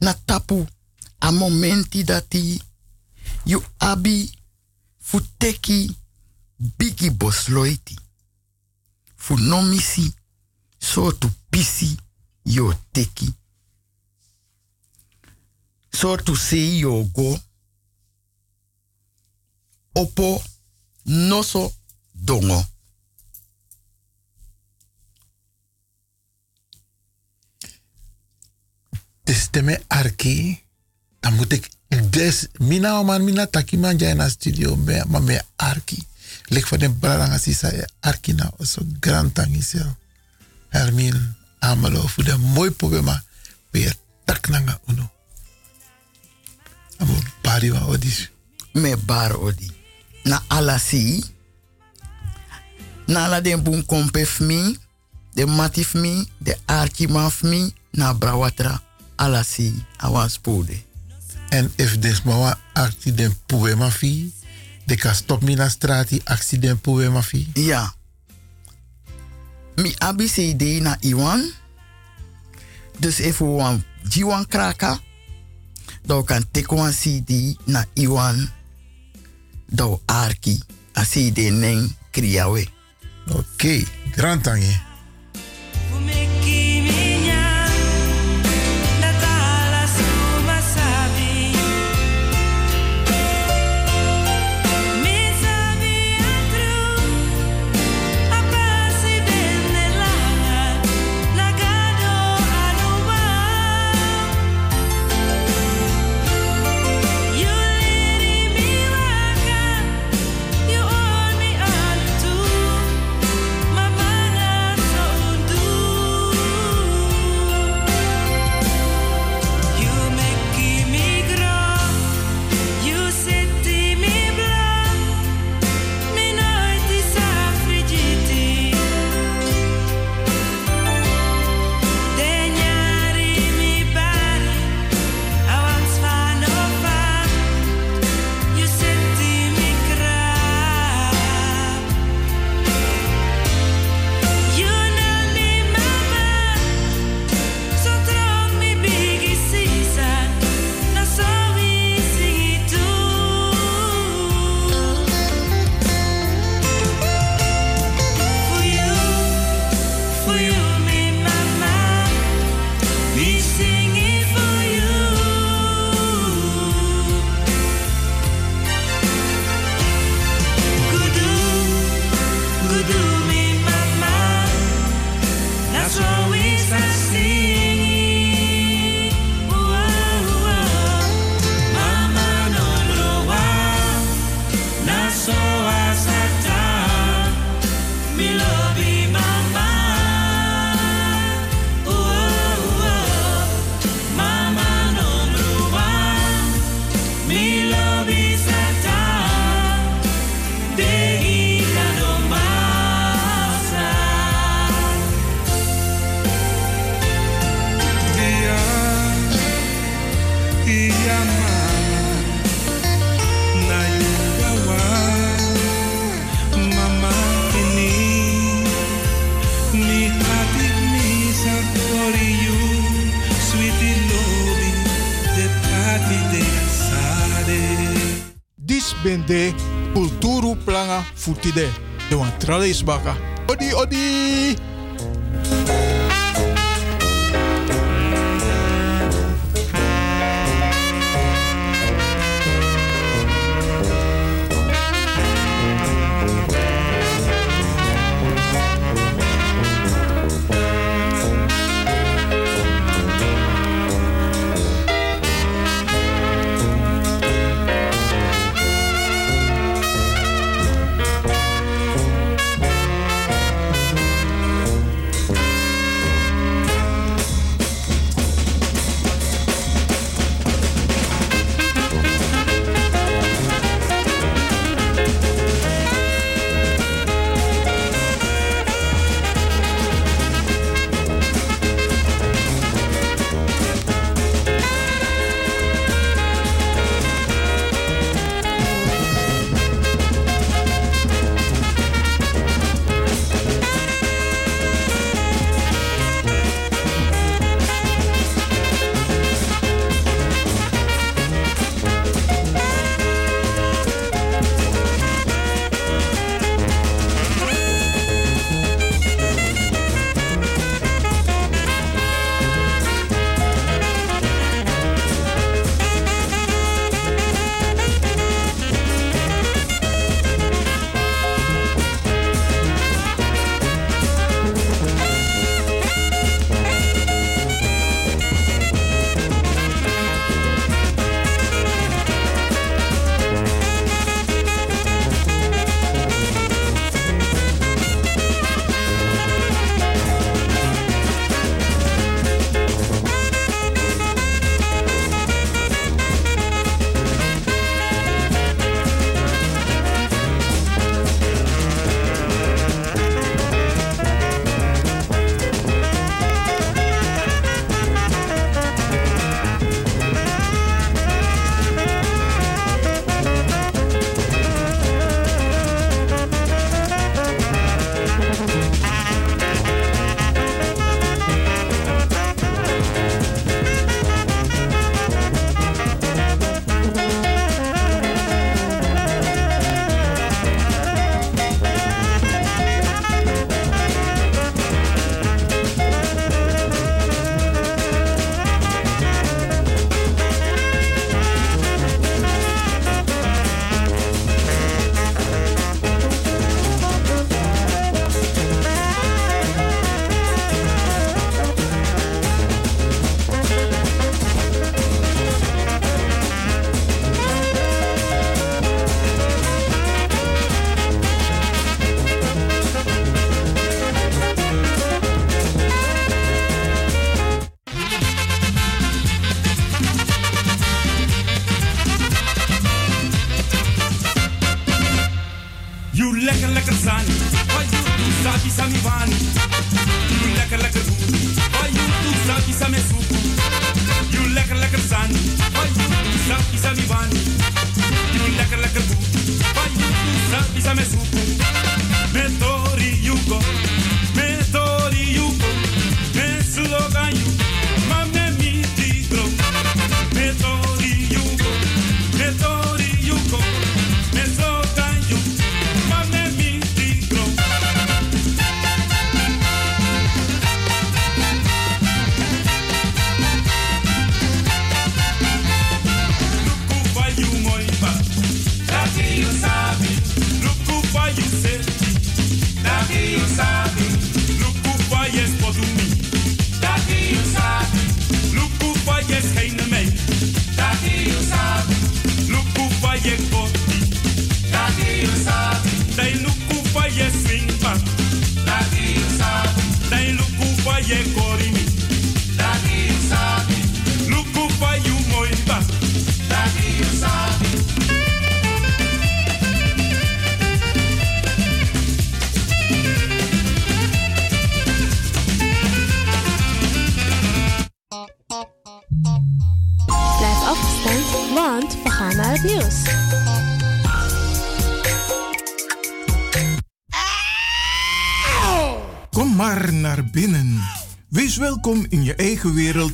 [0.00, 0.66] Na tapu
[1.20, 2.60] a momenti dati
[3.46, 4.30] you abi
[4.98, 5.96] fu teki
[6.58, 7.98] bigi bosloiti.
[9.16, 10.14] Fu nomisi
[10.78, 11.96] so tu pisi
[12.44, 13.34] yo teki.
[15.92, 17.40] So tu sei yo go.
[19.94, 20.42] Opo
[21.04, 21.72] noso
[22.24, 22.64] dongo.
[29.24, 30.62] Dus de me arki,
[31.20, 31.68] dan moet ik
[32.10, 36.06] des mina man mina taki man jai na studio me maar me arki.
[36.44, 39.96] Lik van de brada sisa e arki na so grand tangi sel.
[40.68, 43.24] Hermin amalo voor de mooi poema
[43.70, 43.94] weer
[44.24, 45.10] tak nanga uno.
[46.96, 48.30] Amo bari wa odis.
[48.72, 49.70] Me bar odi.
[50.22, 51.24] Na alasi.
[53.10, 54.78] Na la den bun kompef mi.
[55.34, 56.28] De matif mi.
[56.38, 57.74] De arki maf mi.
[57.90, 58.82] Na brawatra.
[59.16, 59.74] Alasi.
[59.96, 60.78] Awan spode.
[61.50, 64.32] En if des mawa actie den poema fi,
[64.86, 67.48] de ka stop mi na strati actie den poema fi.
[67.54, 67.94] Ja.
[69.74, 71.42] Mi abi CD na Iwan.
[72.98, 75.00] Dus even wan Jiwan kraka.
[76.02, 78.50] Dan kan wan CD na Iwan.
[79.66, 80.62] Dan arki.
[80.92, 82.68] A CD neng kriyawe.
[83.28, 83.86] Oké, okay.
[84.14, 84.89] grand tangi.
[231.20, 231.68] Futide.
[232.08, 233.14] De wan trales baka.
[233.46, 234.19] Odi odi.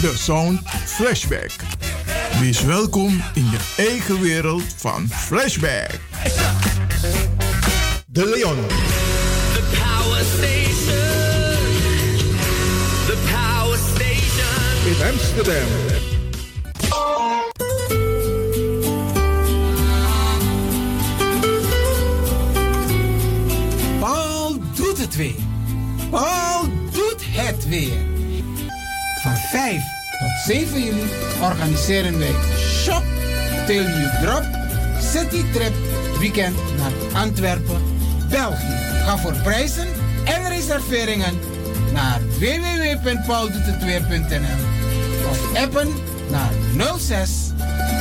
[0.00, 1.50] De Sound Flashback.
[2.40, 6.00] Wees welkom in je eigen wereld van Flashback.
[8.06, 8.56] De Leon.
[9.52, 10.96] The power station.
[13.06, 14.86] The power station.
[14.86, 15.68] In Amsterdam.
[24.00, 25.34] Paul doet het weer.
[26.10, 28.17] Paul doet het weer.
[29.50, 29.82] Van 5
[30.18, 31.04] tot 7 juli
[31.42, 33.02] organiseren wij Shop
[33.66, 34.44] Till You Drop
[35.12, 35.72] City Trip
[36.18, 36.92] Weekend naar
[37.22, 37.82] Antwerpen,
[38.30, 38.76] België.
[39.04, 39.86] Ga voor prijzen
[40.24, 41.38] en reserveringen
[41.92, 44.58] naar www.pauldoetetweer.nl
[45.30, 45.88] of appen
[46.30, 46.52] naar
[46.98, 47.30] 06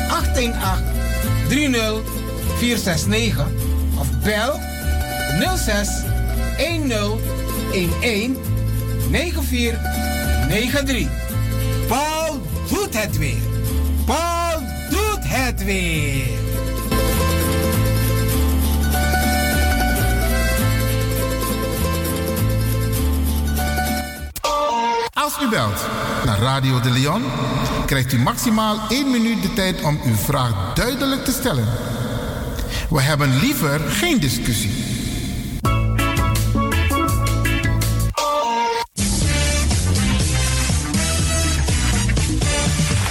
[0.09, 2.01] 818 30
[2.57, 3.47] 469
[3.99, 4.59] of bel
[5.57, 5.89] 06
[6.57, 7.19] 10 11
[9.09, 11.09] 9493.
[11.09, 11.26] Paul
[12.69, 13.41] doet het weer.
[14.05, 16.45] Paul doet het weer.
[25.13, 25.85] Als u belt
[26.25, 27.23] naar Radio de Leon,
[27.85, 31.67] krijgt u maximaal 1 minuut de tijd om uw vraag duidelijk te stellen.
[32.89, 34.96] We hebben liever geen discussie.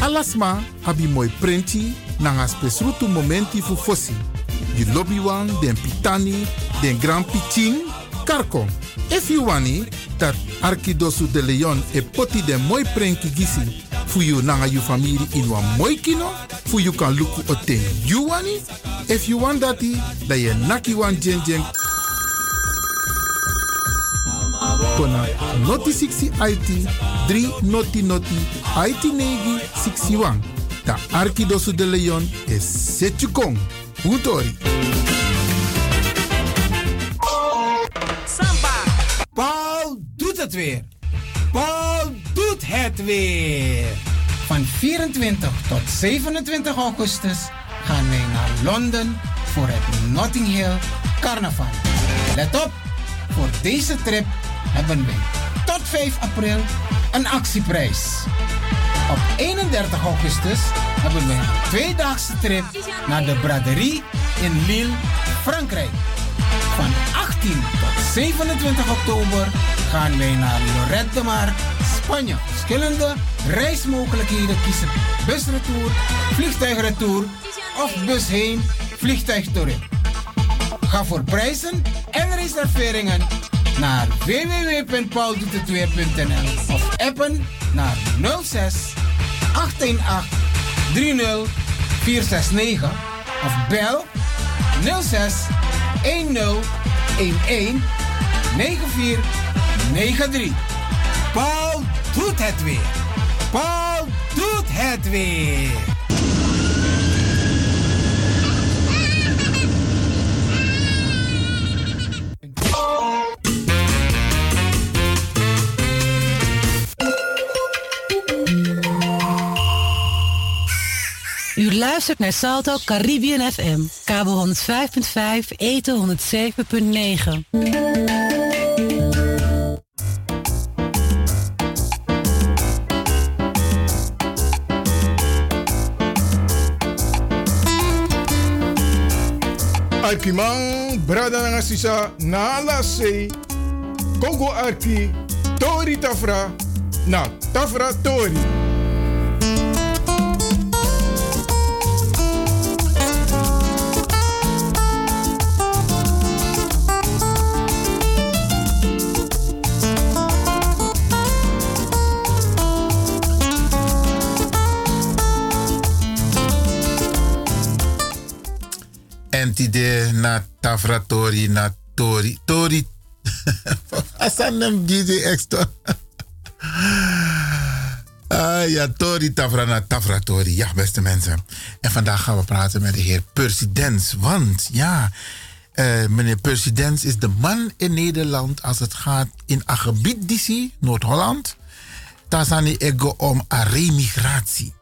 [0.00, 4.12] Alasma abi moi prenti nanga spesrutu momenti fu fosi.
[4.76, 6.46] You lobby wan, den pitani,
[6.80, 7.84] den grand piching,
[8.24, 8.66] karko.
[9.10, 9.84] If you wani,
[10.18, 13.60] dat Arkidosu de Leon e poti den moi prenki gisi
[14.06, 16.30] fu you nanga you family in wan moi kino,
[16.64, 18.60] fu you kan luku o ten you wani.
[19.08, 19.96] If you want dati,
[20.28, 21.62] da ye naki wan jen jen
[24.96, 25.26] kona
[25.66, 26.68] noti 60 IT
[27.28, 28.36] 3 noti noti
[28.76, 30.38] IT negi 61.
[30.84, 33.58] Da Arkidosu de Leon is Setjukong.
[34.04, 34.56] Utori.
[38.24, 38.82] Samba.
[39.32, 40.82] Paul doet het weer.
[41.52, 43.86] Paul doet het weer.
[44.46, 47.38] Van 24 tot 27 augustus
[47.84, 50.78] gaan wij naar Londen voor het Notting Hill
[51.20, 51.66] Carnaval.
[52.36, 52.70] Let op,
[53.30, 54.24] voor deze trip
[54.72, 56.58] hebben wij tot 5 april
[57.12, 58.24] een actieprijs.
[59.10, 60.58] Op 31 augustus
[61.00, 62.64] hebben wij een tweedaagse trip
[63.06, 64.02] naar de braderie
[64.42, 64.92] in Lille,
[65.42, 65.90] Frankrijk.
[66.76, 66.92] Van
[67.22, 69.48] 18 tot 27 oktober
[69.90, 71.52] gaan wij naar Lorette de Mar,
[72.02, 72.34] Spanje.
[72.46, 73.14] Verschillende
[73.46, 74.88] reismogelijkheden kiezen.
[75.26, 75.90] Busretour,
[76.32, 77.24] vliegtuigretour
[77.82, 78.62] of bus heen,
[78.96, 79.78] vliegtuig terug.
[80.80, 83.20] Ga voor prijzen en reserveringen
[83.80, 87.96] naar www.pauldoetetweer.nl of appen naar
[88.42, 88.74] 06
[89.54, 90.38] 818
[90.94, 91.48] 30
[92.02, 92.90] 469
[93.44, 94.04] of bel
[95.02, 95.34] 06
[96.02, 96.78] 10 11
[98.56, 100.52] 9493.
[101.32, 101.82] Paul
[102.14, 102.90] doet het weer.
[103.50, 105.89] Paul doet het weer.
[121.60, 127.58] U luistert naar Salto Caribbean FM, kabel 105.5, eten 107.9.
[140.02, 143.30] Aikimang, brada nga sisa, na sei,
[144.18, 145.10] Kongo arki,
[145.58, 146.50] tori tafra,
[147.04, 148.69] na tafra tori.
[169.40, 172.38] Entide na tafratori na tori.
[172.44, 172.86] Tori.
[174.26, 175.64] Asanem DJ Extra.
[178.28, 180.56] Ah ja, Tori Tafra na Tafratori.
[180.56, 181.44] Ja, beste mensen.
[181.80, 184.12] En vandaag gaan we praten met de heer Persidens.
[184.12, 185.10] Want ja,
[185.72, 189.62] eh, meneer Persidens is de man in Nederland als het gaat in
[190.18, 191.56] die Noord-Holland.
[192.28, 194.74] Tazani ego om a remigratie.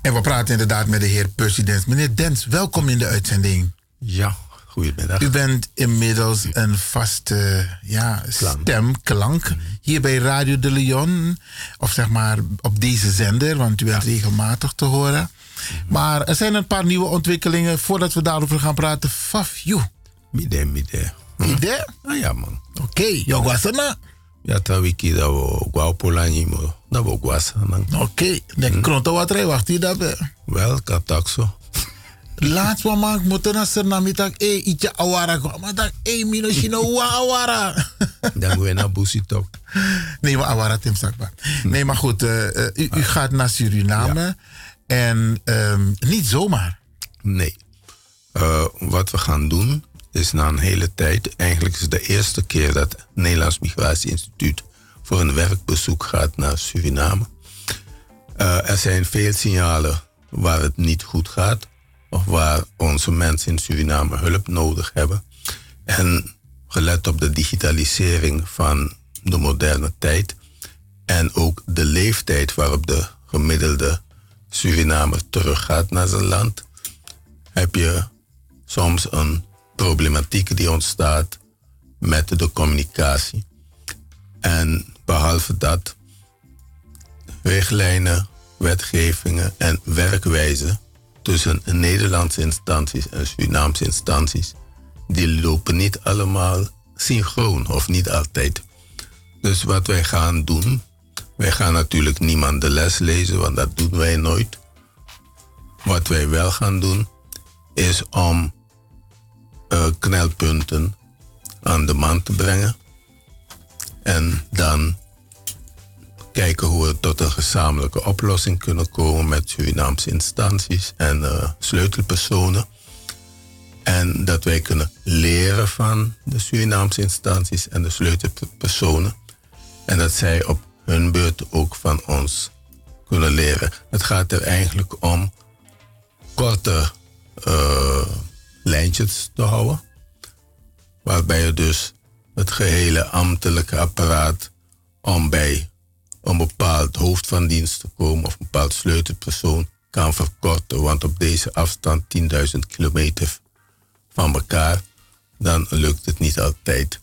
[0.00, 1.84] En we praten inderdaad met de heer Percy Dens.
[1.84, 3.72] Meneer Dens, welkom in de uitzending.
[3.98, 4.36] Ja,
[4.66, 5.20] goedemiddag.
[5.20, 11.38] U bent inmiddels een vaste ja, stem, klank, hier bij Radio de Leon.
[11.78, 15.30] Of zeg maar op deze zender, want u bent regelmatig te horen.
[15.88, 17.78] Maar er zijn een paar nieuwe ontwikkelingen.
[17.78, 19.78] Voordat we daarover gaan praten, Fafju.
[20.30, 21.12] Mide, mide.
[21.38, 21.88] Ide?
[22.04, 22.60] Ah ja, man.
[22.74, 23.24] Oké, okay.
[24.42, 26.74] Ja, ta wiki da wo gwa polanyi mo.
[26.88, 27.86] Da wo gwasa man.
[27.98, 30.16] Oké, de kronto wat rij wacht hier daarbij.
[30.44, 31.54] Wel, katakso.
[32.40, 35.40] Laatst wa man moeten naar Suriname tak e ietsje awara.
[35.60, 37.86] Maar tak e mino shino wa awara.
[38.34, 39.46] Dan we naar Busi toch.
[40.20, 40.94] Nee, maar awara tim.
[41.62, 44.36] Nee, maar goed, uh, uh, u, u, gaat naar Suriname.
[44.86, 46.78] En um, niet zomaar.
[47.22, 47.56] Nee.
[48.32, 52.42] Uh, wat we gaan doen is na een hele tijd, eigenlijk is het de eerste
[52.42, 54.62] keer dat het Nederlands Migratie Instituut
[55.02, 57.26] voor een werkbezoek gaat naar Suriname.
[58.36, 61.66] Uh, er zijn veel signalen waar het niet goed gaat,
[62.10, 65.24] of waar onze mensen in Suriname hulp nodig hebben.
[65.84, 66.34] En
[66.68, 68.92] gelet op de digitalisering van
[69.22, 70.34] de moderne tijd
[71.04, 74.00] en ook de leeftijd waarop de gemiddelde
[74.50, 76.64] Surinamer teruggaat naar zijn land,
[77.50, 78.04] heb je
[78.64, 79.44] soms een
[79.84, 81.38] problematiek die ontstaat
[81.98, 83.44] met de communicatie.
[84.40, 85.96] En behalve dat,
[87.42, 90.80] richtlijnen, wetgevingen en werkwijzen
[91.22, 94.52] tussen Nederlandse instanties en Surinaamse instanties,
[95.08, 98.62] die lopen niet allemaal synchroon of niet altijd.
[99.40, 100.82] Dus wat wij gaan doen,
[101.36, 104.58] wij gaan natuurlijk niemand de les lezen, want dat doen wij nooit.
[105.84, 107.08] Wat wij wel gaan doen,
[107.74, 108.58] is om
[109.72, 110.94] uh, knelpunten
[111.62, 112.76] aan de man te brengen.
[114.02, 114.96] En dan
[116.32, 122.66] kijken hoe we tot een gezamenlijke oplossing kunnen komen met Surinaamse instanties en uh, sleutelpersonen.
[123.82, 129.14] En dat wij kunnen leren van de Surinaamse instanties en de sleutelpersonen.
[129.86, 132.50] En dat zij op hun beurt ook van ons
[133.08, 133.72] kunnen leren.
[133.90, 135.32] Het gaat er eigenlijk om
[136.34, 136.90] korte
[137.48, 138.06] uh,
[138.62, 139.82] lijntjes te houden.
[141.02, 141.92] Waarbij je dus
[142.34, 144.50] het gehele ambtelijke apparaat
[145.00, 145.70] om bij
[146.22, 150.82] een bepaald hoofd van dienst te komen of een bepaald sleutelpersoon kan verkorten.
[150.82, 153.38] Want op deze afstand 10.000 kilometer
[154.12, 154.80] van elkaar,
[155.38, 157.00] dan lukt het niet altijd.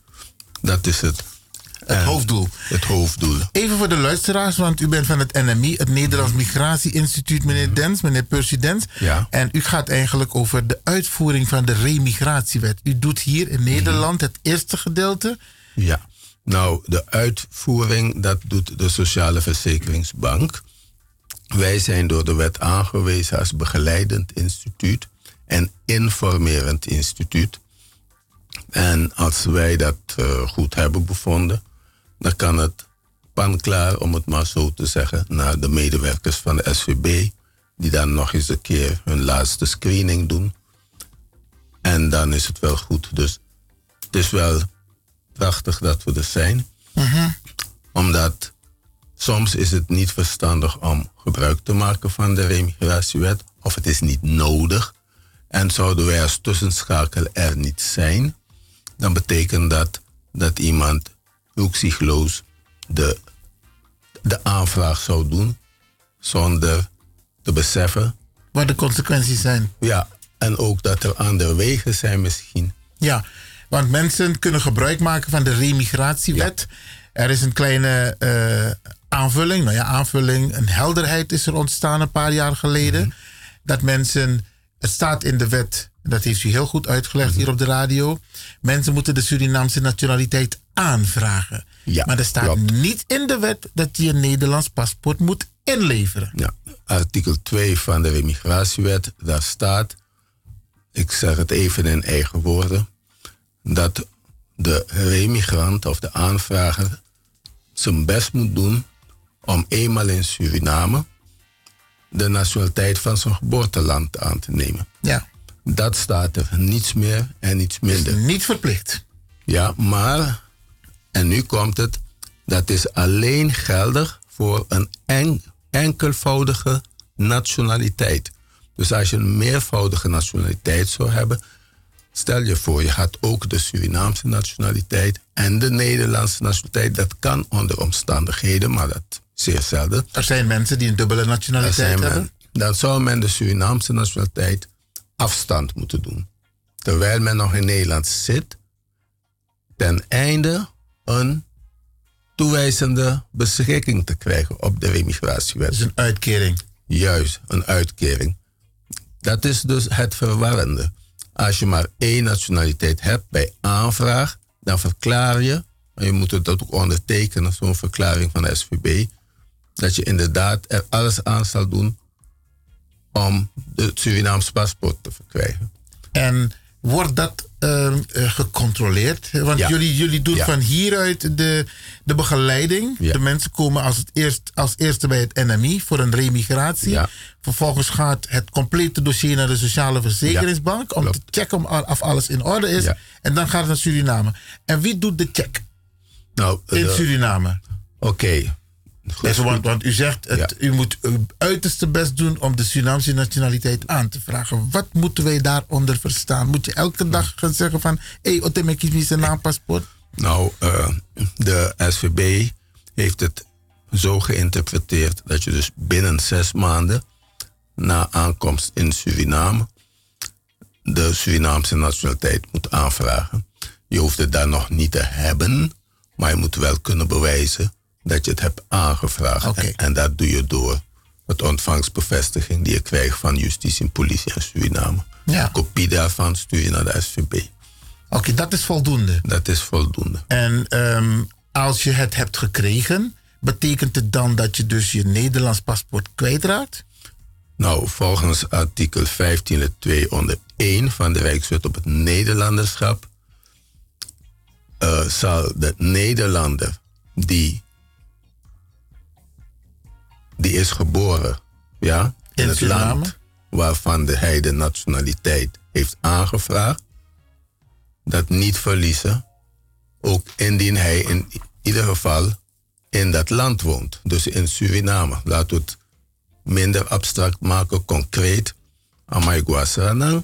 [0.61, 1.23] Dat is het
[1.87, 2.47] het hoofddoel.
[2.59, 3.39] Het hoofddoel.
[3.51, 7.73] Even voor de luisteraars, want u bent van het NMI, het Nederlands Migratie Instituut, meneer
[7.73, 8.85] Dens, meneer Percy Dens.
[8.99, 9.27] Ja.
[9.29, 12.79] En u gaat eigenlijk over de uitvoering van de remigratiewet.
[12.83, 15.37] U doet hier in Nederland het eerste gedeelte.
[15.75, 16.05] Ja.
[16.43, 20.61] Nou, de uitvoering, dat doet de Sociale Verzekeringsbank.
[21.47, 25.07] Wij zijn door de wet aangewezen als begeleidend instituut
[25.45, 27.59] en informerend instituut.
[28.69, 31.63] En als wij dat eh, goed hebben bevonden,
[32.19, 32.87] dan kan het
[33.33, 37.29] panklaar, om het maar zo te zeggen, naar de medewerkers van de SVB,
[37.77, 40.53] die dan nog eens een keer hun laatste screening doen.
[41.81, 43.15] En dan is het wel goed.
[43.15, 43.39] Dus
[43.99, 44.61] het is wel
[45.33, 46.67] prachtig dat we er zijn.
[47.93, 48.51] Omdat
[49.15, 53.43] soms is het niet verstandig om gebruik te maken van de remigratiewet.
[53.61, 54.95] Of het is niet nodig.
[55.47, 58.35] En zouden wij als tussenschakel er niet zijn,
[58.97, 61.09] dan betekent dat dat iemand
[61.57, 62.43] ruksigloos
[62.87, 63.17] de,
[64.21, 65.57] de aanvraag zou doen
[66.19, 66.89] zonder
[67.41, 68.15] te beseffen.
[68.51, 69.73] Wat de consequenties zijn.
[69.79, 70.07] Ja,
[70.37, 72.73] en ook dat er andere wegen zijn misschien.
[72.97, 73.25] Ja,
[73.69, 76.67] want mensen kunnen gebruik maken van de remigratiewet.
[77.13, 82.11] Er is een kleine eh, aanvulling, nou ja, aanvulling, een helderheid is er ontstaan een
[82.11, 83.13] paar jaar geleden.
[83.63, 84.45] Dat mensen,
[84.79, 88.19] het staat in de wet, dat heeft u heel goed uitgelegd hier op de radio.
[88.61, 91.65] Mensen moeten de Surinaamse nationaliteit aanvragen.
[91.83, 92.71] Ja, maar er staat klopt.
[92.71, 96.31] niet in de wet dat je een Nederlands paspoort moet inleveren.
[96.35, 96.53] Ja,
[96.85, 99.95] artikel 2 van de remigratiewet, daar staat,
[100.91, 102.87] ik zeg het even in eigen woorden,
[103.63, 104.07] dat
[104.55, 107.01] de remigrant of de aanvrager
[107.73, 108.85] zijn best moet doen
[109.41, 111.05] om eenmaal in Suriname
[112.09, 114.87] de nationaliteit van zijn geboorteland aan te nemen.
[115.01, 115.27] Ja.
[115.63, 118.15] Dat staat er niets meer en niets minder.
[118.15, 119.05] niet verplicht.
[119.45, 120.41] Ja, maar,
[121.17, 121.99] en nu komt het,
[122.45, 126.81] dat is alleen geldig voor een en, enkelvoudige
[127.15, 128.31] nationaliteit.
[128.75, 131.41] Dus als je een meervoudige nationaliteit zou hebben,
[132.11, 136.95] stel je voor, je had ook de Surinaamse nationaliteit en de Nederlandse nationaliteit.
[136.95, 140.07] Dat kan onder omstandigheden, maar dat zeer zelden.
[140.11, 142.13] Er zijn mensen die een dubbele nationaliteit hebben.
[142.13, 144.67] men- dan zou men de Surinaamse nationaliteit
[145.15, 146.27] afstand moeten doen.
[146.75, 148.57] Terwijl men nog in Nederland zit,
[149.75, 150.67] ten einde
[151.07, 151.45] een
[152.35, 155.69] toewijzende beschikking te krijgen op de remigratiewet.
[155.69, 156.59] Dus een uitkering.
[156.87, 158.37] Juist, een uitkering.
[159.19, 160.91] Dat is dus het verwarrende.
[161.33, 165.63] Als je maar één nationaliteit hebt bij aanvraag, dan verklaar je,
[165.93, 169.05] en je moet het ook ondertekenen, zo'n verklaring van de SVB,
[169.73, 171.97] dat je inderdaad er alles aan zal doen
[173.11, 175.71] om het Surinaams paspoort te verkrijgen.
[176.11, 179.29] En wordt dat ehm, eh, gecontroleerd?
[179.31, 179.69] Want Ja.
[179.69, 180.45] jullie, jullie doen Ja.
[180.45, 181.65] van hieruit de,
[182.03, 182.97] de begeleiding.
[183.11, 186.97] De mensen komen als, het eerst, als eerste bij het NMI voor een remigratie.
[187.41, 192.43] Vervolgens gaat het complete dossier naar de Sociale Verzekeringsbank om te checken of alles in
[192.43, 192.85] orde is.
[193.21, 194.33] En dan gaat het naar Suriname.
[194.65, 195.61] En wie doet de check
[196.35, 197.59] Nou, in de- Suriname?
[197.99, 198.55] Oké.
[199.21, 203.13] Dus, want, want u zegt, het, u moet uw uiterste best doen om de Surinaamse
[203.13, 204.67] nationaliteit aan te vragen.
[204.71, 206.47] Wat moeten wij daaronder verstaan?
[206.47, 209.85] Moet je elke dag gaan zeggen van, hé, hey, Otemek is zijn naampaspoort?
[210.15, 210.89] Nou, eh,
[211.35, 212.49] de SVB
[212.95, 213.45] heeft het
[213.91, 217.03] zo geïnterpreteerd dat je dus binnen zes maanden
[217.75, 219.67] na aankomst in Suriname
[220.93, 223.45] de Surinaamse nationaliteit moet aanvragen.
[223.87, 225.71] Je hoeft het daar nog niet te hebben,
[226.15, 227.71] maar je moet wel kunnen bewijzen
[228.07, 229.57] dat je het hebt aangevraagd.
[229.57, 230.81] En, en dat doe je door
[231.25, 235.03] het ontvangstbevestiging die je krijgt van justitie en politie in Suriname.
[235.25, 235.45] Ja.
[235.45, 237.41] Een kopie daarvan stuur je naar de SVB.
[238.09, 239.19] Oké, dat is voldoende.
[239.23, 240.23] Dat is voldoende.
[240.27, 245.59] En ehm, als je het hebt gekregen, betekent het dan dat je dus je Nederlands
[245.59, 246.85] paspoort kwijtraakt?
[247.55, 253.07] Nou, volgens artikel 15 lid 2 onder 1 van de Rijkswet op het Nederlanderschap
[254.77, 256.77] eh, zal de Nederlander
[257.13, 257.61] die,
[260.37, 261.39] die is geboren
[261.79, 262.03] ja,
[262.33, 262.93] in, In het Suriname?
[262.93, 263.17] land
[263.49, 266.83] waarvan de, hij de nationaliteit heeft aangevraagd,
[268.03, 269.25] dat niet verliezen,
[270.01, 271.31] ook indien hij in
[271.61, 272.31] ieder geval
[272.89, 275.21] in dat land woont, dus in Suriname.
[275.23, 275.77] Laten we het
[276.43, 278.55] minder abstract maken, concreet.
[279.05, 280.23] Amai Guasanang.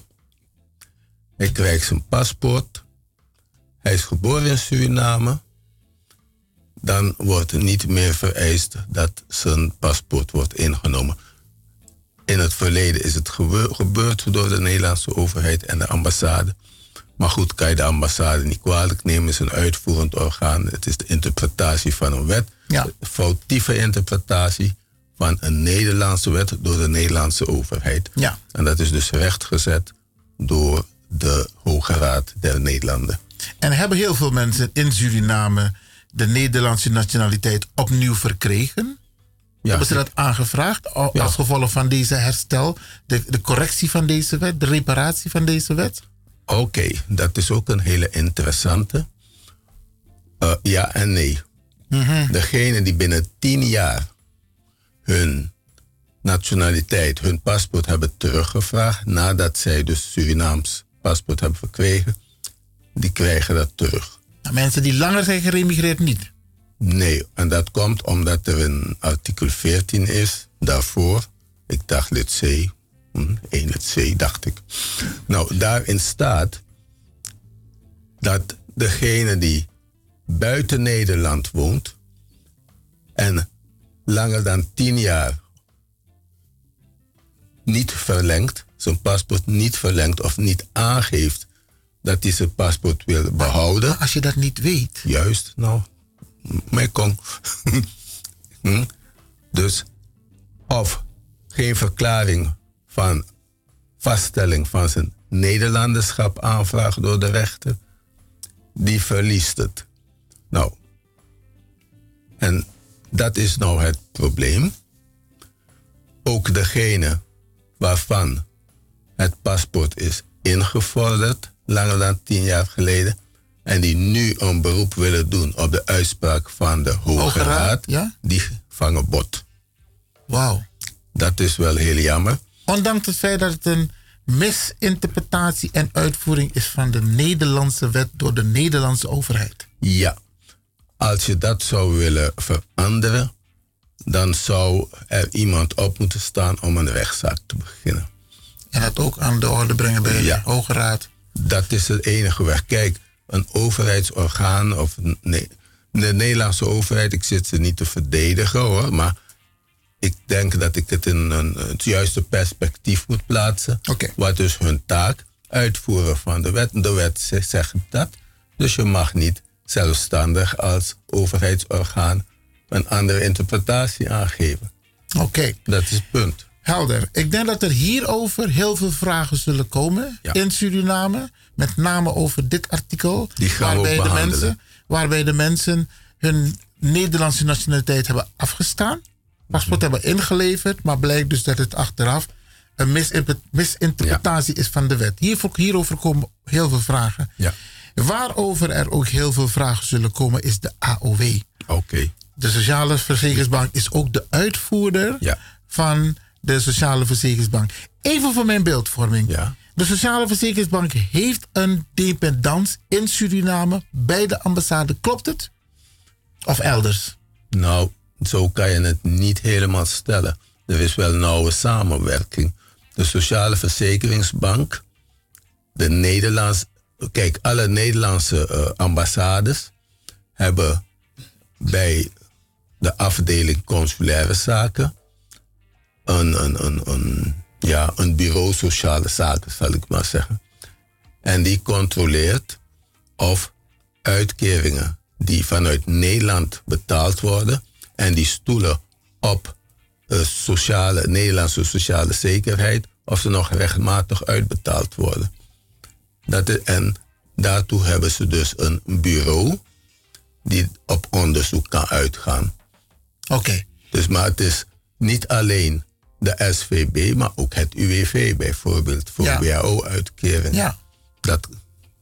[1.37, 2.83] Hij krijgt zijn paspoort.
[3.79, 5.39] Hij is geboren in Suriname.
[6.83, 11.17] Dan wordt niet meer vereist dat zijn paspoort wordt ingenomen.
[12.25, 16.55] In het verleden is het gebeur- gebeurd door de Nederlandse overheid en de ambassade.
[17.15, 20.65] Maar goed, kan je de ambassade niet kwalijk nemen, het is een uitvoerend orgaan.
[20.65, 22.49] Het is de interpretatie van een wet.
[22.67, 22.83] Ja.
[22.83, 24.75] De foutieve interpretatie
[25.17, 28.09] van een Nederlandse wet door de Nederlandse overheid.
[28.13, 28.39] Ja.
[28.51, 29.91] En dat is dus rechtgezet
[30.37, 33.19] door de Hoge Raad der Nederlanden.
[33.59, 35.73] En hebben heel veel mensen in Suriname
[36.15, 38.97] de Nederlandse nationaliteit opnieuw verkregen?
[39.61, 39.69] Ja.
[39.69, 44.59] Hebben ze dat aangevraagd als gevolg van deze herstel, de, de correctie van deze wet,
[44.59, 46.01] de reparatie van deze wet?
[46.45, 49.05] Oké, dat is ook een hele interessante.
[50.39, 51.41] Eh, ja en nee.
[52.31, 54.07] Degene die binnen tien jaar
[55.01, 55.51] hun
[56.21, 62.15] nationaliteit, hun paspoort hebben teruggevraagd, nadat zij dus Surinaams paspoort hebben verkregen,
[62.93, 64.19] die krijgen dat terug.
[64.43, 66.31] Nou, mensen die langer zijn geremigreerd niet.
[66.77, 71.25] Nee, en dat komt omdat er een artikel 14 is daarvoor.
[71.67, 72.71] Ik dacht lid C.
[73.11, 74.61] Hm, 1 lid C, dacht ik.
[75.27, 76.61] Nou, daarin staat
[78.19, 79.67] dat degene die
[80.25, 81.95] buiten Nederland woont
[83.13, 83.49] en
[84.05, 85.39] langer dan 10 jaar
[87.63, 91.47] niet verlengt, zijn paspoort niet verlengt of niet aangeeft
[92.03, 93.99] dat hij zijn paspoort wil behouden.
[93.99, 94.99] als je dat niet weet.
[95.03, 95.81] Juist, nou,
[96.69, 97.17] mij kon.
[98.61, 98.83] Hm?
[99.51, 99.83] Dus
[100.67, 101.03] of
[101.47, 102.53] geen verklaring
[102.87, 103.25] van
[103.97, 107.77] vaststelling van zijn Nederlanderschap aanvraagt door de rechter,
[108.73, 109.85] die verliest het.
[110.49, 110.73] Nou,
[112.37, 112.65] en
[113.09, 114.73] dat is nou het probleem.
[116.23, 117.19] Ook degene
[117.77, 118.45] waarvan
[119.15, 123.17] het paspoort is ingevorderd, langer dan tien jaar geleden,
[123.63, 127.47] en die nu een beroep willen doen op de uitspraak van de Hoge, Hoge Raad,
[127.57, 128.15] Raad, ja?
[128.21, 129.43] die vangen bot.
[130.27, 130.65] Wauw.
[131.13, 132.39] Dat is wel heel jammer.
[132.65, 133.91] Ondanks het feit dat het een
[134.23, 139.67] misinterpretatie en uitvoering is van de Nederlandse wet door de Nederlandse overheid.
[139.79, 140.17] Ja,
[140.97, 143.31] als je dat zou willen veranderen,
[144.05, 148.07] dan zou er iemand op moeten staan om een rechtszaak te beginnen.
[148.69, 151.09] En dat ook aan de orde brengen bij de Hoge Raad.
[151.39, 152.65] Dat is het enige weg.
[152.65, 152.97] Kijk,
[153.27, 155.47] een overheidsorgaan of nee,
[155.91, 159.15] de Nederlandse overheid, ik zit ze niet te verdedigen hoor, maar
[159.99, 163.79] ik denk dat ik het in een, het juiste perspectief moet plaatsen.
[164.15, 165.25] Wat is hun taak?
[165.47, 166.69] Uitvoeren van de wet.
[166.73, 168.09] De wet zegt zegt dat.
[168.57, 172.25] Dus je mag niet zelfstandig als overheidsorgaan
[172.69, 174.71] een andere interpretatie aangeven.
[175.17, 175.53] Oké.
[175.63, 176.47] Dat is het punt.
[176.63, 177.09] Helder.
[177.11, 181.31] Ik denk dat er hierover heel veel vragen zullen komen in Suriname.
[181.53, 183.29] Met name over dit artikel.
[183.33, 189.01] Die gaan we ook waarbij, de mensen, waarbij de mensen hun Nederlandse nationaliteit hebben afgestaan.
[189.47, 189.91] Paspoort Mhm.
[189.91, 190.83] hebben ingeleverd.
[190.83, 192.25] Maar blijkt dus dat het achteraf
[192.75, 195.19] een misinter- misinterpretatie is van de wet.
[195.19, 197.29] Hiervoor, hierover komen heel veel vragen.
[197.35, 197.53] Ja.
[197.95, 201.39] Waarover er ook heel veel vragen zullen komen is de AOW.
[201.67, 202.11] Oké.
[202.35, 205.17] De Sociale Verzekeringsbank is ook de uitvoerder
[205.67, 207.71] van de Sociale Verzekeringsbank.
[208.01, 209.37] Even voor mijn beeldvorming.
[209.75, 214.95] De Sociale Verzekeringsbank heeft een dependance in Suriname bij de ambassade.
[215.01, 215.51] Klopt het?
[216.45, 217.17] Of elders?
[217.49, 217.89] Nou,
[218.21, 220.37] zo kan je het niet helemaal stellen.
[220.65, 222.55] Er is wel nauwe samenwerking.
[222.93, 224.83] De Sociale Verzekeringsbank,
[225.73, 226.65] de Nederlands,
[227.11, 229.71] kijk, alle Nederlandse eh, ambassades
[230.33, 230.85] hebben
[231.57, 232.11] bij
[232.79, 234.95] de afdeling consulaire zaken
[236.03, 240.41] een, een, een, een, ja, een bureau sociale zaken, zal ik maar zeggen.
[241.21, 242.59] En die controleert
[243.15, 243.53] of
[244.01, 247.63] uitkeringen die vanuit Nederland betaald worden
[247.95, 248.81] en die stoelen
[249.19, 249.55] op
[250.07, 255.31] eh, sociale, Nederlandse sociale zekerheid, of ze nog rechtmatig uitbetaald worden.
[256.25, 256.95] Dat is, en
[257.35, 259.59] daartoe hebben ze dus een bureau
[260.43, 262.55] die op onderzoek kan uitgaan.
[263.27, 263.63] Oké.
[263.89, 264.65] Dus maar het is
[264.97, 265.83] niet alleen
[266.23, 269.39] de SVB, maar ook het UWV bijvoorbeeld voor Ja.
[269.39, 270.55] WHO-uitkering.
[270.55, 270.77] Ja.
[271.21, 271.47] Dat,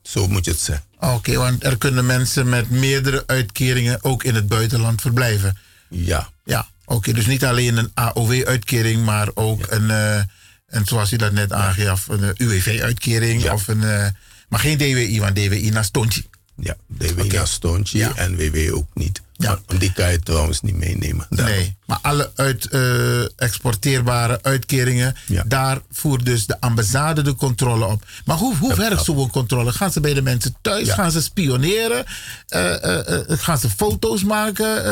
[0.02, 0.86] zo moet je het zeggen.
[1.00, 5.58] Oké, want er kunnen mensen met meerdere uitkeringen ook in het buitenland verblijven.
[5.90, 6.30] Ja.
[6.44, 7.14] Ja, oké.
[7.14, 10.22] dus niet alleen een AOW-uitkering, maar ook een, eh,
[10.68, 13.50] een, zoals u dat net aangaf, een eh, UWV-uitkering.
[13.52, 14.08] Of een, eh,
[14.50, 16.24] maar geen DWI, want DWI naar Stontje.
[16.56, 19.22] Ja, DWI naar Stontje en WW ook niet.
[19.42, 19.60] Ja.
[19.78, 21.26] Die kan je trouwens niet meenemen.
[21.30, 25.16] Nee, maar alle uit, eh, exporteerbare uitkeringen,
[25.46, 28.04] daar voert dus de ambassade de controle op.
[28.26, 29.72] Maar hoe, hoe werkt zo'n controle?
[29.72, 30.88] Gaan ze bij de mensen thuis?
[30.88, 30.96] Ja.
[30.96, 32.06] Gaan ze spioneren?
[32.48, 34.84] Eh, eh, gaan ze foto's maken?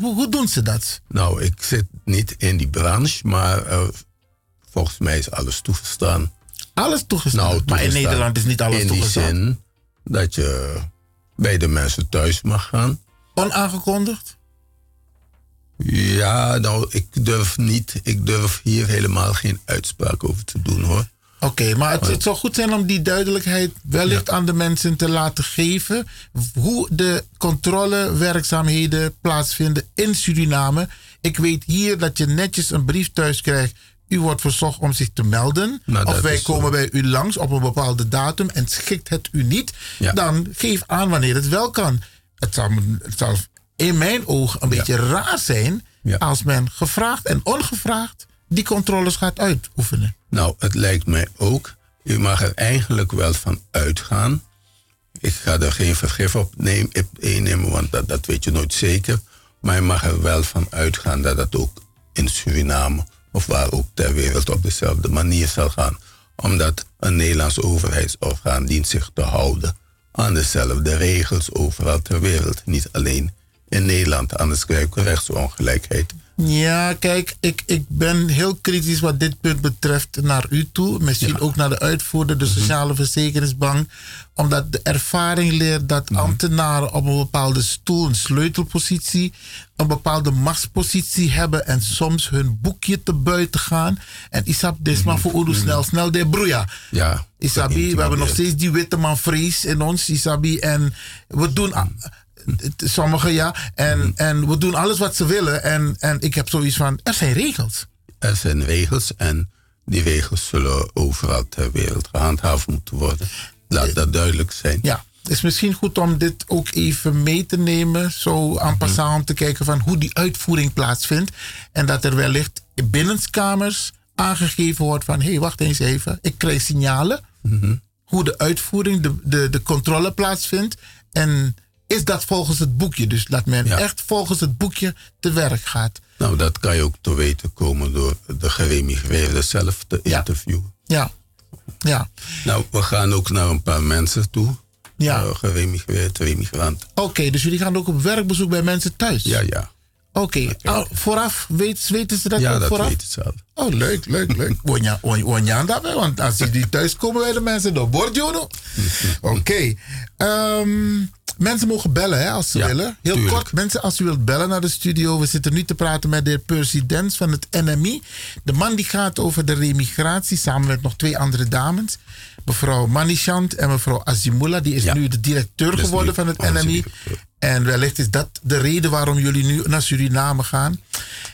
[0.00, 1.00] Hoe, hoe doen ze dat?
[1.08, 3.62] Nou, ik zit niet in die branche, maar
[4.70, 6.32] volgens mij is alles toegestaan.
[6.74, 7.44] Alles toegestaan?
[7.44, 8.02] Nou, Maar in toegestaan.
[8.02, 9.28] Nederland is niet alles in toegestaan.
[9.28, 9.60] In die zin
[10.04, 10.76] dat je
[11.36, 13.00] bij de mensen thuis mag gaan.
[13.44, 14.36] Onaangekondigd?
[15.84, 18.00] Ja, nou, ik durf niet.
[18.02, 21.08] Ik durf hier helemaal geen uitspraak over te doen hoor.
[21.40, 25.08] Oké, maar het, het zou goed zijn om die duidelijkheid wellicht aan de mensen te
[25.08, 26.06] laten geven.
[26.54, 30.88] Hoe de controlewerkzaamheden plaatsvinden in Suriname.
[31.20, 33.74] Ik weet hier dat je netjes een brief thuis krijgt.
[34.08, 35.82] U wordt verzocht om zich te melden.
[35.84, 36.52] Nou, of wij zo.
[36.52, 39.72] komen bij u langs op een bepaalde datum en schikt het u niet.
[39.98, 40.12] Ja.
[40.12, 42.00] Dan geef aan wanneer het wel kan.
[42.40, 42.70] Het zal,
[43.02, 43.36] het zal
[43.76, 45.86] in mijn ogen een beetje raar zijn
[46.18, 50.16] als men gevraagd en ongevraagd die controles gaat uitoefenen.
[50.28, 51.74] Nou, het lijkt mij ook.
[52.04, 54.42] U mag er eigenlijk wel van uitgaan.
[55.18, 59.20] Ik ga er geen vergif op nemen, innemen, want dat, dat weet je nooit zeker.
[59.60, 63.86] Maar je mag er wel van uitgaan dat het ook in Suriname of waar ook
[63.94, 65.98] ter wereld op dezelfde manier zal gaan.
[66.36, 69.76] Omdat een Nederlands overheidsorgaan dient zich te houden
[70.20, 72.62] aan dezelfde regels overal ter wereld.
[72.64, 73.30] Niet alleen
[73.68, 76.14] in Nederland, anders krijg je rechtsongelijkheid.
[76.44, 80.98] Ja, kijk, ik, ik ben heel kritisch wat dit punt betreft naar u toe.
[80.98, 83.90] Misschien ook naar de uitvoerder, de Sociale Verzekeringsbank.
[84.34, 89.32] Omdat de ervaring leert dat ambtenaren op een bepaalde stoel, een sleutelpositie,
[89.76, 93.98] een bepaalde machtspositie hebben en soms hun boekje te buiten gaan.
[94.30, 96.68] En Isab Desma voor Oedo snel, snel de broeia.
[96.90, 97.26] Ja.
[97.40, 100.58] Isabi, we hebben nog steeds die witte man vrees in ons, Isabi.
[100.58, 100.94] En
[101.28, 101.74] we doen.
[102.76, 103.54] Sommigen ja.
[103.74, 105.62] En, en we doen alles wat ze willen.
[105.62, 107.86] En, en ik heb zoiets van: er zijn regels.
[108.18, 109.50] Er zijn regels en
[109.84, 113.28] die regels zullen overal ter wereld gehandhaafd moeten worden.
[113.68, 114.78] Laat dat duidelijk zijn.
[114.82, 115.04] Ja.
[115.22, 118.12] Het is misschien goed om dit ook even mee te nemen.
[118.12, 121.30] Zo aan passant om te kijken van hoe die uitvoering plaatsvindt.
[121.72, 125.20] En dat er wellicht binnenskamers aangegeven wordt van...
[125.20, 126.18] hé, hey, wacht eens even.
[126.22, 127.20] Ik krijg signalen
[128.04, 130.76] hoe de uitvoering, de, de, de controle plaatsvindt.
[131.12, 131.56] En
[131.86, 133.06] is dat volgens het boekje?
[133.06, 136.00] Dus dat men echt volgens het boekje te werk gaat.
[136.18, 140.74] Nou, dat kan je ook te weten komen door de geremigreerde zelf te interviewen.
[140.84, 141.10] Ja.
[141.78, 142.10] ja.
[142.44, 144.56] Nou, we gaan ook naar een paar mensen toe.
[144.96, 145.24] Ja.
[145.24, 146.70] Uh.
[146.94, 149.22] Oké, dus jullie gaan ook op werkbezoek bij mensen thuis?
[149.22, 149.70] Ja, ja.
[150.12, 150.56] Oké,
[150.92, 152.88] vooraf weet, weten ze dat Ja, ook dat vooraf?
[152.88, 153.34] weten ze al.
[153.60, 154.56] Oh, leuk, leuk, leuk.
[154.70, 158.46] Wonja- won- Wonja daarbij, want als die thuis komen bij de mensen, dan wordt Jono.
[159.20, 159.74] Oké.
[160.16, 160.98] Ehm,
[161.38, 162.96] mensen mogen bellen hè, als ze Ja, willen.
[163.02, 163.34] Heel tuurlijk.
[163.34, 165.18] kort, mensen, als u wilt bellen naar de studio.
[165.20, 168.02] We zitten nu te praten met de heer Percy Dens van het NMI.
[168.44, 171.98] De man die gaat over de remigratie samen met nog twee andere dames.
[172.44, 174.60] Mevrouw Manishant en mevrouw Azimula.
[174.60, 176.84] Die is nu de directeur geworden van het NMI.
[177.38, 180.80] En wellicht is dat de reden waarom jullie nu naar Suriname gaan.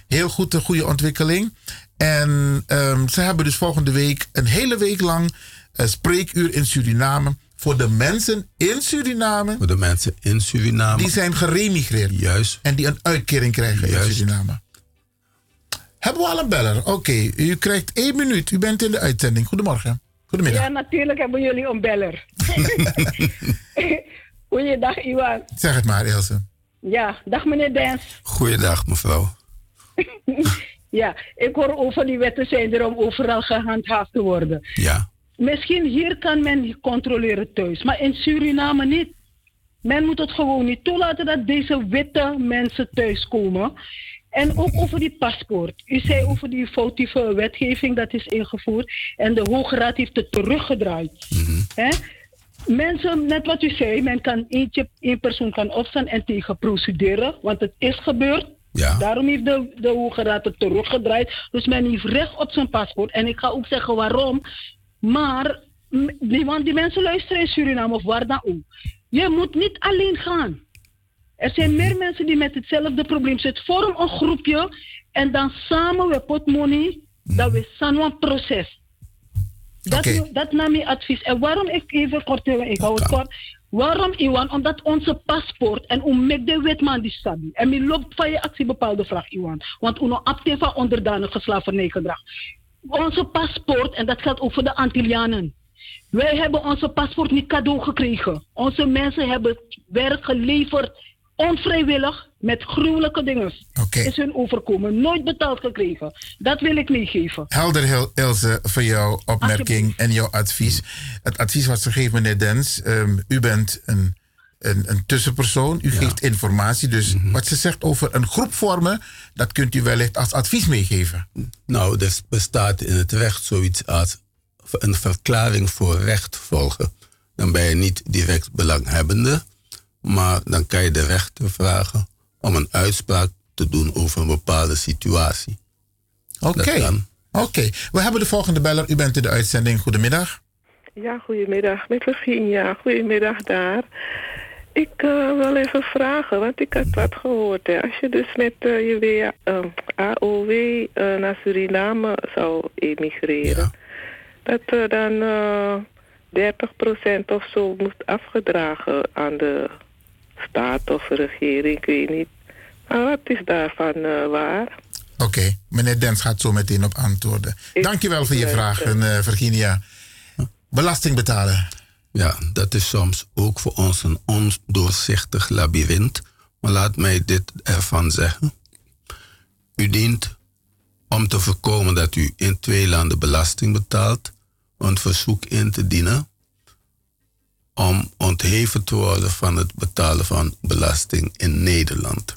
[0.09, 1.55] Heel goed, een goede ontwikkeling.
[1.97, 5.35] En ehm, ze hebben dus volgende week een hele week lang
[5.73, 7.37] een spreekuur in Suriname.
[7.57, 9.57] Voor de mensen in Suriname.
[9.57, 10.97] Voor de mensen in Suriname.
[10.97, 12.21] Die zijn geremigreerd.
[12.21, 12.59] Juist.
[12.63, 14.13] En die een uitkering krijgen in.
[14.13, 14.61] Suriname.
[15.99, 16.85] Hebben we al een beller?
[16.85, 18.51] Oké, u krijgt één minuut.
[18.51, 19.47] U bent in de uitzending.
[19.47, 20.01] Goedemorgen.
[20.27, 20.63] Goedemiddag.
[20.63, 22.25] Ja, natuurlijk hebben jullie een beller.
[24.49, 25.43] Goeiedag, Iwan.
[25.57, 26.43] Zeg het maar, Ilse.
[26.81, 28.03] Ja, dag meneer Dens.
[28.23, 29.37] Goeiedag, mevrouw.
[30.97, 34.61] Ja, ik hoor over die wetten zijn er om overal gehandhaafd te worden.
[34.75, 35.11] Ja.
[35.37, 39.15] Misschien hier kan men controleren thuis, maar in Suriname niet.
[39.83, 43.73] Men moet het gewoon niet toelaten dat deze witte mensen thuiskomen.
[44.31, 45.83] En ook over die paspoort.
[45.87, 48.93] U zei over die foutieve wetgeving dat is ingevoerd.
[49.17, 51.27] En de Hoge Raad heeft het teruggedraaid.
[51.75, 51.89] Hè?
[52.67, 57.35] Mensen, net wat u zei, men kan eentje, één persoon kan opstaan en tegen procederen,
[57.43, 58.56] want het is gebeurd.
[58.99, 61.49] Daarom heeft de, de Hoge Raad het teruggedraaid.
[61.51, 63.13] Dus men heeft recht op zijn paspoort.
[63.13, 64.41] En ik ga ook zeggen waarom.
[64.99, 65.61] Maar,
[66.45, 68.63] want die mensen luisteren in Suriname of waar dan ook.
[69.09, 70.61] Je moet niet alleen gaan.
[71.37, 73.65] Er zijn meer mensen die met hetzelfde probleem zitten.
[73.65, 74.77] Vorm een groepje
[75.13, 78.81] en dan samen we pot money, dat we samen proces.
[79.83, 81.23] Dat, dat nam mijn advies.
[81.23, 83.35] En waarom ik even kort, ik hou het kort.
[83.77, 84.51] Waarom, Iwan?
[84.51, 87.51] Omdat onze paspoort en hoe met de wetman die stabi.
[87.53, 89.61] En mi loopt van je actie bepaalde vraag, Iwan.
[89.81, 92.19] Want uno apte van onderdanige slavernijgedrag.
[92.89, 95.55] Onze paspoort, en dat geldt ook voor de Antillianen.
[96.11, 98.45] Wij hebben onze paspoort niet cadeau gekregen.
[98.53, 100.91] Onze mensen hebben werk geleverd,
[101.37, 103.53] onvrijwillig, met gruwelijke dingen.
[103.91, 106.13] Is hun overkomen, nooit betaald gekregen.
[106.39, 107.45] Dat wil ik meegeven.
[107.49, 110.81] Helder, heel, Ilse, voor jouw opmerking en jouw advies.
[111.23, 112.83] Het advies wat ze geeft, meneer Dens.
[112.83, 114.17] ehm, u bent een,
[114.59, 115.79] een, een tussenpersoon.
[115.83, 116.89] U geeft informatie.
[116.89, 119.03] Dus wat ze zegt over een groep vormen,
[119.35, 121.29] dat kunt u wellicht als advies meegeven.
[121.67, 124.17] Nou, er bestaat in het recht zoiets als
[124.71, 126.93] een verklaring voor recht volgen.
[127.37, 129.43] Dan ben je niet direct belanghebbende,
[130.01, 132.07] maar dan kan je de rechter vragen
[132.47, 135.59] om een uitspraak te doen over een bepaalde situatie.
[136.41, 137.03] Oké.
[137.31, 137.69] Oké.
[137.93, 138.85] We hebben de volgende beller.
[138.91, 139.81] U bent in de uitzending.
[139.81, 140.41] Goedemiddag.
[140.95, 141.89] Ja, goedemiddag.
[141.89, 142.77] Met Virginia.
[142.81, 143.83] Goedemiddag daar.
[144.73, 147.67] Ik eh, wil even vragen, want ik had wat gehoord.
[147.67, 147.83] Hè.
[147.83, 153.71] Als je dus met eh, je WA, eh, AOW eh, naar Suriname zou emigreren,
[154.43, 155.77] dat er dan eh
[156.29, 159.71] 30% of zo moet afgedragen aan de
[160.49, 162.29] staat of regering, ik weet niet.
[162.89, 164.79] Maar wat is daarvan eh, waar?
[165.19, 167.57] Oké, meneer Dens gaat zo meteen op antwoorden.
[167.75, 169.83] Dankjewel voor je vraag, eh, Virginia.
[170.71, 171.69] Belasting betalen.
[172.13, 176.23] Ja, dat is soms ook voor ons een ondoorzichtig labyrint.
[176.61, 178.53] Maar laat mij dit ervan zeggen.
[179.75, 180.37] U dient,
[181.09, 184.33] om te voorkomen dat u in twee landen belasting betaalt,
[184.79, 186.29] een verzoek in te dienen
[187.75, 192.37] om ontheven te worden van het betalen van belasting in Nederland.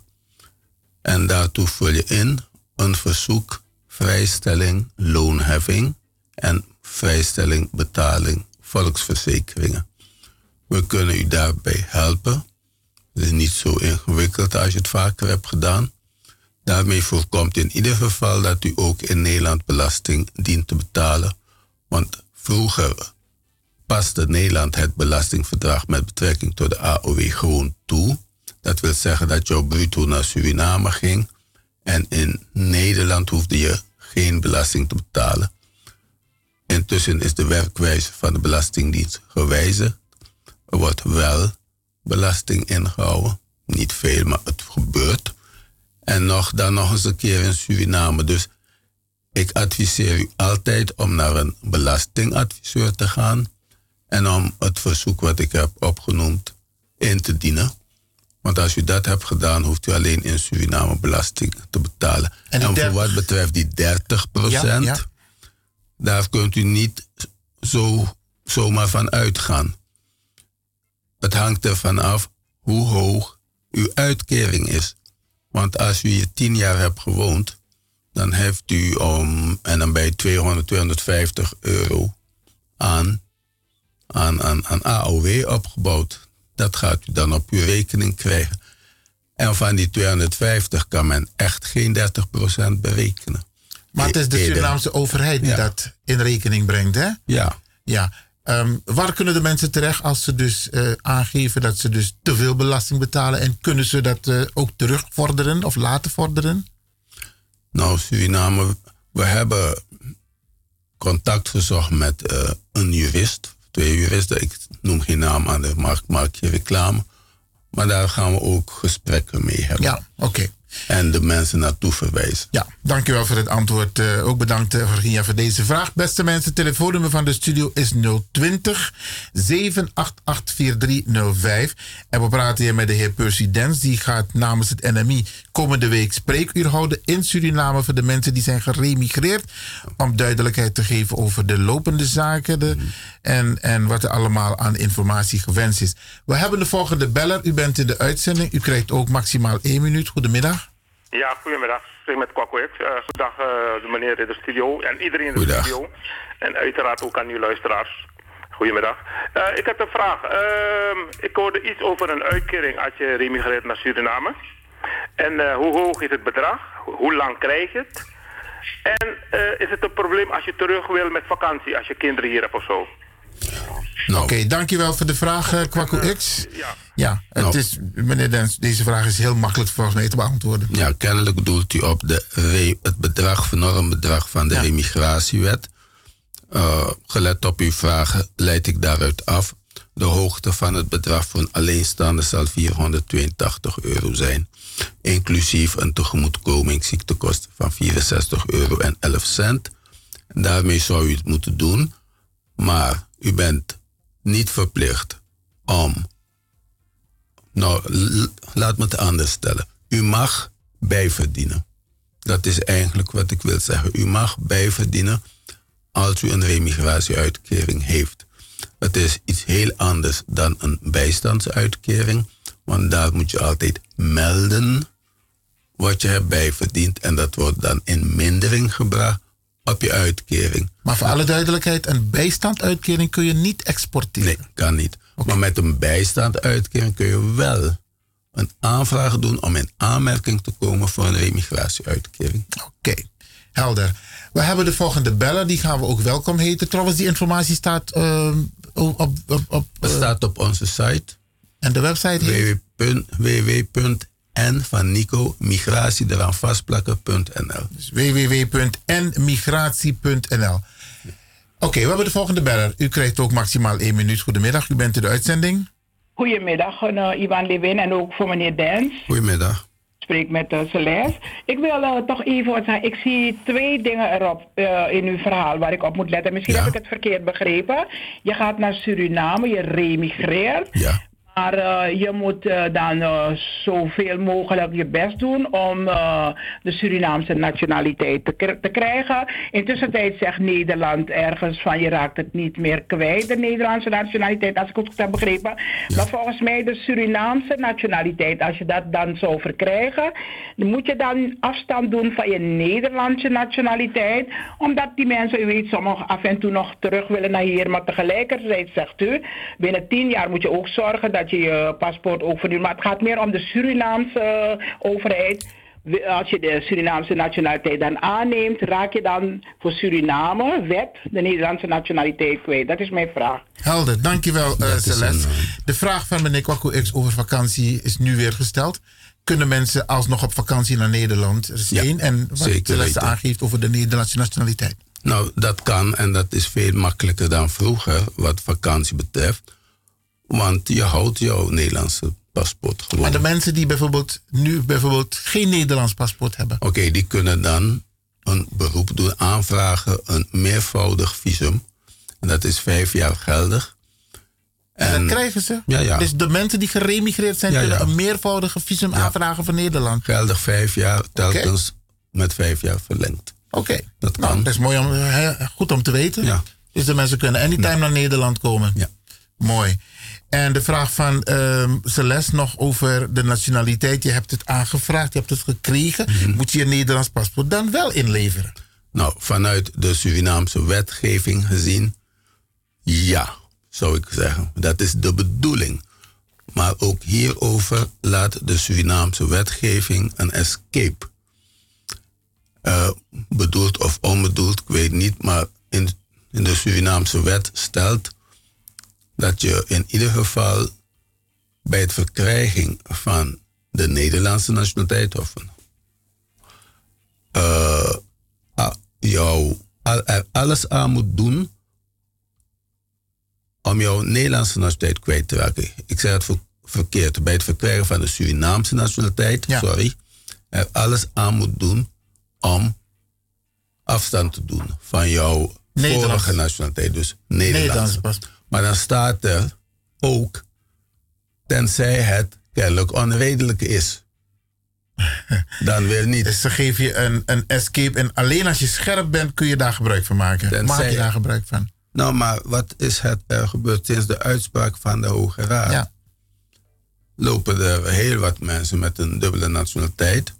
[1.10, 2.40] En daartoe vul je in
[2.76, 5.96] een verzoek vrijstelling loonheffing
[6.34, 9.88] en vrijstelling betaling volksverzekeringen.
[10.68, 12.46] We kunnen u daarbij helpen.
[13.14, 15.92] Het is niet zo ingewikkeld als je het vaker hebt gedaan.
[16.64, 21.38] Daarmee voorkomt in ieder geval dat u ook in Nederland belasting dient te betalen.
[21.88, 23.14] Want vroeger
[23.86, 28.18] paste Nederland het belastingverdrag met betrekking tot de AOW gewoon toe.
[28.62, 31.30] Dat wil zeggen dat jouw bruto naar Suriname ging.
[31.84, 35.52] En in Nederland hoefde je geen belasting te betalen.
[36.66, 39.98] Intussen is de werkwijze van de Belastingdienst gewijzigd.
[40.66, 41.52] Er wordt wel
[42.04, 43.40] belasting ingehouden.
[43.66, 45.34] Niet veel, maar het gebeurt.
[46.04, 48.24] En nog, dan nog eens een keer in Suriname.
[48.24, 48.48] Dus
[49.32, 53.46] ik adviseer u altijd om naar een belastingadviseur te gaan.
[54.08, 56.54] En om het verzoek wat ik heb opgenoemd
[56.98, 57.72] in te dienen.
[58.42, 62.34] Want als u dat hebt gedaan, hoeft u alleen in Suriname belasting te betalen.
[62.50, 64.98] En, voor wat betreft die 30 Ja, ja.
[65.98, 67.10] daar kunt u niet
[67.62, 69.76] zo, zomaar van uitgaan.
[71.20, 73.40] Het hangt ervan af hoe hoog
[73.72, 74.96] uw uitkering is.
[75.52, 77.58] Want als u hier 10 jaar hebt gewoond,
[78.14, 82.14] dan heeft u om, en dan bij 200, 250 euro
[82.78, 83.22] aan,
[84.08, 86.29] aan, aan, aan AOW opgebouwd.
[86.60, 88.60] Dat gaat u dan op uw rekening krijgen.
[89.36, 93.44] En van die 250 kan men echt geen 30% berekenen.
[93.92, 94.56] Maar het is de Eerder.
[94.56, 95.56] Surinaamse overheid die Ja.
[95.56, 97.10] dat in rekening brengt, hè?
[97.26, 97.60] Ja.
[97.84, 98.14] Ja.
[98.44, 102.36] Ehm, waar kunnen de mensen terecht als ze dus eh, aangeven dat ze dus te
[102.36, 103.40] veel belasting betalen?
[103.40, 106.66] En kunnen ze dat eh, ook terugvorderen of laten vorderen?
[107.72, 108.78] Nou, Suriname,
[109.12, 109.84] we hebben
[110.98, 114.42] contact gezocht met eh, een jurist, twee juristen.
[114.42, 117.06] Ik noem geen naam aan de markt, maak je reclame.
[117.70, 119.86] Maar daar gaan we ook gesprekken mee hebben.
[119.86, 120.48] Ja, oké.
[120.88, 122.48] En de mensen naartoe verwijzen.
[122.52, 124.00] Ja, dankjewel voor het antwoord.
[124.00, 125.94] Eh, ook bedankt eh, Virginia voor deze vraag.
[125.94, 127.94] Beste mensen, telefoonnummer van de studio is
[128.32, 128.94] 020
[129.34, 131.76] 788 4305.
[132.10, 133.80] En we praten hier met de heer Percy Dens.
[133.80, 135.26] Die gaat namens het NMI
[135.62, 139.44] komende week spreekuur houden in Suriname voor de mensen die zijn geremigreerd.
[139.98, 142.76] Om duidelijkheid te geven over de lopende zaken de,
[143.22, 145.96] en, en wat er allemaal aan informatie gewenst is.
[146.26, 147.40] We hebben de volgende beller.
[147.44, 148.54] U bent in de uitzending.
[148.54, 150.08] U krijgt ook maximaal één minuut.
[150.08, 150.70] Goedemiddag.
[151.10, 151.82] Ja, goedemiddag.
[151.82, 152.74] Ik spreek met Kwakko X.
[152.78, 153.46] Eh, goedendag eh,
[153.84, 155.66] de meneer in de studio en iedereen in de Goedendag.
[155.66, 155.90] studio.
[156.40, 158.08] En uiteraard ook aan uw luisteraars.
[158.50, 158.98] Goedemiddag.
[159.34, 160.24] Eh, ik heb een vraag.
[160.24, 164.34] Ehm, ik hoorde iets over een uitkering als je remigreert naar Suriname.
[165.16, 166.60] En eh, hoe hoog is het bedrag?
[166.86, 168.06] Ho- Hoe lang krijg je het?
[168.84, 172.30] En eh, is het een probleem als je terug wil met vakantie, als je kinderen
[172.30, 172.88] hier hebt of zo?
[174.16, 176.46] Oké, dankjewel voor de vraag, eh, Kwakko X.
[176.52, 176.76] Ja.
[176.96, 177.58] Ja, het Nou.
[177.58, 180.68] is, meneer Dens, deze vraag is heel makkelijk volgens mij te beantwoorden.
[180.72, 185.70] Ja, kennelijk doelt u op de re- het bedrag, normbedrag van de remigratiewet.
[186.52, 189.54] Eh, gelet op uw vragen leid ik daaruit af.
[189.94, 194.48] De hoogte van het bedrag voor een alleenstaande zal 482 euro zijn.
[195.02, 199.70] Inclusief een tegemoetkoming ziektekosten van 64 euro en 11 cent.
[200.28, 201.94] En daarmee zou u het moeten doen.
[202.56, 203.78] Maar u bent
[204.22, 205.22] niet verplicht
[205.66, 206.08] om
[207.52, 207.82] nou,
[208.54, 209.68] laat me het anders stellen.
[209.88, 211.66] U mag bijverdienen.
[212.20, 213.90] Dat is eigenlijk wat ik wil zeggen.
[213.94, 215.24] U mag bijverdienen
[215.92, 218.26] als u een remigratieuitkering heeft.
[218.80, 222.30] Het is iets heel anders dan een bijstandsuitkering.
[222.70, 224.88] Want daar moet je altijd melden
[225.76, 227.00] wat je hebt bijverdiend.
[227.00, 229.20] En dat wordt dan in mindering gebracht
[229.64, 230.70] op je uitkering.
[230.84, 234.28] Maar voor alle duidelijkheid, een bijstandsuitkering kun je niet exporteren.
[234.38, 234.98] Nee, kan niet.
[235.26, 237.78] Maar met een bijstandsuitkering kun je wel
[238.32, 242.46] een aanvraag doen om in aanmerking te komen voor een remigratieuitkering.
[242.66, 242.94] Oké,
[243.52, 243.96] helder.
[244.34, 246.70] We hebben de volgende beller, die gaan we ook welkom heten.
[246.70, 248.38] Trouwens, die informatie staat ehm,
[248.74, 249.00] op...
[249.00, 251.18] op, op eh, staat op onze site
[251.60, 252.58] En de website heet?
[253.18, 257.64] www.n van Nico migratie eraan vastplakken.nl.
[257.70, 260.60] Dus www.nmigratie.nl.
[261.60, 262.74] Oké, we hebben de volgende beller.
[262.78, 264.22] U krijgt ook maximaal één minuut.
[264.22, 265.70] Goedemiddag, u bent in de uitzending.
[266.14, 268.94] Goedemiddag, uh, Ivan Lewin en ook voor meneer Dens.
[269.06, 269.68] Goedemiddag.
[269.98, 271.20] Ik spreek met uh, Celeste.
[271.46, 272.84] Ik wil uh, toch even wat zeggen.
[272.84, 276.34] Ik zie twee dingen erop uh, in uw verhaal waar ik op moet letten.
[276.34, 277.88] Misschien heb ik het verkeerd begrepen.
[278.22, 280.68] Je gaat naar Suriname, je remigreert.
[280.72, 281.08] Ja.
[281.34, 283.28] Maar uh, je moet uh, dan uh,
[283.64, 285.86] zoveel mogelijk je best doen om
[286.62, 289.28] de Surinaamse nationaliteit te, te, krijgen.
[289.52, 294.70] Intussen zegt Nederland ergens van je raakt het niet meer kwijt, de Nederlandse nationaliteit, als
[294.70, 295.54] ik het goed heb begrepen.
[295.88, 295.96] Ja.
[295.96, 300.12] Maar volgens mij de Surinaamse nationaliteit, als je dat dan zou verkrijgen,
[300.56, 304.28] dan moet je dan afstand doen van je Nederlandse nationaliteit.
[304.58, 307.70] Omdat die mensen, u weet, sommigen af en toe nog terug willen naar hier.
[307.70, 309.22] Maar tegelijkertijd zegt u,
[309.58, 312.62] binnen tien jaar moet je ook zorgen dat je je paspoort ook vernieuwt.
[312.62, 315.48] Maar het gaat meer om de Surinaamse uh, overheid.
[316.08, 321.68] Als je de Surinaamse nationaliteit dan aanneemt, raak je dan voor Suriname, wet, de Nederlandse
[321.68, 322.68] nationaliteit kwijt?
[322.68, 323.42] Dat is mijn vraag.
[323.62, 325.28] Helder, dankjewel uh, Celeste.
[325.28, 325.34] eh,
[325.66, 328.80] De vraag van meneer Kwaku X over vakantie is nu weer gesteld.
[329.24, 331.48] Kunnen mensen alsnog op vakantie naar Nederland?
[331.48, 332.00] Dat is Ja, één.
[332.00, 333.02] En wat Celeste weten.
[333.02, 334.76] aangeeft over de Nederlandse nationaliteit.
[335.02, 339.58] Nou, dat kan en dat is veel makkelijker dan vroeger wat vakantie betreft.
[340.38, 343.02] Want je houdt jouw Nederlandse paspoort gewoon.
[343.02, 346.58] Maar de mensen die bijvoorbeeld nu bijvoorbeeld geen Nederlands paspoort hebben.
[346.60, 347.84] Oké, die kunnen dan
[348.24, 351.64] een beroep doen, aanvragen, een meervoudig visum.
[352.20, 353.78] En dat is vijf jaar geldig.
[354.74, 355.62] En, dat krijgen ze.
[355.66, 355.98] Ja, ja.
[355.98, 360.04] Dus de mensen die geremigreerd zijn, Ja, kunnen een meervoudige visum aanvragen voor Nederland.
[360.04, 361.74] Geldig vijf jaar, telkens
[362.12, 363.34] met vijf jaar verlengd.
[363.50, 363.80] Oké.
[364.00, 364.44] Dat Nou, kan.
[364.44, 364.92] dat is mooi om,
[365.56, 366.44] goed om te weten.
[366.72, 368.72] Dus de mensen kunnen anytime naar Nederland komen.
[368.76, 368.90] Ja.
[369.38, 369.80] Mooi.
[370.30, 374.04] En de vraag van ehm, Celeste nog over de nationaliteit.
[374.04, 376.06] Je hebt het aangevraagd, je hebt het gekregen.
[376.12, 376.32] Mhm.
[376.32, 378.54] Moet je je Nederlands paspoort dan wel inleveren?
[378.92, 381.96] Nou, vanuit de Surinaamse wetgeving gezien,
[382.82, 383.36] ja,
[383.70, 384.52] zou ik zeggen.
[384.54, 385.84] Dat is de bedoeling.
[386.54, 391.10] Maar ook hierover laat de Surinaamse wetgeving een escape.
[392.62, 392.90] Eh,
[393.30, 395.90] bedoeld of onbedoeld, ik weet niet, maar in,
[396.32, 398.12] in de Surinaamse wet stelt
[399.20, 400.70] dat je in ieder geval
[401.62, 403.40] bij het verkrijging van
[403.72, 405.34] de Nederlandse nationaliteit of
[408.60, 411.52] a- jou al- er alles aan moet doen
[413.62, 415.70] om jouw Nederlandse nationaliteit kwijt te raken.
[415.86, 417.24] Ik zeg het ver- verkeerd.
[417.24, 419.94] Bij het verkrijgen van de Surinaamse nationaliteit, sorry,
[420.50, 421.90] er alles aan moet doen
[422.40, 422.78] om
[423.84, 426.06] afstand te doen van jouw Nederlands.
[426.24, 428.20] vorige nationaliteit, dus Nederlands Nederlands.
[428.50, 429.56] Maar dan staat er
[430.00, 430.44] ook,
[431.48, 434.04] tenzij het kennelijk onredelijk is.
[435.60, 436.24] Dan weer niet.
[436.26, 438.00] Dus ze geven je een, een escape.
[438.00, 440.66] En alleen als je scherp bent, kun je daar gebruik van maken.
[440.66, 441.70] Maak je daar gebruik van.
[441.92, 445.72] Nou, maar wat is het er gebeurd sinds de uitspraak van de Hoge Raad?
[445.72, 445.92] Ja.
[447.16, 450.34] Lopen er heel wat mensen met een dubbele nationaliteit.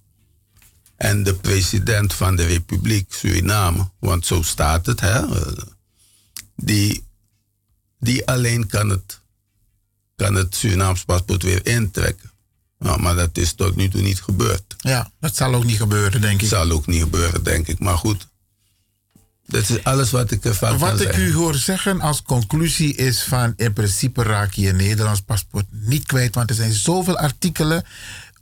[0.96, 5.58] En de president van de Republiek Suriname, want zo staat het, hè, eh,
[6.56, 7.04] die,
[8.00, 9.20] die alleen kan het,
[10.16, 12.32] kan het Surinaams paspoort weer intrekken.
[12.80, 14.76] Nou, maar dat is tot nu toe niet gebeurd.
[14.78, 16.48] Ja, dat zal ook niet gebeuren, denk ik.
[16.48, 17.80] Zal ook niet gebeuren, denk ik.
[17.80, 18.28] Maar goed,
[19.48, 21.24] dat is alles wat ik ervan kan Wat ik zeggen.
[21.24, 26.06] u hoor zeggen als conclusie is van in principe raak je je Nederlands paspoort niet
[26.06, 26.36] kwijt.
[26.36, 27.84] Want er zijn zoveel artikelen,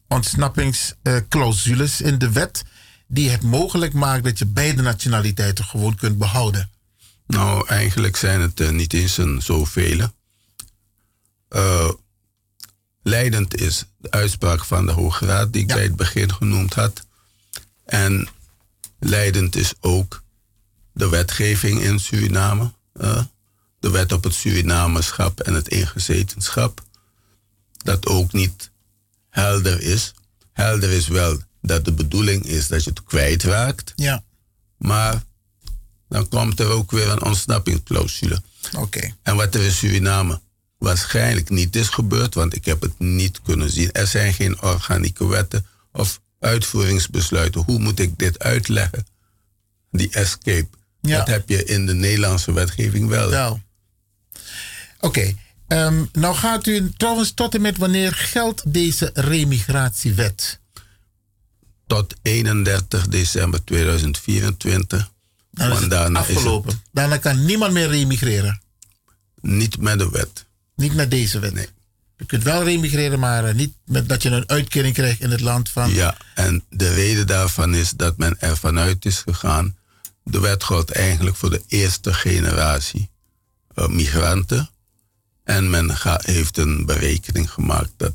[0.08, 2.64] ontsnappingsclausules in de wet
[3.08, 6.70] die het mogelijk maken dat je beide nationaliteiten gewoon kunt behouden.
[7.28, 10.10] Nou, eigenlijk zijn het er niet eens een zoveel.
[11.50, 11.90] Eh
[13.04, 17.06] leidend is de uitspraak van de Hoge Raad die ik bij het begin genoemd had.
[17.86, 18.28] En
[19.00, 20.24] leidend is ook
[20.94, 22.72] de wetgeving in Suriname.
[22.94, 23.24] eh,
[23.80, 26.84] de wet op het Surinamerschap en het ingezetenschap.
[27.78, 28.72] Dat ook niet
[29.30, 30.14] helder is.
[30.54, 33.94] Helder is wel dat de bedoeling is dat je het kwijtraakt.
[33.96, 34.24] Ja.
[34.78, 35.24] Maar
[36.10, 38.42] dan komt er ook weer een ontsnappingsclausule.
[38.78, 39.14] Oké.
[39.24, 40.42] En wat er in Suriname
[40.78, 43.92] waarschijnlijk niet is gebeurd, want ik heb het niet kunnen zien.
[43.92, 47.64] Er zijn geen organieke wetten of uitvoeringsbesluiten.
[47.66, 49.06] Hoe moet ik dit uitleggen?
[49.92, 50.68] Die escape.
[51.02, 51.18] Ja.
[51.18, 53.30] Dat heb je in de Nederlandse wetgeving wel.
[53.30, 53.62] Wel.
[55.00, 55.36] Oké.
[55.68, 60.60] ehm, nou gaat u trouwens tot en met wanneer geldt deze remigratiewet?
[61.88, 65.12] Tot 31 december 2024.
[65.58, 66.82] Dan is Want het daarna is het afgelopen.
[66.92, 68.62] Daarna kan niemand meer remigreren.
[69.42, 70.46] niet met de wet.
[70.76, 71.54] Niet met deze wet.
[71.54, 71.68] Nee.
[72.18, 75.42] Je kunt wel remigreren, maar eh, niet met dat je een uitkering krijgt in het
[75.42, 75.94] land van.
[75.94, 79.78] Ja, en de reden daarvan is dat men ervan uit is gegaan.
[80.24, 83.10] De wet geldt eigenlijk voor de eerste generatie
[83.76, 84.70] eh, migranten.
[85.44, 88.14] En men ga- heeft een berekening gemaakt dat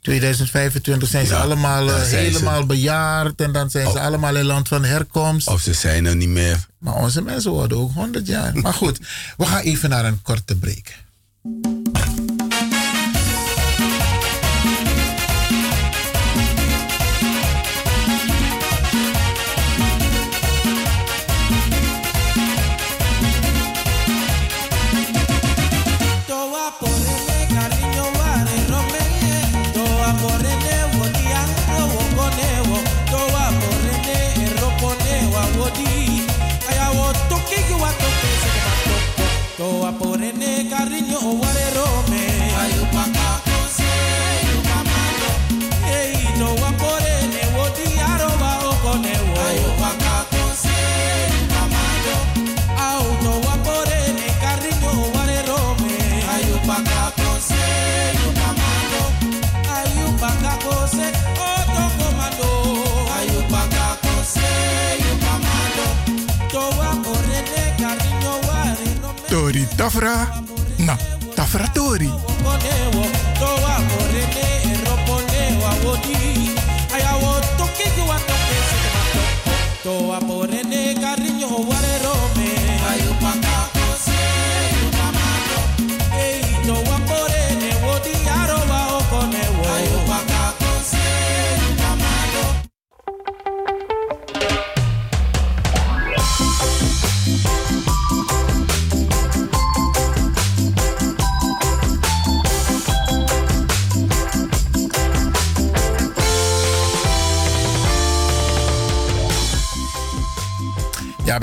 [0.00, 4.44] 2025 zijn ze Ja, allemaal eh, ze- helemaal bejaard en dan zijn ze allemaal in
[4.44, 5.48] land van herkomst.
[5.48, 6.66] Of ze zijn er niet meer.
[6.78, 8.56] Maar onze mensen worden ook 100 jaar.
[8.56, 8.98] Maar goed,
[9.36, 10.94] we gaan even naar een korte break.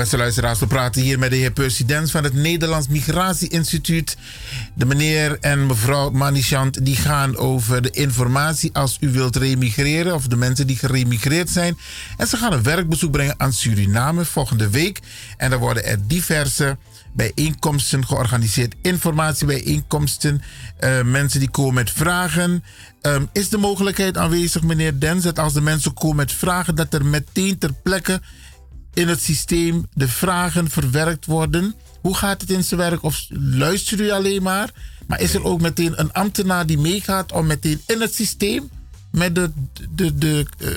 [0.10, 4.18] Beste we praten hier met de heer Percy Dens van het Nederlands Migratie Instituut.
[4.74, 10.28] De meneer en mevrouw Manichant die gaan over de informatie als u wilt remigreren of
[10.28, 11.78] de mensen die geremigreerd zijn.
[12.18, 15.00] En ze gaan een werkbezoek brengen aan Suriname volgende week.
[15.38, 16.78] En dan worden er diverse
[17.14, 20.42] bijeenkomsten georganiseerd, informatiebijeenkomsten,
[20.78, 22.64] eh, mensen die komen met vragen.
[23.02, 26.94] Ehm, is de mogelijkheid aanwezig, meneer Dens, dat als de mensen komen met vragen, dat
[26.94, 28.22] er meteen ter plekke
[28.96, 31.76] in het systeem de vragen verwerkt worden?
[32.02, 33.04] Hoe gaat het in zijn werk?
[33.04, 34.70] Of luistert u alleen maar?
[35.08, 38.70] Maar is er ook meteen een ambtenaar die meegaat om meteen in het systeem
[39.12, 39.52] met de,
[39.90, 40.68] de, de, eh,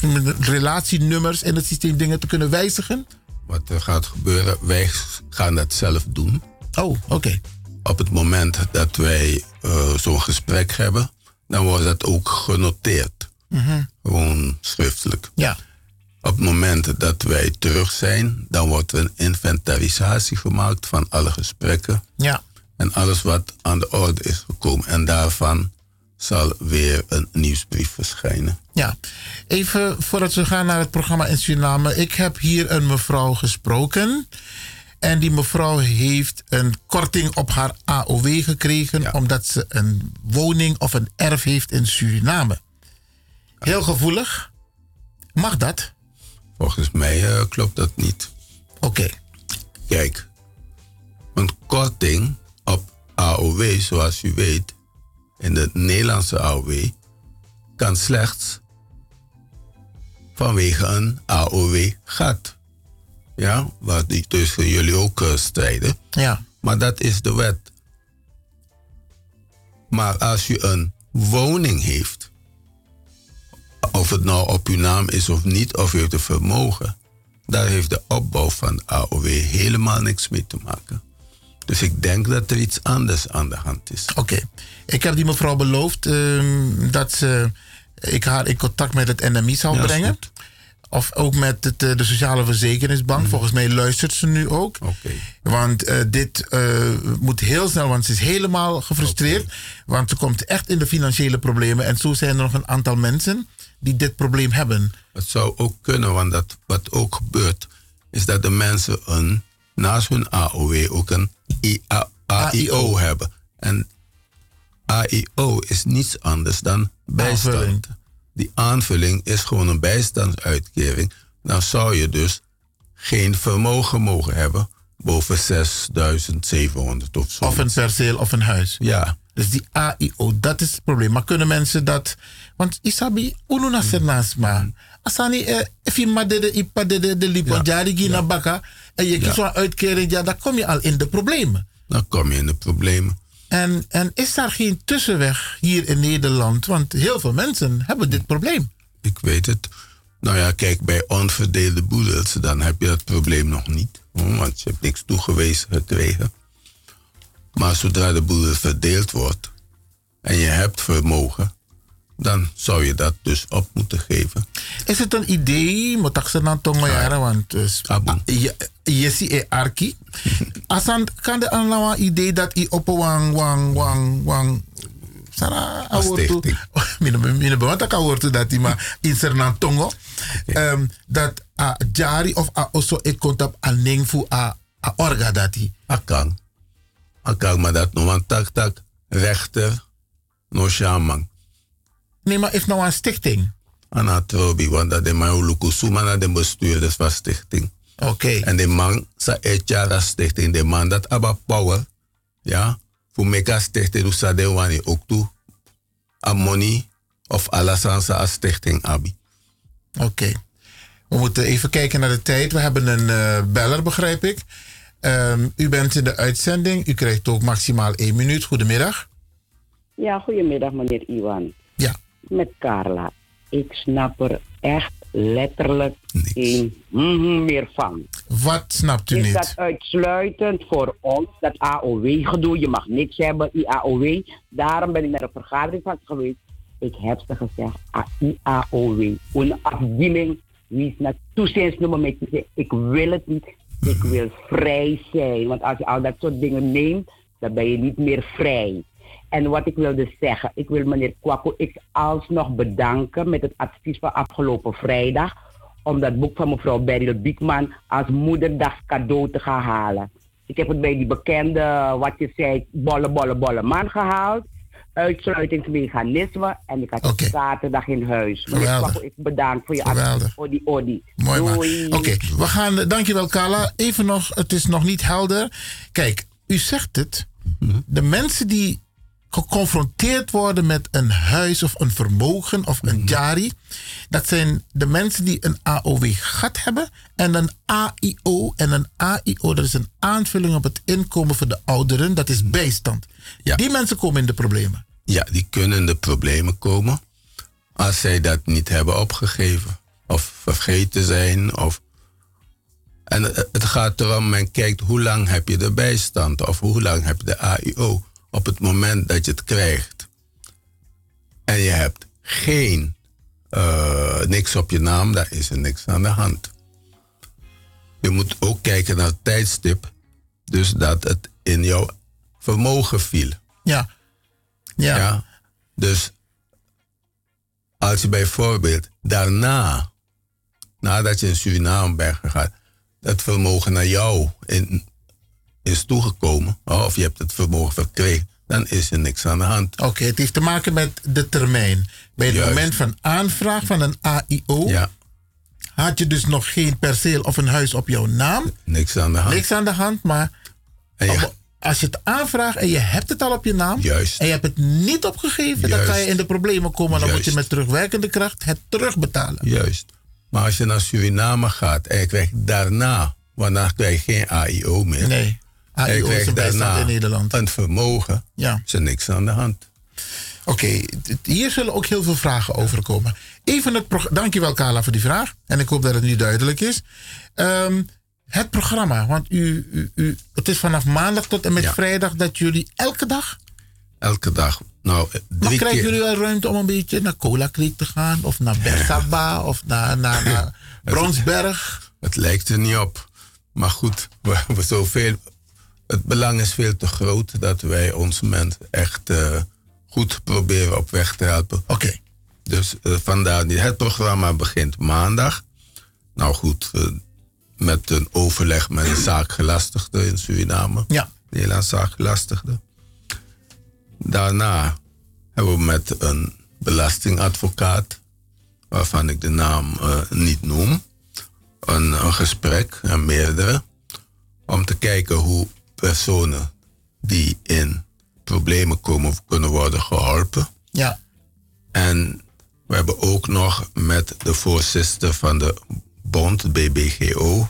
[0.00, 3.06] de relatienummers in het systeem dingen te kunnen wijzigen?
[3.46, 4.90] Wat er gaat gebeuren, wij
[5.30, 6.42] gaan dat zelf doen.
[6.74, 7.40] Oh, oké.
[7.82, 11.10] Op het moment dat wij eh, zo'n gesprek hebben,
[11.48, 13.28] dan wordt dat ook genoteerd.
[13.48, 13.82] Mhm.
[14.02, 15.30] Gewoon schriftelijk.
[15.34, 15.56] Ja.
[16.26, 21.30] Op het moment dat wij terug zijn, dan wordt er een inventarisatie gemaakt van alle
[21.30, 22.02] gesprekken.
[22.16, 22.42] Ja.
[22.76, 24.86] En alles wat aan de orde is gekomen.
[24.86, 25.70] En daarvan
[26.16, 28.58] zal weer een nieuwsbrief verschijnen.
[28.72, 28.96] Ja,
[29.46, 31.96] even voordat we gaan naar het programma in Suriname.
[31.96, 34.28] Ik heb hier een mevrouw gesproken.
[34.98, 39.14] En die mevrouw heeft een korting op haar AOW gekregen.
[39.14, 42.58] Omdat ze een woning of een erf heeft in Suriname.
[43.58, 44.50] Heel gevoelig.
[45.32, 45.94] Mag dat?
[46.58, 48.30] Volgens mij eh, klopt dat niet.
[48.80, 49.08] Oké.
[49.88, 50.28] Kijk,
[51.34, 54.74] een korting op AOW, zoals u weet,
[55.38, 56.84] in de Nederlandse AOW,
[57.76, 58.60] kan slechts
[60.34, 62.56] vanwege een AOW-gat.
[63.36, 65.98] Ja, waar die tussen jullie ook eh, strijden.
[66.10, 66.44] Ja.
[66.60, 67.58] Maar dat is de wet.
[69.90, 72.30] Maar als je een woning heeft,
[73.92, 76.96] of het nou op uw naam is of niet, of u heeft een vermogen,
[77.46, 81.02] daar heeft de opbouw van AOW helemaal niks mee te maken.
[81.64, 84.04] Dus ik denk dat er iets anders aan de hand is.
[84.14, 84.38] Oké.
[84.86, 87.50] Ik heb die mevrouw beloofd ehm, dat ze,
[87.98, 90.18] ik haar in contact met het NMI Ja, is brengen.
[90.88, 93.20] Of ook met het, eh, de Sociale Verzekeringsbank.
[93.20, 93.30] Mhm.
[93.30, 94.78] Volgens mij luistert ze nu ook.
[95.42, 96.60] Want eh, dit eh,
[97.20, 99.52] moet heel snel, want ze is helemaal gefrustreerd.
[99.86, 101.86] Want ze komt echt in de financiële problemen.
[101.86, 103.48] En zo zijn er nog een aantal mensen
[103.78, 104.92] die dit probleem hebben.
[105.12, 107.68] Het zou ook kunnen, want dat, wat ook gebeurt,
[108.10, 109.42] is dat de mensen een,
[109.74, 111.30] naast hun AOW ook een
[111.60, 113.32] IA AIO hebben.
[113.58, 113.88] En
[114.86, 117.54] AIO is niets anders dan bijstand.
[117.54, 117.84] Aanvulling.
[118.32, 121.12] Die aanvulling is gewoon een bijstandsuitkering.
[121.42, 122.40] Dan zou je dus
[122.94, 127.44] geen vermogen mogen hebben boven 6700 of zo.
[127.44, 128.76] Of een perceel of een huis.
[128.78, 129.16] Ja.
[129.34, 131.12] Dus die AIO, dat is het probleem.
[131.12, 132.16] Maar kunnen mensen dat...
[132.56, 134.70] Want isabi, unu na sernasma.
[135.02, 138.62] Asani, eh, if de, de, ipa de, de, de lipo, jari gina baka.
[138.94, 141.66] En je kiest zo'n uitkering, ja, dan kom je al in de problemen.
[141.88, 143.18] Dan kom je in de problemen.
[143.48, 146.66] En, en is daar geen tussenweg hier in Nederland?
[146.66, 148.70] Want heel veel mensen hebben dit probleem.
[149.02, 149.68] Ik weet het.
[150.20, 154.00] Nou ja, kijk, bij onverdeelde boedels, dan heb je dat probleem nog niet.
[154.12, 156.32] Want je hebt niks toegewezen gekregen.
[157.52, 159.50] Maar zodra de boedel verdeeld wordt
[160.20, 161.54] en je hebt vermogen,
[162.16, 164.46] dan zou je dat dus op moeten geven.
[164.84, 167.68] Is het een idee, moet ik ze dan jaren, want uh,
[168.24, 169.96] je, je ziet e arki.
[170.66, 174.62] Asan kan de een idee dat i op wang wang wang wang
[175.36, 176.40] Sara awortu.
[177.00, 179.90] Mine bewata ka awortu dat i maar in Sernan Tongo.
[180.46, 185.32] Um, dat a jari of a oso e kontap a ning fu a, a orga
[185.32, 185.72] dat i.
[185.92, 186.38] A kan.
[187.28, 189.84] A kan maar dat no want tak tak rechter
[190.48, 191.28] no shaman.
[192.26, 193.50] Nee, maar is nou een stichting?
[193.88, 197.70] Anatrobi, want dat de man luku suma na de bestuurders van stichting.
[197.96, 198.28] Oké.
[198.28, 201.84] En de man sa etjara stichting, de man dat aba power,
[202.42, 202.78] ja,
[203.12, 205.28] voor meka stichting, dus sa de wani ook toe,
[206.26, 206.84] a money
[207.26, 209.14] of alasansa a stichting abi.
[210.00, 210.32] Oké.
[211.08, 212.52] We moeten even kijken naar de tijd.
[212.52, 214.38] We hebben een eh, beller, begrijp ik.
[215.00, 216.86] Ehm, u bent in de uitzending.
[216.86, 218.44] U krijgt ook maximaal één minuut.
[218.44, 219.08] Goedemiddag.
[219.94, 221.52] Ja, goedemiddag meneer Iwan.
[222.28, 223.10] Met Carla.
[223.48, 228.06] Ik snap er echt letterlijk geen mhm meer van.
[228.44, 229.32] Wat snapt u Is niet?
[229.32, 232.58] dat uitsluitend voor ons, dat AOW-gedoe?
[232.58, 234.22] Je mag niks hebben, IAOW.
[234.48, 236.36] Daarom ben ik naar een vergadering van geweest.
[236.78, 237.78] Ik heb ze gezegd,
[238.18, 242.46] IAOW, een afdiening, wie is naar toeziensnummer met je.
[242.54, 243.46] Ik wil het niet.
[243.80, 245.46] Ik wil vrij zijn.
[245.46, 248.82] Want als je al dat soort dingen neemt, dan ben je niet meer vrij.
[249.36, 253.98] En wat ik wilde zeggen, ik wil meneer Kwakko ik alsnog bedanken met het advies
[253.98, 255.32] van afgelopen vrijdag.
[255.82, 260.10] Om dat boek van mevrouw Beryl Biekman als moederdag cadeau te gaan halen.
[260.46, 264.44] Ik heb het bij die bekende, wat je zei, bolle, bolle, bolle man gehaald.
[264.92, 266.56] Uitsluitingsmechanisme.
[266.66, 268.44] En ik had het zaterdag in huis.
[268.46, 268.90] Meneer Geweldig.
[268.90, 270.12] Kwakko, ik bedank voor je Geweldig.
[270.14, 270.36] advies.
[270.36, 271.02] Odi, odi.
[271.16, 271.38] Mooi.
[271.54, 271.86] Doei.
[271.86, 272.78] Oké, we gaan.
[272.78, 273.72] eh, Dankjewel, Carla.
[273.76, 275.52] Even nog, het is nog niet helder.
[275.92, 277.26] Kijk, u zegt het.
[277.86, 278.80] De mensen die
[279.36, 283.52] geconfronteerd worden met een huis of een vermogen of een jari,
[284.08, 288.52] dat zijn de mensen die een AOW-gat hebben en een AIO.
[288.56, 292.50] En een AIO, dat is een aanvulling op het inkomen voor de ouderen, dat is
[292.50, 293.06] bijstand.
[293.42, 294.86] Die mensen komen in de problemen.
[295.04, 297.00] Ja, die kunnen in de problemen komen
[297.72, 299.78] als zij dat niet hebben opgegeven.
[300.06, 301.56] Of vergeten zijn.
[301.56, 301.80] Of...
[303.04, 306.82] En het het gaat erom, men kijkt hoe lang heb je de bijstand of hoe
[306.82, 308.04] lang heb je de AIO.
[308.36, 310.08] Op het moment dat je het krijgt
[311.44, 312.96] en je hebt geen
[313.48, 316.50] eh, niks op je naam, daar is er niks aan de hand.
[318.00, 319.92] Je moet ook kijken naar het tijdstip,
[320.44, 321.88] dus dat het in jouw
[322.38, 323.30] vermogen viel.
[323.64, 323.88] Ja.
[324.76, 325.24] Ja.
[325.74, 326.12] Dus
[327.78, 329.90] als je bijvoorbeeld daarna,
[330.80, 332.54] nadat je in Suriname bent gegaan,
[333.00, 334.88] het vermogen naar jou in,
[335.66, 339.80] is toegekomen, of je hebt het vermogen verkregen, dan is er niks aan de hand.
[339.80, 341.88] Oké, het heeft te maken met de termijn.
[342.14, 342.54] Bij het Juist.
[342.54, 344.88] moment van aanvraag van een AIO
[345.74, 348.52] had je dus nog geen perceel of een huis op jouw naam.
[348.64, 349.34] Niks aan de hand.
[349.34, 350.30] Niks aan de hand, maar
[351.58, 354.20] als je het aanvraagt en je hebt het al op je naam Juist.
[354.20, 357.00] en je hebt het niet opgegeven, dan ga je in de problemen komen.
[357.00, 359.38] Dan moet je met terugwerkende kracht het terugbetalen.
[359.40, 359.92] Juist.
[360.28, 364.28] Maar als je naar Suriname gaat en je krijgt daarna, want dan krijg je geen
[364.28, 365.08] AIO meer.
[365.08, 365.38] Nee,
[365.76, 367.32] AIO is krijgt daarna in Nederland.
[367.34, 368.62] een vermogen, Ja.
[368.66, 369.68] is er niks aan de hand.
[370.44, 370.80] Oké,
[371.22, 373.16] hier zullen ook heel veel vragen over komen.
[373.44, 374.20] Even het programma.
[374.20, 375.34] Dankjewel, Carla, voor die vraag.
[375.46, 376.82] En ik hoop dat het nu duidelijk is.
[377.34, 377.82] Ehm,
[378.28, 382.38] het programma, want u, u, u, het is vanaf maandag tot en met vrijdag dat
[382.38, 383.38] jullie elke dag.
[383.98, 384.60] Elke dag.
[384.82, 385.88] Nou, eh, Maar drie krijgen keer.
[385.90, 388.18] jullie wel ruimte om een beetje naar Cola Creek te gaan?
[388.22, 389.40] Of naar Bersaba?
[389.50, 391.90] of naar, naar, naar Bronsberg?
[392.00, 393.10] Het lijkt er niet op.
[393.52, 395.16] Maar goed, we, we zoveel,
[395.86, 399.40] het belang is veel te groot dat wij ons mensen echt eh,
[399.88, 401.64] goed proberen op weg te helpen.
[401.66, 401.96] Oké.
[402.42, 405.44] Dus eh, vandaar, het programma begint maandag.
[406.14, 406.86] Nou goed, eh,
[407.56, 410.84] met een overleg met een zaakgelastigde in Suriname.
[410.88, 411.10] Ja.
[411.30, 412.60] Nederlands zaakgelastigde.
[413.98, 414.76] Daarna
[415.34, 418.00] hebben we met een belastingadvocaat,
[418.68, 419.78] waarvan ik de naam
[420.10, 420.82] niet noem,
[421.60, 423.62] een, een gesprek, en meerdere,
[424.46, 426.50] om te kijken hoe personen
[427.00, 427.84] die in
[428.24, 430.48] problemen komen, kunnen worden geholpen.
[430.70, 431.00] Ja.
[431.70, 432.20] En
[432.66, 435.56] we hebben ook nog met de voorzitter van de
[436.02, 437.48] bond, BBGO,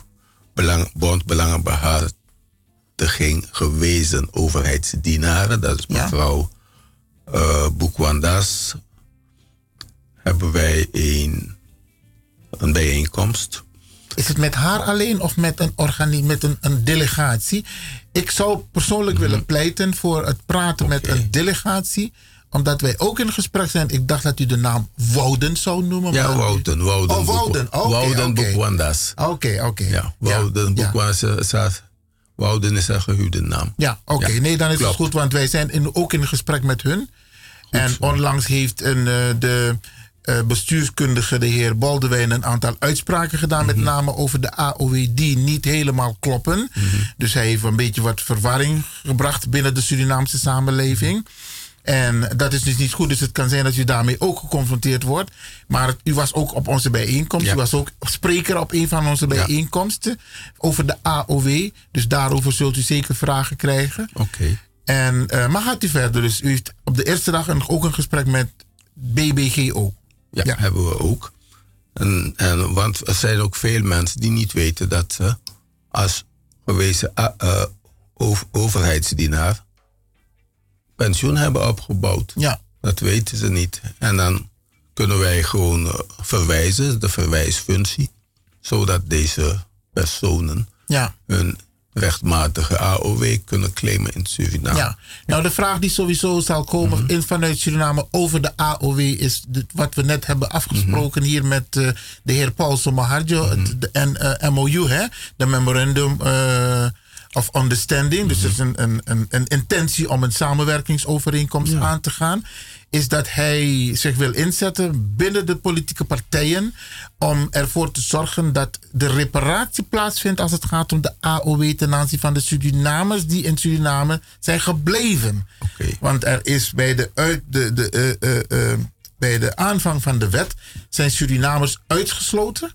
[0.54, 5.60] belang, Bond Belangenbehartiging gewezen overheidsdienaren.
[5.60, 6.48] Dat is mevrouw
[7.24, 8.74] eh Boekwandas.
[10.14, 11.56] Hebben wij een,
[12.50, 13.64] een bijeenkomst.
[14.16, 17.64] Is het met haar alleen of met een, organi met een, een delegatie?
[18.12, 19.26] Ik zou persoonlijk Mhm.
[19.28, 22.12] willen pleiten voor het praten met een delegatie.
[22.50, 23.88] Omdat wij ook in gesprek zijn.
[23.88, 26.12] Ik dacht dat u de naam Wouden zou noemen.
[26.12, 26.82] Ja, maar- Wouden.
[26.84, 27.66] Wouden, Oh, Wouden.
[27.72, 28.32] Oké, Wouden oké.
[28.42, 29.12] Boekwandas.
[29.16, 29.84] Oké, oké.
[29.84, 31.22] Ja, Wouden Boekwandas.
[31.22, 31.82] is haar-
[32.34, 33.72] Wouden is haar gehuwde naam.
[33.76, 34.26] Ja, oké.
[34.26, 34.92] Ja, nee, dan is klopt.
[34.92, 37.10] het goed, want wij zijn in, ook in gesprek met hun.
[37.70, 39.90] en onlangs heeft een, eh, de eh,
[40.46, 43.66] bestuurskundige, de heer Baldewijn, een aantal uitspraken gedaan.
[43.66, 46.70] Met name over de AOW die niet helemaal kloppen.
[47.16, 51.26] Dus hij heeft een beetje wat verwarring gebracht binnen de Surinaamse samenleving.
[51.86, 53.08] En dat is dus niet goed.
[53.08, 55.30] Dus het kan zijn dat u daarmee ook geconfronteerd wordt.
[55.66, 57.46] Maar u was ook op onze bijeenkomst.
[57.46, 57.52] Ja.
[57.52, 60.20] U was ook spreker op een van onze bijeenkomsten.
[60.56, 61.70] Over de AOW.
[61.90, 64.10] Dus daarover zult u zeker vragen krijgen.
[64.12, 64.58] Oké.
[64.84, 66.22] En, eh, maar gaat u verder.
[66.22, 68.48] Dus u heeft op de eerste dag een, ook een gesprek met
[68.92, 69.94] BBGO.
[70.30, 71.32] Ja, hebben we ook.
[71.92, 75.36] En, en, want er zijn ook veel mensen die niet weten dat ze
[75.90, 76.24] als
[76.64, 77.64] gewezen eh,
[78.14, 79.64] over- overheidsdienaar
[80.96, 82.32] pensioen hebben opgebouwd.
[82.36, 82.60] Ja.
[82.80, 83.80] Dat weten ze niet.
[83.98, 84.48] En dan
[84.94, 88.10] kunnen wij gewoon eh, verwijzen, de verwijsfunctie,
[88.60, 91.14] zodat deze personen Ja.
[91.26, 91.58] hun
[92.00, 94.76] rechtmatige AOW kunnen claimen in Suriname.
[94.78, 99.44] Ja, nou de vraag die sowieso zal komen in, vanuit Suriname over de AOW is
[99.48, 101.88] de- wat we net hebben afgesproken hier met eh,
[102.22, 106.86] de heer Paulson Maharjo het- de, en eh, MOU, hè, de Memorandum eh,
[107.32, 108.28] of Understanding.
[108.28, 112.44] Dus het is een, een, een, een intentie om een samenwerkingsovereenkomst aan te gaan.
[112.90, 116.74] Is dat hij zich wil inzetten binnen de politieke partijen
[117.18, 121.94] om ervoor te zorgen dat de reparatie plaatsvindt als het gaat om de AOW ten
[121.94, 125.46] aanzien van de Surinamers die in Suriname zijn gebleven.
[126.00, 128.78] Want er is bij de, uit, de, de, eh, eh, eh,
[129.18, 130.54] bij de aanvang van de wet
[130.88, 132.72] zijn Surinamers uitgesloten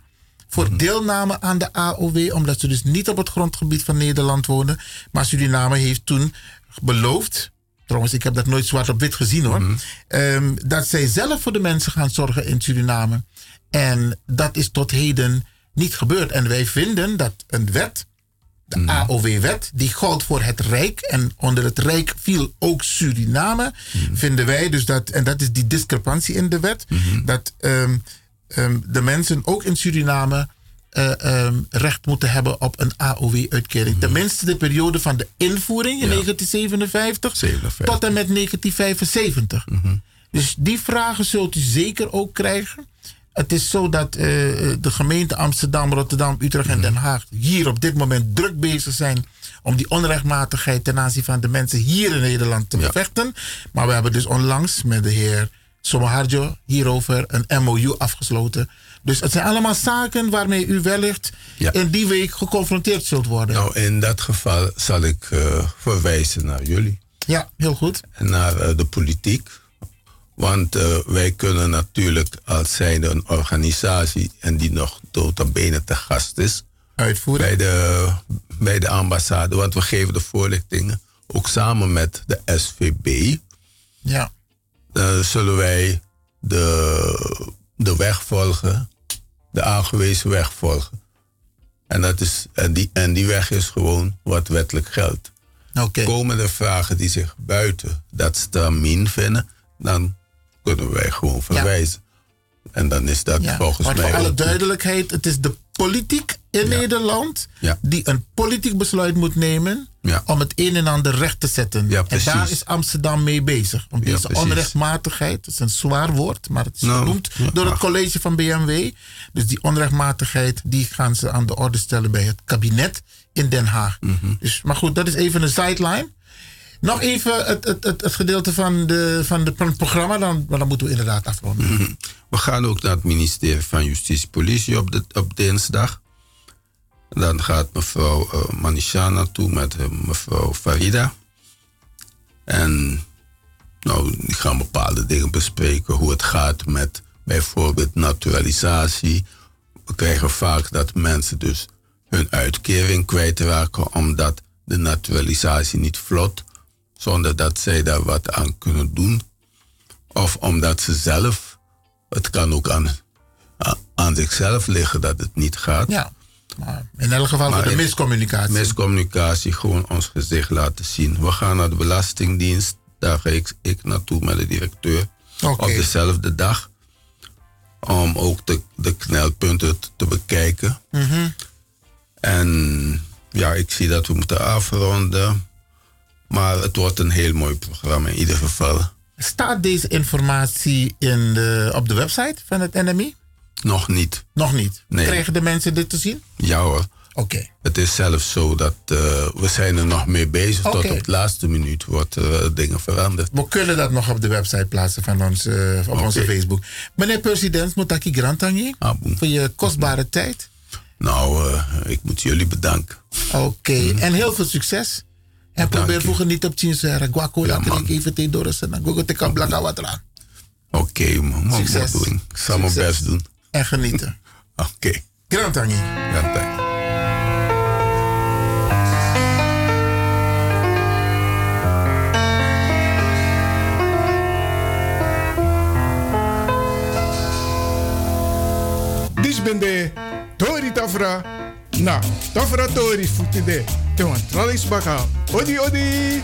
[0.48, 4.80] voor deelname aan de AOW, omdat ze dus niet op het grondgebied van Nederland wonen.
[5.12, 6.34] Maar Suriname heeft toen
[6.82, 7.52] beloofd,
[7.92, 9.76] trouwens ik heb dat nooit zwart op wit gezien hoor,
[10.08, 13.24] ehm, dat zij zelf voor de mensen gaan zorgen in Suriname.
[13.70, 16.32] En dat is tot heden niet gebeurd.
[16.32, 18.06] En wij vinden dat een wet,
[18.66, 21.00] de AOW-wet, die geldt voor het Rijk.
[21.00, 23.74] En onder het Rijk viel ook Suriname.
[24.14, 26.86] Vinden wij dus dat, en dat is die discrepantie in de wet,
[27.26, 27.98] dat ehm,
[28.48, 30.48] ehm, de mensen ook in Suriname
[30.92, 34.00] eh, ehm, recht moeten hebben op een AOW-uitkering.
[34.00, 37.32] Tenminste de periode van de invoering in 1957
[37.86, 39.66] tot en met 1975.
[40.32, 42.86] Dus die vragen zult u zeker ook krijgen.
[43.34, 44.26] Het is zo dat eh,
[44.80, 49.26] de gemeente Amsterdam, Rotterdam, Utrecht en Den Haag hier op dit moment druk bezig zijn
[49.62, 53.34] om die onrechtmatigheid ten aanzien van de mensen hier in Nederland te bevechten.
[53.72, 55.50] Maar we hebben dus onlangs met de heer
[55.82, 58.70] Somaharjo hierover een MOU afgesloten.
[59.04, 63.56] Dus het zijn allemaal zaken waarmee u wellicht in die week geconfronteerd zult worden.
[63.56, 67.00] Nou, in dat geval zal ik eh, verwijzen naar jullie.
[67.18, 68.02] Ja, heel goed.
[68.12, 69.50] En naar eh, de politiek.
[70.36, 75.96] Want eh, wij kunnen natuurlijk als zijnde een organisatie en die nog nota bene te
[75.96, 76.64] gast is.
[76.96, 77.46] Uitvoeren.
[77.46, 78.08] Bij de,
[78.60, 79.56] bij de ambassade.
[79.56, 83.38] Want we geven de voorlichtingen ook samen met de SVB.
[84.02, 84.32] Ja.
[84.94, 86.02] Dan zullen wij
[86.40, 88.91] de, de weg volgen.
[89.52, 91.02] De aangewezen weg volgen.
[91.88, 95.32] En, dat is, en, die, en die weg is gewoon wat wettelijk geldt.
[96.04, 100.16] Komen er vragen die zich buiten dat stramien vinden, dan
[100.64, 102.02] kunnen wij gewoon verwijzen.
[102.72, 104.10] En dan is dat Ja, volgens maar mij.
[104.10, 107.48] voor alle duidelijkheid, het is de politiek in Nederland
[107.82, 110.24] die een politiek besluit moet nemen Ja.
[110.26, 111.92] om het een en ander recht te zetten.
[112.08, 113.86] en daar is Amsterdam mee bezig.
[113.90, 117.80] Om deze onrechtmatigheid, dat is een zwaar woord, maar het is Nou, genoemd door het
[117.80, 118.92] college van BMW.
[119.34, 123.66] Dus die onrechtmatigheid, die gaan ze aan de orde stellen bij het kabinet in Den
[123.66, 123.98] Haag.
[124.00, 124.34] Mhm.
[124.40, 126.10] dus, maar goed, dat is even een sideline.
[126.82, 130.46] Nog even het, het, het, het gedeelte van, de, van, de, van het programma, dan,
[130.50, 131.74] maar dan moeten we inderdaad afronden.
[131.74, 131.92] Mhm.
[132.30, 136.01] We gaan ook naar het ministerie van Justitie en Politie op, de, op dinsdag.
[137.14, 141.14] Dan gaat mevrouw eh, Manisha naartoe met eh, mevrouw Farida.
[142.44, 143.04] En
[143.80, 145.94] nou, die gaan bepaalde dingen bespreken.
[145.94, 149.26] Hoe het gaat met bijvoorbeeld naturalisatie.
[149.86, 151.68] We krijgen vaak dat mensen dus
[152.10, 156.44] hun uitkering kwijtraken omdat de naturalisatie niet vlot
[156.94, 159.22] zonder dat zij daar wat aan kunnen doen.
[160.08, 161.58] Of omdat ze zelf,
[162.10, 162.90] het kan ook aan,
[163.96, 165.90] aan zichzelf liggen dat het niet gaat.
[165.90, 166.12] Ja.
[166.58, 168.54] Maar in elk geval voor de miscommunicatie.
[168.54, 171.20] Miscommunicatie, gewoon ons gezicht laten zien.
[171.20, 175.08] We gaan naar de Belastingdienst, daar ga ik, ik naartoe met de directeur.
[175.42, 176.70] Op dezelfde dag.
[177.80, 180.80] Om ook de, de knelpunten te bekijken.
[180.92, 181.30] Mhm.
[182.20, 185.48] En ja, ik zie dat we moeten afronden.
[186.28, 188.90] Maar het wordt een heel mooi programma in ieder geval.
[189.18, 193.16] Staat deze informatie in de, op de website van het NMI?
[193.62, 194.24] Nog niet.
[194.34, 194.84] Nog niet.
[194.88, 195.06] Nee.
[195.06, 196.24] Krijgen de mensen dit te zien?
[196.38, 196.86] Ja hoor.
[197.14, 197.48] Oké.
[197.62, 198.98] Het is zelfs zo dat eh,
[199.34, 200.62] we zijn er nog mee bezig.
[200.62, 203.30] Tot op de laatste minuut wordt eh, dingen veranderd.
[203.34, 206.64] We kunnen dat nog op de website plaatsen van ons, eh, op onze Facebook.
[206.96, 208.74] Meneer president, moet ik je grantangi
[209.16, 210.50] voor je kostbare tijd.
[210.98, 211.54] Nou,
[211.86, 212.98] ik moet jullie bedanken.
[213.34, 215.04] Oké, en heel veel succes.
[215.54, 217.08] En probeer vroeger niet op Chinsera.
[217.12, 220.02] Guaco, ja, drink even thee door en dan gogo te kan blakka wat eraan.
[220.72, 221.60] Oké, man.
[221.60, 221.94] Ik Succes.
[221.94, 223.22] Ik mijn best doen.
[223.52, 224.18] En genieten.
[224.76, 225.02] Oké.
[225.28, 225.76] Grantangi.
[226.12, 226.60] Grantangi.
[239.22, 239.92] Dis ben de
[240.38, 241.22] Tori Tafra.
[241.78, 242.00] Na,
[242.34, 243.64] Tafra Tori futi de.
[243.96, 245.06] Te wan tralis baka.
[245.34, 246.24] Odi odi.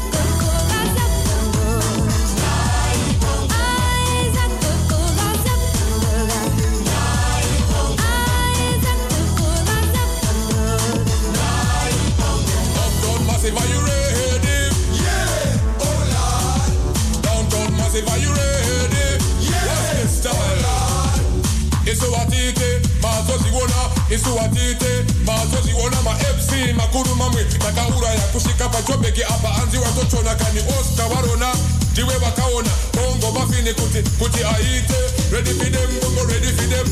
[25.35, 31.07] Isuwatite, mazoziona ma MC makuru mamwe takaura ya kusika pachobeki apa anzi watochona kani Oscar
[31.09, 31.53] varona
[31.91, 34.95] ndiwe vakaona bongo mafini kuti kuti aite.
[35.31, 36.87] Ready for them bongo ready for them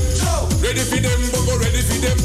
[0.61, 2.17] ready for them bongo ready for them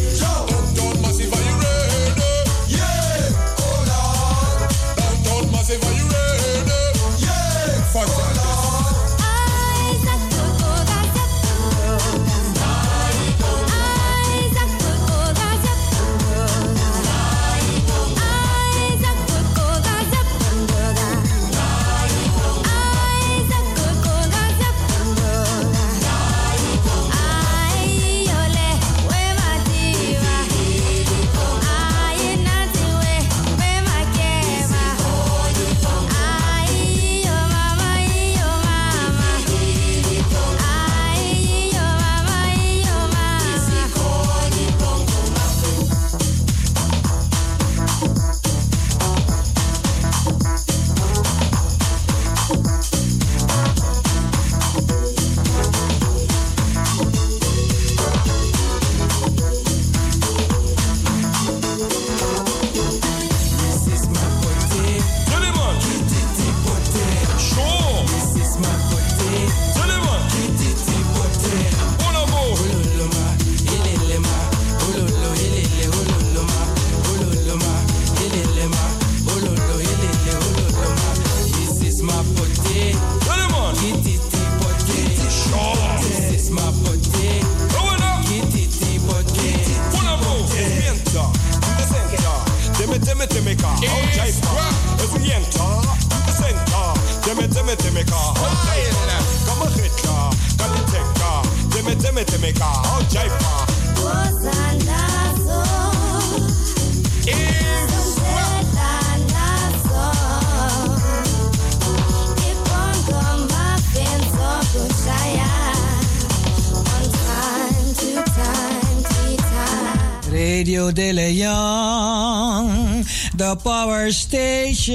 [123.56, 124.94] Power station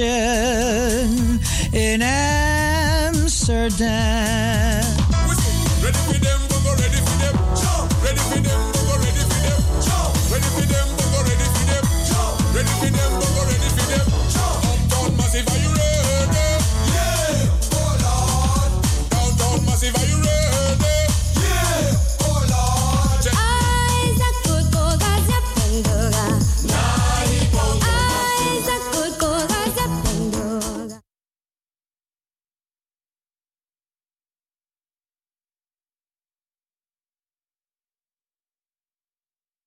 [1.72, 3.20] in Amsterdam.